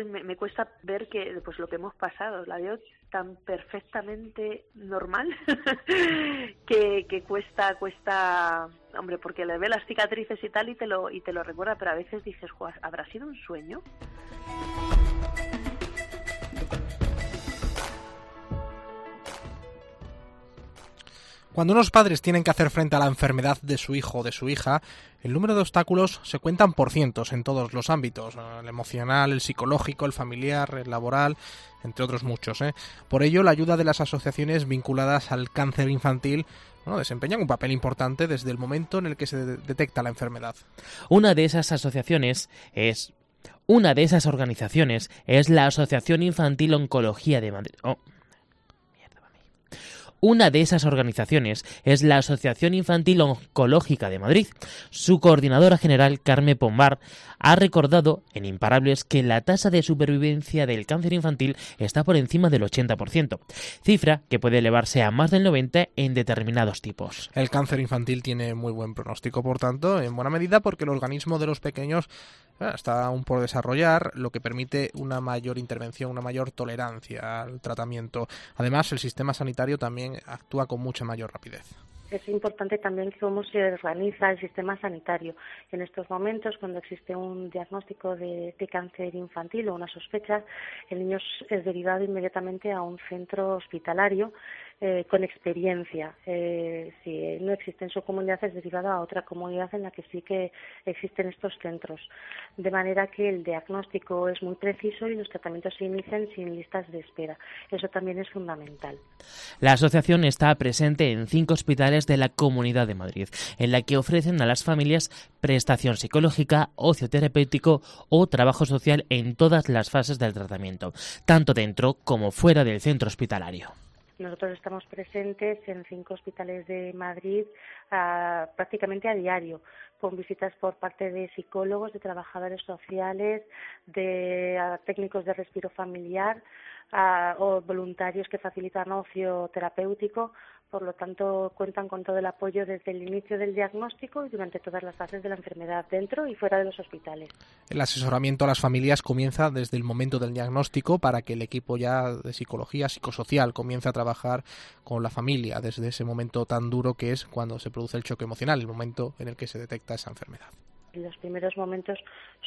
me, 0.06 0.36
cuesta 0.36 0.68
ver 0.84 1.08
que 1.08 1.42
pues 1.44 1.58
lo 1.60 1.68
que 1.68 1.78
hemos 1.78 1.96
pasado, 1.96 2.46
la 2.46 2.58
veo 2.58 2.78
tan 3.10 3.38
perfectamente 3.38 4.66
normal 4.76 5.30
que, 6.68 7.08
que 7.08 7.24
cuesta, 7.24 7.76
cuesta, 7.76 8.68
hombre, 8.98 9.18
porque 9.18 9.46
le 9.46 9.58
ve 9.58 9.70
las 9.70 9.86
cicatrices 9.88 10.44
y 10.44 10.50
tal 10.50 10.68
y 10.68 10.76
te 10.76 10.86
lo, 10.86 11.10
y 11.10 11.22
te 11.22 11.32
lo 11.32 11.42
recuerda, 11.42 11.76
pero 11.76 11.92
a 11.92 11.96
veces 11.96 12.22
dices, 12.24 12.52
¿habrá 12.82 13.06
sido 13.06 13.26
un 13.28 13.36
sueño? 13.36 13.82
Cuando 21.60 21.74
unos 21.74 21.92
padres 21.92 22.22
tienen 22.22 22.46
que 22.46 22.52
hacer 22.52 22.70
frente 22.70 22.96
a 22.96 23.00
la 23.00 23.08
enfermedad 23.08 23.58
de 23.62 23.78
su 23.78 23.94
hijo 23.94 24.20
o 24.20 24.24
de 24.24 24.32
su 24.32 24.48
hija, 24.48 24.82
el 25.24 25.34
número 25.34 25.56
de 25.56 25.60
obstáculos 25.60 26.22
se 26.24 26.40
cuentan 26.40 26.72
por 26.72 26.90
cientos 26.90 27.34
en 27.34 27.44
todos 27.44 27.74
los 27.74 27.90
ámbitos, 27.90 28.38
el 28.62 28.70
emocional, 28.70 29.34
el 29.34 29.42
psicológico, 29.42 30.06
el 30.06 30.14
familiar, 30.14 30.74
el 30.82 30.90
laboral, 30.90 31.36
entre 31.84 32.06
otros 32.06 32.24
muchos. 32.24 32.62
¿eh? 32.62 32.74
Por 33.10 33.24
ello, 33.24 33.44
la 33.44 33.52
ayuda 33.52 33.76
de 33.76 33.84
las 33.84 34.00
asociaciones 34.00 34.70
vinculadas 34.70 35.34
al 35.34 35.52
cáncer 35.52 35.90
infantil 35.90 36.46
desempeñan 36.86 37.42
un 37.42 37.48
papel 37.48 37.74
importante 37.74 38.28
desde 38.28 38.52
el 38.52 38.58
momento 38.58 39.00
en 39.00 39.08
el 39.08 39.18
que 39.18 39.28
se 39.28 39.46
detecta 39.46 40.02
la 40.02 40.08
enfermedad. 40.08 40.56
Una 41.10 41.36
de 41.36 41.44
esas 41.44 41.74
asociaciones 41.74 42.50
es 42.72 43.12
una 43.68 43.94
de 43.96 44.04
esas 44.04 44.28
organizaciones 44.28 45.12
es 45.28 45.50
la 45.50 45.66
Asociación 45.66 46.24
Infantil 46.24 46.74
Oncología 46.74 47.42
de 47.42 47.52
Madrid. 47.52 47.76
Oh, 47.84 47.98
una 50.22 50.52
de 50.52 50.62
esas 50.62 50.86
organizaciones 50.86 51.66
es 51.84 52.04
la 52.04 52.18
Asociación 52.18 52.74
Infantil 52.74 53.22
Oncológica 53.22 54.10
de 54.10 54.20
Madrid. 54.20 54.48
Su 54.90 55.20
coordinadora 55.20 55.78
general, 55.78 56.22
Carmen 56.22 56.58
Pombar, 56.58 57.00
ha 57.40 57.56
recordado 57.56 58.24
en 58.34 58.46
Imparables 58.46 59.04
que 59.04 59.24
la 59.24 59.42
tasa 59.42 59.70
de 59.70 59.84
supervivencia 59.84 60.66
del 60.66 60.86
cáncer 60.86 61.14
infantil 61.14 61.56
está 61.78 62.04
por 62.04 62.18
encima 62.18 62.50
del 62.50 62.64
80%, 62.64 63.40
cifra 63.84 64.22
que 64.30 64.40
puede 64.40 64.58
elevarse 64.60 65.02
a 65.04 65.12
más 65.12 65.32
del 65.32 65.46
90% 65.46 65.90
en 65.96 66.14
determinados 66.14 66.82
tipos. 66.82 67.30
El 67.34 67.50
cáncer 67.50 67.80
infantil 67.80 68.24
tiene 68.24 68.54
muy 68.54 68.72
buen 68.72 68.94
pronóstico, 68.94 69.42
por 69.42 69.60
tanto, 69.60 70.02
en 70.02 70.16
buena 70.16 70.30
medida 70.30 70.60
porque 70.60 70.84
el 70.84 70.90
organismo 70.90 71.40
de 71.40 71.48
los 71.48 71.60
pequeños 71.60 72.10
está 72.60 73.06
aún 73.06 73.24
por 73.24 73.40
desarrollar, 73.42 74.12
lo 74.16 74.32
que 74.32 74.42
permite 74.42 74.92
una 74.94 75.22
mayor 75.22 75.58
intervención, 75.58 76.12
una 76.12 76.22
mayor 76.22 76.52
tolerancia 76.52 77.42
al 77.42 77.62
tratamiento. 77.62 78.28
Además, 78.56 78.92
el 78.92 79.00
sistema 79.00 79.34
sanitario 79.34 79.78
también 79.78 80.09
actúa 80.26 80.68
con 80.68 80.82
mucha 80.82 81.06
mayor 81.06 81.32
rapidez 81.32 81.76
es 82.12 82.28
importante 82.28 82.78
también 82.78 83.14
cómo 83.20 83.44
se 83.44 83.74
organiza 83.74 84.32
el 84.32 84.40
sistema 84.40 84.80
sanitario. 84.80 85.36
En 85.72 85.82
estos 85.82 86.10
momentos, 86.10 86.58
cuando 86.60 86.80
existe 86.80 87.16
un 87.16 87.50
diagnóstico 87.50 88.16
de, 88.16 88.56
cáncer 88.72 89.16
infantil 89.16 89.70
o 89.70 89.76
una 89.76 89.88
sospecha, 89.88 90.44
el 90.90 91.00
niño 91.00 91.18
es 91.50 91.66
derivado 91.66 92.04
inmediatamente 92.04 92.72
a 92.72 92.82
un 92.82 92.98
centro 93.10 93.56
hospitalario 93.56 94.34
eh, 94.82 95.06
con 95.10 95.26
experiencia. 95.26 96.16
Eh, 96.26 96.94
si 97.04 97.44
no 97.44 97.52
existe 97.52 97.84
en 97.84 97.92
su 97.92 98.02
comunidad, 98.02 98.42
es 98.44 98.54
derivado 98.54 98.88
a 98.88 99.02
otra 99.02 99.24
comunidad 99.24 99.70
en 99.74 99.84
la 99.84 99.92
que 99.92 100.04
sí 100.12 100.22
que 100.22 100.54
existen 100.86 101.28
estos 101.28 101.54
centros. 101.62 102.00
De 102.56 102.72
manera 102.72 103.08
que 103.08 103.28
el 103.28 103.44
diagnóstico 103.44 104.30
es 104.30 104.42
muy 104.42 104.56
preciso 104.56 105.10
y 105.10 105.16
los 105.16 105.28
tratamientos 105.28 105.74
se 105.78 105.84
inician 105.84 106.30
sin 106.34 106.56
listas 106.56 106.90
de 106.92 107.00
espera. 107.00 107.38
Eso 107.70 107.90
también 107.90 108.20
es 108.20 108.30
fundamental. 108.30 108.98
La 109.60 109.74
asociación 109.74 110.24
está 110.24 110.56
presente 110.56 111.12
en 111.12 111.28
cinco 111.28 111.56
hospitales 111.56 112.08
de 112.08 112.16
la 112.16 112.30
Comunidad 112.30 112.88
de 112.88 112.96
Madrid, 112.96 113.28
en 113.58 113.72
la 113.74 113.82
que 113.82 113.98
ofrecen 113.98 114.42
a 114.42 114.46
las 114.46 114.64
familias 114.64 115.10
prestación 115.42 115.98
psicológica, 115.98 116.70
ocio 116.76 117.10
terapéutico 117.10 117.82
o 118.08 118.28
trabajo 118.28 118.66
social 118.66 119.06
en 119.10 119.36
todas 119.36 119.68
las 119.68 119.90
fases 119.90 120.20
del 120.20 120.34
tratamiento, 120.34 120.94
tanto 121.26 121.54
dentro 121.54 121.96
como 122.06 122.32
fuera 122.32 122.64
del 122.64 122.80
centro 122.80 123.08
hospitalario. 123.08 123.74
Nosotros 124.20 124.52
estamos 124.52 124.86
presentes 124.88 125.66
en 125.66 125.86
cinco 125.86 126.14
hospitales 126.14 126.68
de 126.68 126.92
Madrid 126.94 127.46
prácticamente 127.90 129.08
a 129.08 129.16
diario, 129.16 129.62
con 129.98 130.18
visitas 130.18 130.54
por 130.60 130.76
parte 130.76 131.10
de 131.10 131.30
psicólogos, 131.30 131.94
de 131.94 132.00
trabajadores 132.00 132.62
sociales, 132.64 133.44
de 133.86 134.58
ah, 134.60 134.78
técnicos 134.86 135.24
de 135.24 135.34
respiro 135.34 135.70
familiar 135.70 136.44
ah, 136.92 137.36
o 137.40 137.62
voluntarios 137.62 138.28
que 138.28 138.38
facilitan 138.38 138.92
ocio 138.92 139.50
terapéutico. 139.54 140.34
Por 140.70 140.84
lo 140.84 140.94
tanto, 140.94 141.52
cuentan 141.56 141.88
con 141.88 142.04
todo 142.04 142.20
el 142.20 142.26
apoyo 142.28 142.64
desde 142.64 142.92
el 142.92 143.02
inicio 143.02 143.40
del 143.40 143.56
diagnóstico 143.56 144.24
y 144.26 144.30
durante 144.30 144.60
todas 144.60 144.84
las 144.84 144.96
fases 144.96 145.24
de 145.24 145.30
la 145.30 145.36
enfermedad, 145.36 145.86
dentro 145.90 146.28
y 146.28 146.36
fuera 146.36 146.60
de 146.60 146.66
los 146.66 146.80
hospitales. 146.80 147.30
El 147.72 147.82
asesoramiento 147.82 148.46
a 148.46 148.50
las 148.50 148.60
familias 148.60 149.02
comienza 149.02 149.50
desde 149.50 149.78
el 149.78 149.84
momento 149.84 150.20
del 150.20 150.34
diagnóstico 150.34 151.00
para 151.00 151.24
que 151.24 151.34
el 151.34 151.42
equipo 151.42 151.78
ya 151.78 152.14
de 152.14 152.34
psicología 152.34 152.88
psicosocial 152.88 153.52
comience 153.52 153.90
a 153.90 153.94
trabajar 153.94 154.44
con 154.84 155.02
la 155.02 155.10
familia 155.10 155.60
desde 155.60 155.88
ese 155.88 156.04
momento 156.04 156.46
tan 156.46 156.70
duro 156.70 156.94
que 156.94 157.14
es 157.14 157.26
cuando 157.26 157.58
se 157.58 157.72
produce 157.72 157.98
el 157.98 158.04
choque 158.04 158.26
emocional, 158.26 158.62
el 158.62 158.68
momento 158.68 159.16
en 159.18 159.28
el 159.28 159.36
que 159.36 159.48
se 159.48 159.58
detecta 159.58 159.96
esa 159.96 160.12
enfermedad. 160.12 160.50
Los 160.94 161.16
primeros 161.18 161.56
momentos 161.56 162.00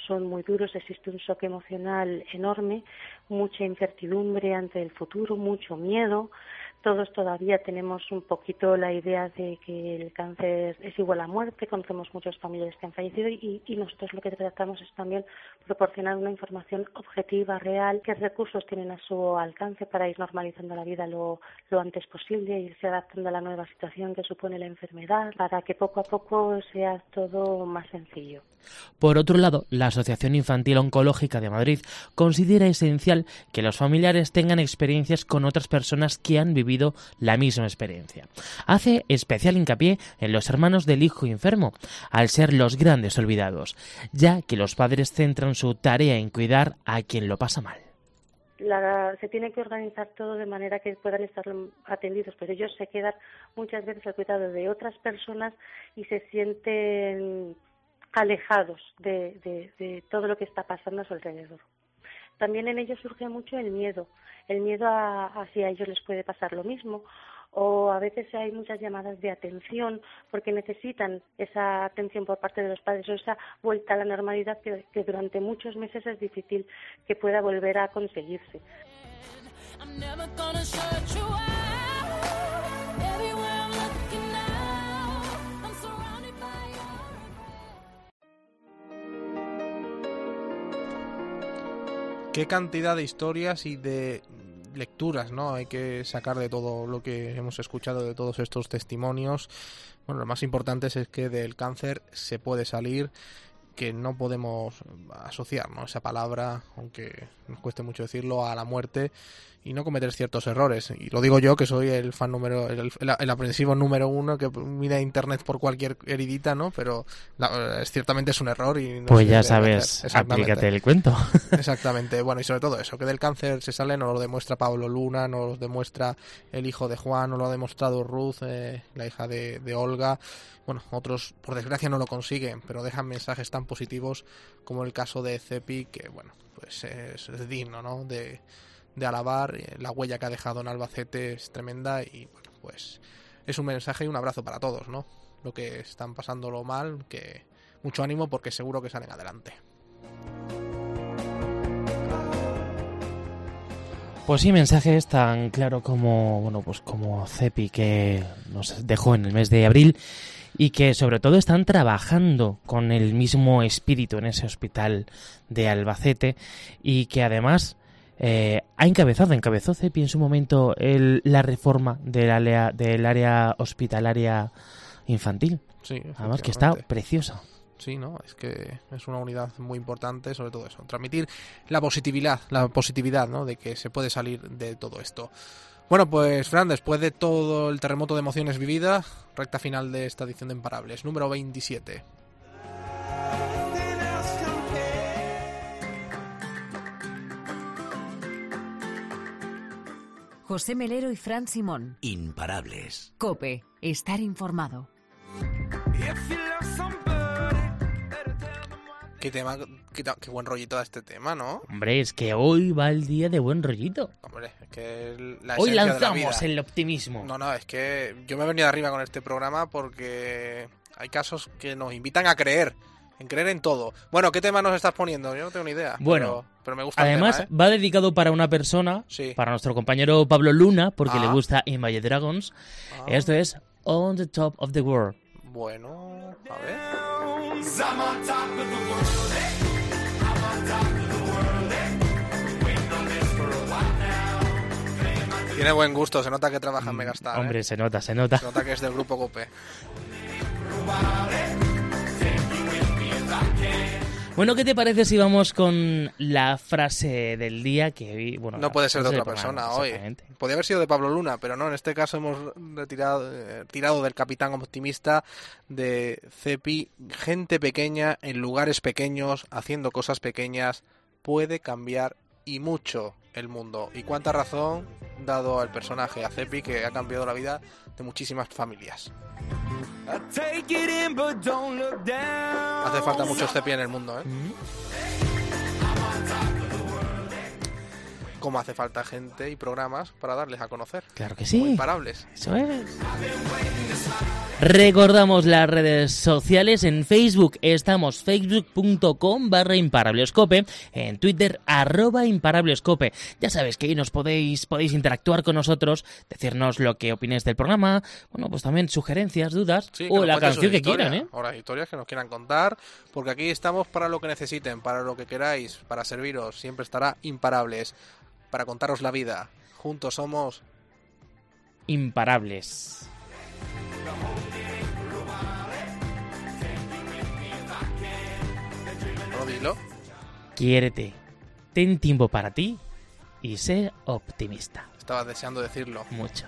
son 0.07 0.27
muy 0.27 0.43
duros, 0.43 0.75
existe 0.75 1.11
un 1.11 1.17
shock 1.17 1.45
emocional 1.45 2.25
enorme, 2.33 2.83
mucha 3.29 3.65
incertidumbre 3.65 4.55
ante 4.55 4.83
el 4.83 4.91
futuro, 4.91 5.37
mucho 5.37 5.77
miedo, 5.77 6.31
todos 6.83 7.13
todavía 7.13 7.59
tenemos 7.59 8.03
un 8.11 8.23
poquito 8.23 8.77
la 8.77 8.93
idea 8.93 9.29
de 9.31 9.59
que 9.65 9.97
el 9.97 10.13
cáncer 10.13 10.77
es 10.81 10.99
igual 10.99 11.21
a 11.21 11.27
muerte, 11.27 11.67
conocemos 11.67 12.09
muchos 12.13 12.37
familiares 12.39 12.77
que 12.79 12.87
han 12.87 12.93
fallecido 12.93 13.29
y, 13.29 13.63
y, 13.67 13.77
nosotros 13.77 14.13
lo 14.13 14.21
que 14.21 14.31
tratamos 14.33 14.81
es 14.81 14.93
también 14.95 15.25
proporcionar 15.67 16.17
una 16.17 16.31
información 16.31 16.87
objetiva, 16.95 17.59
real, 17.59 18.01
qué 18.05 18.15
recursos 18.15 18.67
tienen 18.67 18.91
a 18.91 18.99
su 18.99 19.37
alcance 19.37 19.87
para 19.87 20.09
ir 20.09 20.19
normalizando 20.19 20.75
la 20.75 20.85
vida 20.85 21.07
lo, 21.07 21.41
lo 21.71 21.81
antes 21.81 22.07
posible, 22.07 22.61
irse 22.61 22.87
adaptando 22.87 23.29
a 23.29 23.33
la 23.33 23.41
nueva 23.41 23.67
situación 23.67 24.15
que 24.15 24.23
supone 24.23 24.59
la 24.59 24.67
enfermedad, 24.67 25.33
para 25.37 25.63
que 25.63 25.75
poco 25.75 26.01
a 26.01 26.05
poco 26.05 26.61
sea 26.73 27.03
todo 27.15 27.65
más 27.67 27.89
sencillo. 27.91 28.43
Por 28.99 29.19
otro 29.19 29.39
lado, 29.39 29.67
la 29.71 29.89
Asociación 29.89 30.35
Infantil 30.37 30.79
Oncológica 30.79 31.41
de 31.41 31.51
Madrid 31.51 31.81
considera 32.15 32.67
esencial 32.67 33.27
que 33.53 33.63
los 33.63 33.77
familiares 33.77 34.31
tengan 34.31 34.61
experiencias 34.61 35.25
con 35.25 35.45
otras 35.45 35.69
personas 35.69 36.19
que 36.19 36.39
han 36.39 36.55
vivido 36.55 36.72
la 37.19 37.37
misma 37.37 37.65
experiencia. 37.65 38.27
Hace 38.67 39.05
especial 39.09 39.57
hincapié 39.57 39.99
en 40.21 40.33
los 40.33 40.49
hermanos 40.51 40.87
del 40.87 41.03
hijo 41.03 41.27
enfermo, 41.27 41.73
al 42.11 42.29
ser 42.29 42.53
los 42.53 42.77
grandes 42.77 43.19
olvidados, 43.19 43.77
ya 44.13 44.43
que 44.43 44.57
los 44.57 44.75
padres 44.75 45.13
centran 45.13 45.55
su 45.55 45.75
tarea 45.75 46.17
en 46.17 46.31
cuidar 46.31 46.77
a 46.85 47.03
quien 47.03 47.29
lo 47.29 47.37
pasa 47.37 47.61
mal. 47.61 47.79
La, 48.59 49.17
se 49.21 49.29
tiene 49.29 49.51
que 49.51 49.61
organizar 49.61 50.09
todo 50.17 50.35
de 50.35 50.47
manera 50.47 50.79
que 50.79 50.95
puedan 50.95 51.23
estar 51.23 51.45
atendidos, 51.87 52.35
pero 52.39 52.53
ellos 52.53 52.73
se 52.79 52.87
quedan 52.87 53.15
muchas 53.57 53.85
veces 53.85 54.07
al 54.07 54.15
cuidado 54.15 54.53
de 54.53 54.69
otras 54.69 54.97
personas 54.99 55.53
y 55.97 56.05
se 56.05 56.21
sienten 56.31 57.57
alejados 58.13 58.81
de, 58.99 60.05
todo 60.11 60.29
lo 60.29 60.37
que 60.37 60.45
está 60.45 60.63
pasando 60.63 61.03
a 61.03 61.05
su 61.05 61.15
alrededor. 61.15 61.61
También 62.43 62.67
en 62.67 62.81
ellos 62.81 62.99
surge 63.01 63.29
mucho 63.29 63.57
el 63.57 63.71
miedo, 63.71 64.09
el 64.49 64.63
miedo 64.63 64.89
a, 64.89 65.27
a 65.27 65.43
a 65.43 65.69
ellos 65.69 65.87
les 65.87 66.01
puede 66.01 66.25
pasar 66.25 66.53
lo 66.53 66.65
mismo 66.65 67.05
o 67.53 67.93
a 67.93 68.01
veces 68.01 68.27
hay 68.35 68.51
muchas 68.51 68.81
llamadas 68.81 69.21
de 69.21 69.31
atención 69.31 70.01
porque 70.29 70.51
necesitan 70.51 71.23
esa 71.39 71.85
atención 71.85 72.27
por 72.27 72.39
parte 72.39 72.61
de 72.61 72.71
los 72.71 72.81
padres 72.81 73.09
o 73.09 73.13
esa 73.13 73.39
vuelta 73.63 73.95
a 73.95 73.99
la 73.99 74.07
normalidad 74.07 74.59
que 74.61 75.05
durante 75.05 75.39
muchos 75.39 75.77
meses 75.77 76.05
es 76.05 76.19
difícil 76.19 76.67
que 77.07 77.15
pueda 77.15 77.41
volver 77.41 77.79
a 77.79 77.87
conseguirse. 77.93 78.61
Qué 92.33 92.47
cantidad 92.47 92.97
de 92.97 93.03
historias 93.03 93.67
y 93.67 93.77
de 93.77 94.23
lecturas, 94.75 95.33
¿no? 95.33 95.53
Hay 95.55 95.67
que 95.67 96.03
sacar 96.05 96.39
de 96.39 96.49
todo 96.49 96.87
lo 96.87 97.03
que 97.03 97.37
hemos 97.37 97.59
escuchado, 97.59 98.03
de 98.05 98.15
todos 98.15 98.39
estos 98.39 98.71
testimonios. 98.71 99.51
Bueno, 100.07 100.21
lo 100.21 100.27
más 100.27 100.43
importante 100.43 100.87
es 100.87 101.09
que 101.09 101.29
del 101.29 101.57
cáncer 101.57 102.03
se 102.11 102.39
puede 102.39 102.65
salir, 102.65 103.11
que 103.75 103.93
no 103.93 104.17
podemos 104.17 104.83
asociar, 105.25 105.71
¿no? 105.71 105.85
Esa 105.85 106.01
palabra, 106.01 106.63
aunque 106.77 107.29
nos 107.49 107.59
cueste 107.61 107.83
mucho 107.83 108.03
decirlo, 108.03 108.47
a 108.47 108.55
la 108.55 108.65
muerte 108.65 109.11
y 109.65 109.73
no 109.75 109.85
cometer 109.85 110.13
ciertos 110.13 110.47
errores. 110.47 110.93
Y 110.99 111.09
lo 111.11 111.21
digo 111.21 111.39
yo, 111.39 111.55
que 111.55 111.67
soy 111.67 111.89
el 111.89 112.13
fan 112.13 112.33
número, 112.33 112.69
el, 112.69 112.93
el, 113.01 113.31
aprensivo 113.31 113.75
número 113.75 114.09
uno 114.09 114.37
que 114.37 114.49
mira 114.51 115.01
internet 115.01 115.43
por 115.45 115.61
cualquier 115.61 115.97
heridita, 116.07 116.55
¿no? 116.55 116.71
Pero 116.73 117.07
la, 117.39 117.81
es, 117.81 117.93
ciertamente 117.93 118.33
es 118.33 118.41
un 118.41 118.49
error 118.49 118.79
y 118.79 119.01
no 119.01 119.07
Pues 119.07 119.29
ya 119.29 119.43
sabes, 119.43 120.05
aplícate 120.15 120.69
el 120.69 120.83
cuento. 120.83 121.17
Exactamente, 121.53 122.23
bueno, 122.23 122.41
y 122.41 122.45
sobre 122.45 122.61
todo 122.61 122.79
eso, 122.81 122.99
que 122.99 123.05
del 123.05 123.21
cáncer 123.21 123.63
se 123.63 123.73
sale, 123.73 123.97
nos 123.97 124.13
lo 124.13 124.21
demuestra 124.21 124.57
Pablo 124.57 124.89
Luna, 124.89 125.29
nos 125.29 125.51
lo 125.51 125.57
demuestra 125.57 126.17
el 126.51 126.67
hijo 126.67 126.89
de 126.89 126.97
Juan, 126.97 127.31
nos 127.31 127.39
lo 127.39 127.47
ha 127.47 127.51
demostrado 127.51 128.03
Ruth, 128.03 128.43
eh, 128.43 128.83
la 128.95 129.07
hija 129.07 129.29
de, 129.29 129.61
de 129.61 129.75
Olga. 129.75 130.19
Bueno, 130.67 130.83
otros 130.91 131.35
por 131.41 131.57
desgracia 131.57 131.89
no 131.89 131.99
lo 131.99 132.07
consiguen, 132.07 132.61
pero 132.61 132.83
dejan 132.83 133.07
mensajes 133.07 133.51
tan 133.51 133.62
positivos 133.67 134.25
como 134.65 134.85
el 134.85 134.93
caso 134.93 135.23
de 135.23 135.39
Cepi, 135.39 135.87
que 135.87 136.09
bueno, 136.09 136.35
pues 136.55 136.85
es, 136.85 137.49
digno, 137.49 137.83
¿no? 137.83 138.05
De, 138.05 138.41
de 138.97 139.07
alabar. 139.07 139.59
La 139.79 139.91
huella 139.91 140.19
que 140.19 140.27
ha 140.27 140.31
dejado 140.31 140.61
en 140.61 140.69
Albacete 140.69 141.35
es 141.35 141.51
tremenda 141.51 142.03
y 142.03 142.29
bueno, 142.33 142.51
pues 142.61 143.01
es 143.47 143.59
un 143.59 143.67
mensaje 143.67 144.05
y 144.05 144.09
un 144.09 144.17
abrazo 144.17 144.45
para 144.45 144.61
todos, 144.61 144.89
¿no? 144.89 145.07
Lo 145.45 145.53
que 145.53 145.81
están 145.81 146.15
pasándolo 146.15 146.63
mal, 146.65 147.05
que 147.09 147.45
mucho 147.83 148.03
ánimo 148.03 148.29
porque 148.29 148.51
seguro 148.51 148.81
que 148.81 148.91
salen 148.91 149.11
adelante. 149.11 149.53
Pues 154.27 154.41
sí, 154.41 154.53
mensajes 154.53 155.09
tan 155.09 155.51
claro 155.51 155.83
como 155.83 156.41
bueno, 156.41 156.63
pues 156.63 156.81
como 156.81 157.27
Cepi 157.27 157.71
que 157.71 158.23
nos 158.53 158.87
dejó 158.87 159.17
en 159.17 159.27
el 159.27 159.33
mes 159.33 159.51
de 159.51 159.67
abril 159.67 159.97
y 160.57 160.71
que 160.71 160.95
sobre 160.95 161.21
todo 161.21 161.37
están 161.37 161.65
trabajando 161.65 162.59
con 162.67 162.93
el 162.93 163.15
mismo 163.15 163.63
espíritu 163.63 164.19
en 164.19 164.27
ese 164.27 164.47
hospital 164.47 165.07
de 165.49 165.69
Albacete 165.69 166.37
y 166.83 167.07
que 167.07 167.23
además 167.23 167.77
eh, 168.19 168.63
ha 168.77 168.87
encabezado, 168.87 169.33
encabezó 169.33 169.75
CEPI 169.75 170.03
en 170.03 170.09
su 170.09 170.19
momento 170.19 170.75
el, 170.77 171.23
la 171.25 171.43
reforma 171.43 171.99
del 172.03 172.31
área, 172.31 172.71
del 172.73 173.05
área 173.07 173.55
hospitalaria 173.59 174.53
infantil. 175.07 175.61
Sí, 175.83 176.01
Además 176.17 176.43
que 176.43 176.53
está 176.53 176.73
preciosa. 176.75 177.43
Sí, 177.79 177.97
¿no? 177.97 178.17
Es 178.25 178.37
que 178.37 178.79
es 178.93 179.09
una 179.09 179.19
unidad 179.19 179.59
muy 179.59 179.77
importante, 179.77 180.35
sobre 180.35 180.53
todo 180.53 180.67
eso, 180.69 180.85
transmitir 180.87 181.29
la 181.69 181.81
positividad, 181.81 182.41
la 182.51 182.69
positividad, 182.69 183.27
¿no? 183.27 183.45
De 183.45 183.57
que 183.57 183.75
se 183.75 183.91
puede 183.91 184.09
salir 184.09 184.41
de 184.41 184.77
todo 184.77 185.01
esto. 185.01 185.33
Bueno, 185.89 186.09
pues 186.09 186.49
Fran, 186.49 186.69
después 186.69 187.01
de 187.01 187.11
todo 187.11 187.69
el 187.71 187.81
terremoto 187.81 188.15
de 188.15 188.21
emociones 188.21 188.59
vivida, 188.59 189.05
recta 189.37 189.59
final 189.59 189.93
de 189.93 190.07
esta 190.07 190.25
edición 190.25 190.49
de 190.49 190.55
Imparables, 190.55 191.05
número 191.05 191.29
27. 191.29 192.05
José 200.53 200.75
Melero 200.75 201.11
y 201.11 201.17
Fran 201.17 201.47
Simón. 201.47 201.97
Imparables. 202.03 203.15
Cope, 203.17 203.65
estar 203.81 204.21
informado. 204.21 204.91
Qué 209.23 209.31
tema, 209.31 209.57
qué, 209.95 210.03
qué, 210.03 210.31
buen 210.33 210.45
rollito 210.45 210.75
da 210.75 210.83
este 210.83 211.01
tema, 211.01 211.37
¿no? 211.37 211.63
Hombre, 211.69 212.01
es 212.01 212.13
que 212.13 212.35
hoy 212.35 212.73
va 212.73 212.91
el 212.91 213.07
día 213.07 213.29
de 213.29 213.39
buen 213.39 213.63
rollito. 213.63 214.11
Hombre, 214.23 214.51
es 214.61 214.69
que 214.69 215.39
la 215.45 215.55
hoy 215.59 215.71
lanzamos 215.71 216.43
el 216.43 216.59
optimismo. 216.59 217.23
No, 217.25 217.39
no, 217.39 217.55
es 217.55 217.65
que 217.65 218.17
yo 218.27 218.37
me 218.37 218.43
he 218.43 218.47
venido 218.49 218.67
arriba 218.67 218.91
con 218.91 219.01
este 219.01 219.23
programa 219.23 219.71
porque 219.71 220.67
hay 220.97 221.09
casos 221.09 221.51
que 221.61 221.77
nos 221.77 221.95
invitan 221.95 222.27
a 222.27 222.35
creer 222.35 222.75
en 223.21 223.29
creer 223.29 223.47
en 223.47 223.61
todo. 223.61 223.95
Bueno, 224.11 224.33
¿qué 224.33 224.41
tema 224.41 224.61
nos 224.61 224.75
estás 224.75 224.93
poniendo? 224.93 225.37
Yo 225.37 225.45
no 225.45 225.51
tengo 225.53 225.67
ni 225.67 225.71
idea. 225.71 225.99
Bueno, 226.01 226.45
pero, 226.45 226.45
pero 226.65 226.77
me 226.79 226.83
gusta 226.83 227.01
además 227.01 227.39
el 227.39 227.47
tema, 227.47 227.55
¿eh? 227.55 227.59
va 227.61 227.71
dedicado 227.71 228.15
para 228.15 228.33
una 228.33 228.49
persona, 228.49 229.05
sí. 229.07 229.35
para 229.37 229.53
nuestro 229.53 229.73
compañero 229.73 230.27
Pablo 230.27 230.53
Luna, 230.53 230.91
porque 230.91 231.19
ah. 231.19 231.21
le 231.21 231.29
gusta 231.29 231.63
In 231.67 231.81
Valle 231.81 232.01
Dragons. 232.01 232.53
Ah. 232.99 233.05
Esto 233.07 233.35
es 233.35 233.57
On 233.85 234.17
the 234.17 234.27
Top 234.27 234.57
of 234.59 234.73
the 234.73 234.81
World. 234.81 235.15
Bueno, 235.45 236.35
a 236.51 236.59
ver. 236.67 237.12
Tiene 245.55 245.73
buen 245.73 245.95
gusto, 245.95 246.23
se 246.23 246.31
nota 246.31 246.51
que 246.51 246.59
trabaja 246.59 246.91
en 246.91 246.97
Megastar. 246.97 247.39
Hombre, 247.39 247.61
¿eh? 247.61 247.65
se 247.65 247.77
nota, 247.77 248.01
se 248.01 248.15
nota. 248.15 248.39
Se 248.39 248.45
nota 248.45 248.65
que 248.65 248.73
es 248.73 248.81
del 248.81 248.93
grupo 248.93 249.17
Cope. 249.17 249.49
Bueno, 254.35 254.55
¿qué 254.55 254.65
te 254.65 254.75
parece 254.75 255.05
si 255.05 255.19
vamos 255.19 255.53
con 255.53 256.11
la 256.17 256.57
frase 256.57 257.37
del 257.37 257.63
día 257.63 257.91
que 257.91 258.15
hoy, 258.15 258.37
bueno, 258.39 258.57
No 258.57 258.73
puede 258.73 258.89
ser 258.89 259.03
de 259.03 259.11
otra 259.11 259.25
programa, 259.25 259.53
persona 259.53 259.71
hoy. 259.73 259.93
Podría 260.39 260.55
haber 260.55 260.65
sido 260.65 260.81
de 260.81 260.87
Pablo 260.87 261.11
Luna, 261.11 261.37
pero 261.39 261.55
no, 261.55 261.69
en 261.69 261.75
este 261.75 261.93
caso 261.93 262.17
hemos 262.17 262.39
retirado 262.75 263.31
eh, 263.31 263.65
tirado 263.71 264.03
del 264.03 264.15
capitán 264.15 264.55
optimista 264.55 265.23
de 265.69 266.23
Cepi. 266.31 266.91
Gente 267.11 267.61
pequeña 267.61 268.19
en 268.23 268.39
lugares 268.39 268.81
pequeños, 268.81 269.47
haciendo 269.51 269.91
cosas 269.91 270.19
pequeñas, 270.19 270.83
puede 271.21 271.61
cambiar 271.61 272.17
y 272.47 272.59
mucho 272.59 273.15
el 273.35 273.49
mundo. 273.49 273.91
Y 273.95 274.03
cuánta 274.03 274.33
razón 274.33 274.89
dado 275.27 275.61
al 275.61 275.71
personaje, 275.71 276.25
a 276.25 276.31
Cepi, 276.31 276.63
que 276.63 276.87
ha 276.87 276.91
cambiado 276.91 277.27
la 277.27 277.35
vida 277.35 277.61
de 277.97 278.03
muchísimas 278.03 278.49
familias. 278.49 279.13
Hace 282.85 283.03
falta 283.03 283.25
mucho 283.25 283.47
Cepi 283.47 283.73
en 283.73 283.81
el 283.81 283.89
mundo, 283.89 284.19
¿eh? 284.19 284.23
Como 288.43 288.59
hace 288.59 288.75
falta 288.75 289.05
gente 289.05 289.51
y 289.51 289.57
programas 289.57 290.11
para 290.21 290.35
darles 290.35 290.61
a 290.61 290.67
conocer. 290.67 291.05
Claro 291.15 291.37
que 291.37 291.47
sí. 291.47 291.59
imparables. 291.59 292.27
Eso 292.35 292.57
es. 292.57 292.99
Recordamos 294.61 295.45
las 295.45 295.71
redes 295.71 296.13
sociales. 296.13 296.83
En 296.83 297.05
Facebook 297.05 297.59
estamos 297.63 298.23
facebook.com 298.25 299.49
barra 299.49 299.77
imparablescope. 299.77 300.67
En 300.93 301.19
Twitter 301.19 301.61
arroba 301.67 302.27
imparablescope. 302.27 303.13
Ya 303.41 303.49
sabes 303.49 303.77
que 303.77 303.87
ahí 303.87 303.95
nos 303.95 304.11
podéis, 304.11 304.67
podéis 304.67 304.93
interactuar 304.93 305.45
con 305.45 305.55
nosotros, 305.55 306.05
decirnos 306.29 306.81
lo 306.81 306.99
que 306.99 307.13
opinéis 307.13 307.45
del 307.45 307.55
programa. 307.55 308.03
Bueno, 308.33 308.51
pues 308.51 308.63
también 308.63 308.89
sugerencias, 308.89 309.53
dudas 309.53 309.91
Sí, 309.93 310.09
o 310.11 310.25
la 310.25 310.41
canción 310.41 310.73
que 310.73 310.83
quieran, 310.83 311.15
¿eh? 311.15 311.27
O 311.31 311.43
las 311.43 311.57
historias 311.57 311.89
que 311.89 311.97
nos 311.97 312.07
quieran 312.07 312.29
contar, 312.29 312.77
porque 313.13 313.31
aquí 313.31 313.51
estamos 313.51 313.87
para 313.87 314.09
lo 314.09 314.21
que 314.21 314.27
necesiten, 314.27 314.81
para 314.81 315.03
lo 315.03 315.17
que 315.17 315.27
queráis, 315.27 315.77
para 315.87 316.05
serviros. 316.05 316.61
Siempre 316.61 316.83
estará 316.83 317.17
imparables, 317.23 317.95
para 318.53 318.67
contaros 318.67 319.01
la 319.01 319.11
vida. 319.11 319.49
Juntos 319.79 320.15
somos 320.15 320.63
Imparables. 321.89 323.09
No 329.33 329.47
dilo. 329.47 329.77
Quiérete. 330.55 331.15
Ten 331.73 331.99
tiempo 331.99 332.29
para 332.29 332.53
ti 332.53 332.79
y 333.41 333.57
sé 333.57 333.91
optimista. 334.05 334.89
Estaba 334.99 335.25
deseando 335.25 335.63
decirlo. 335.63 336.05
Mucho. 336.11 336.47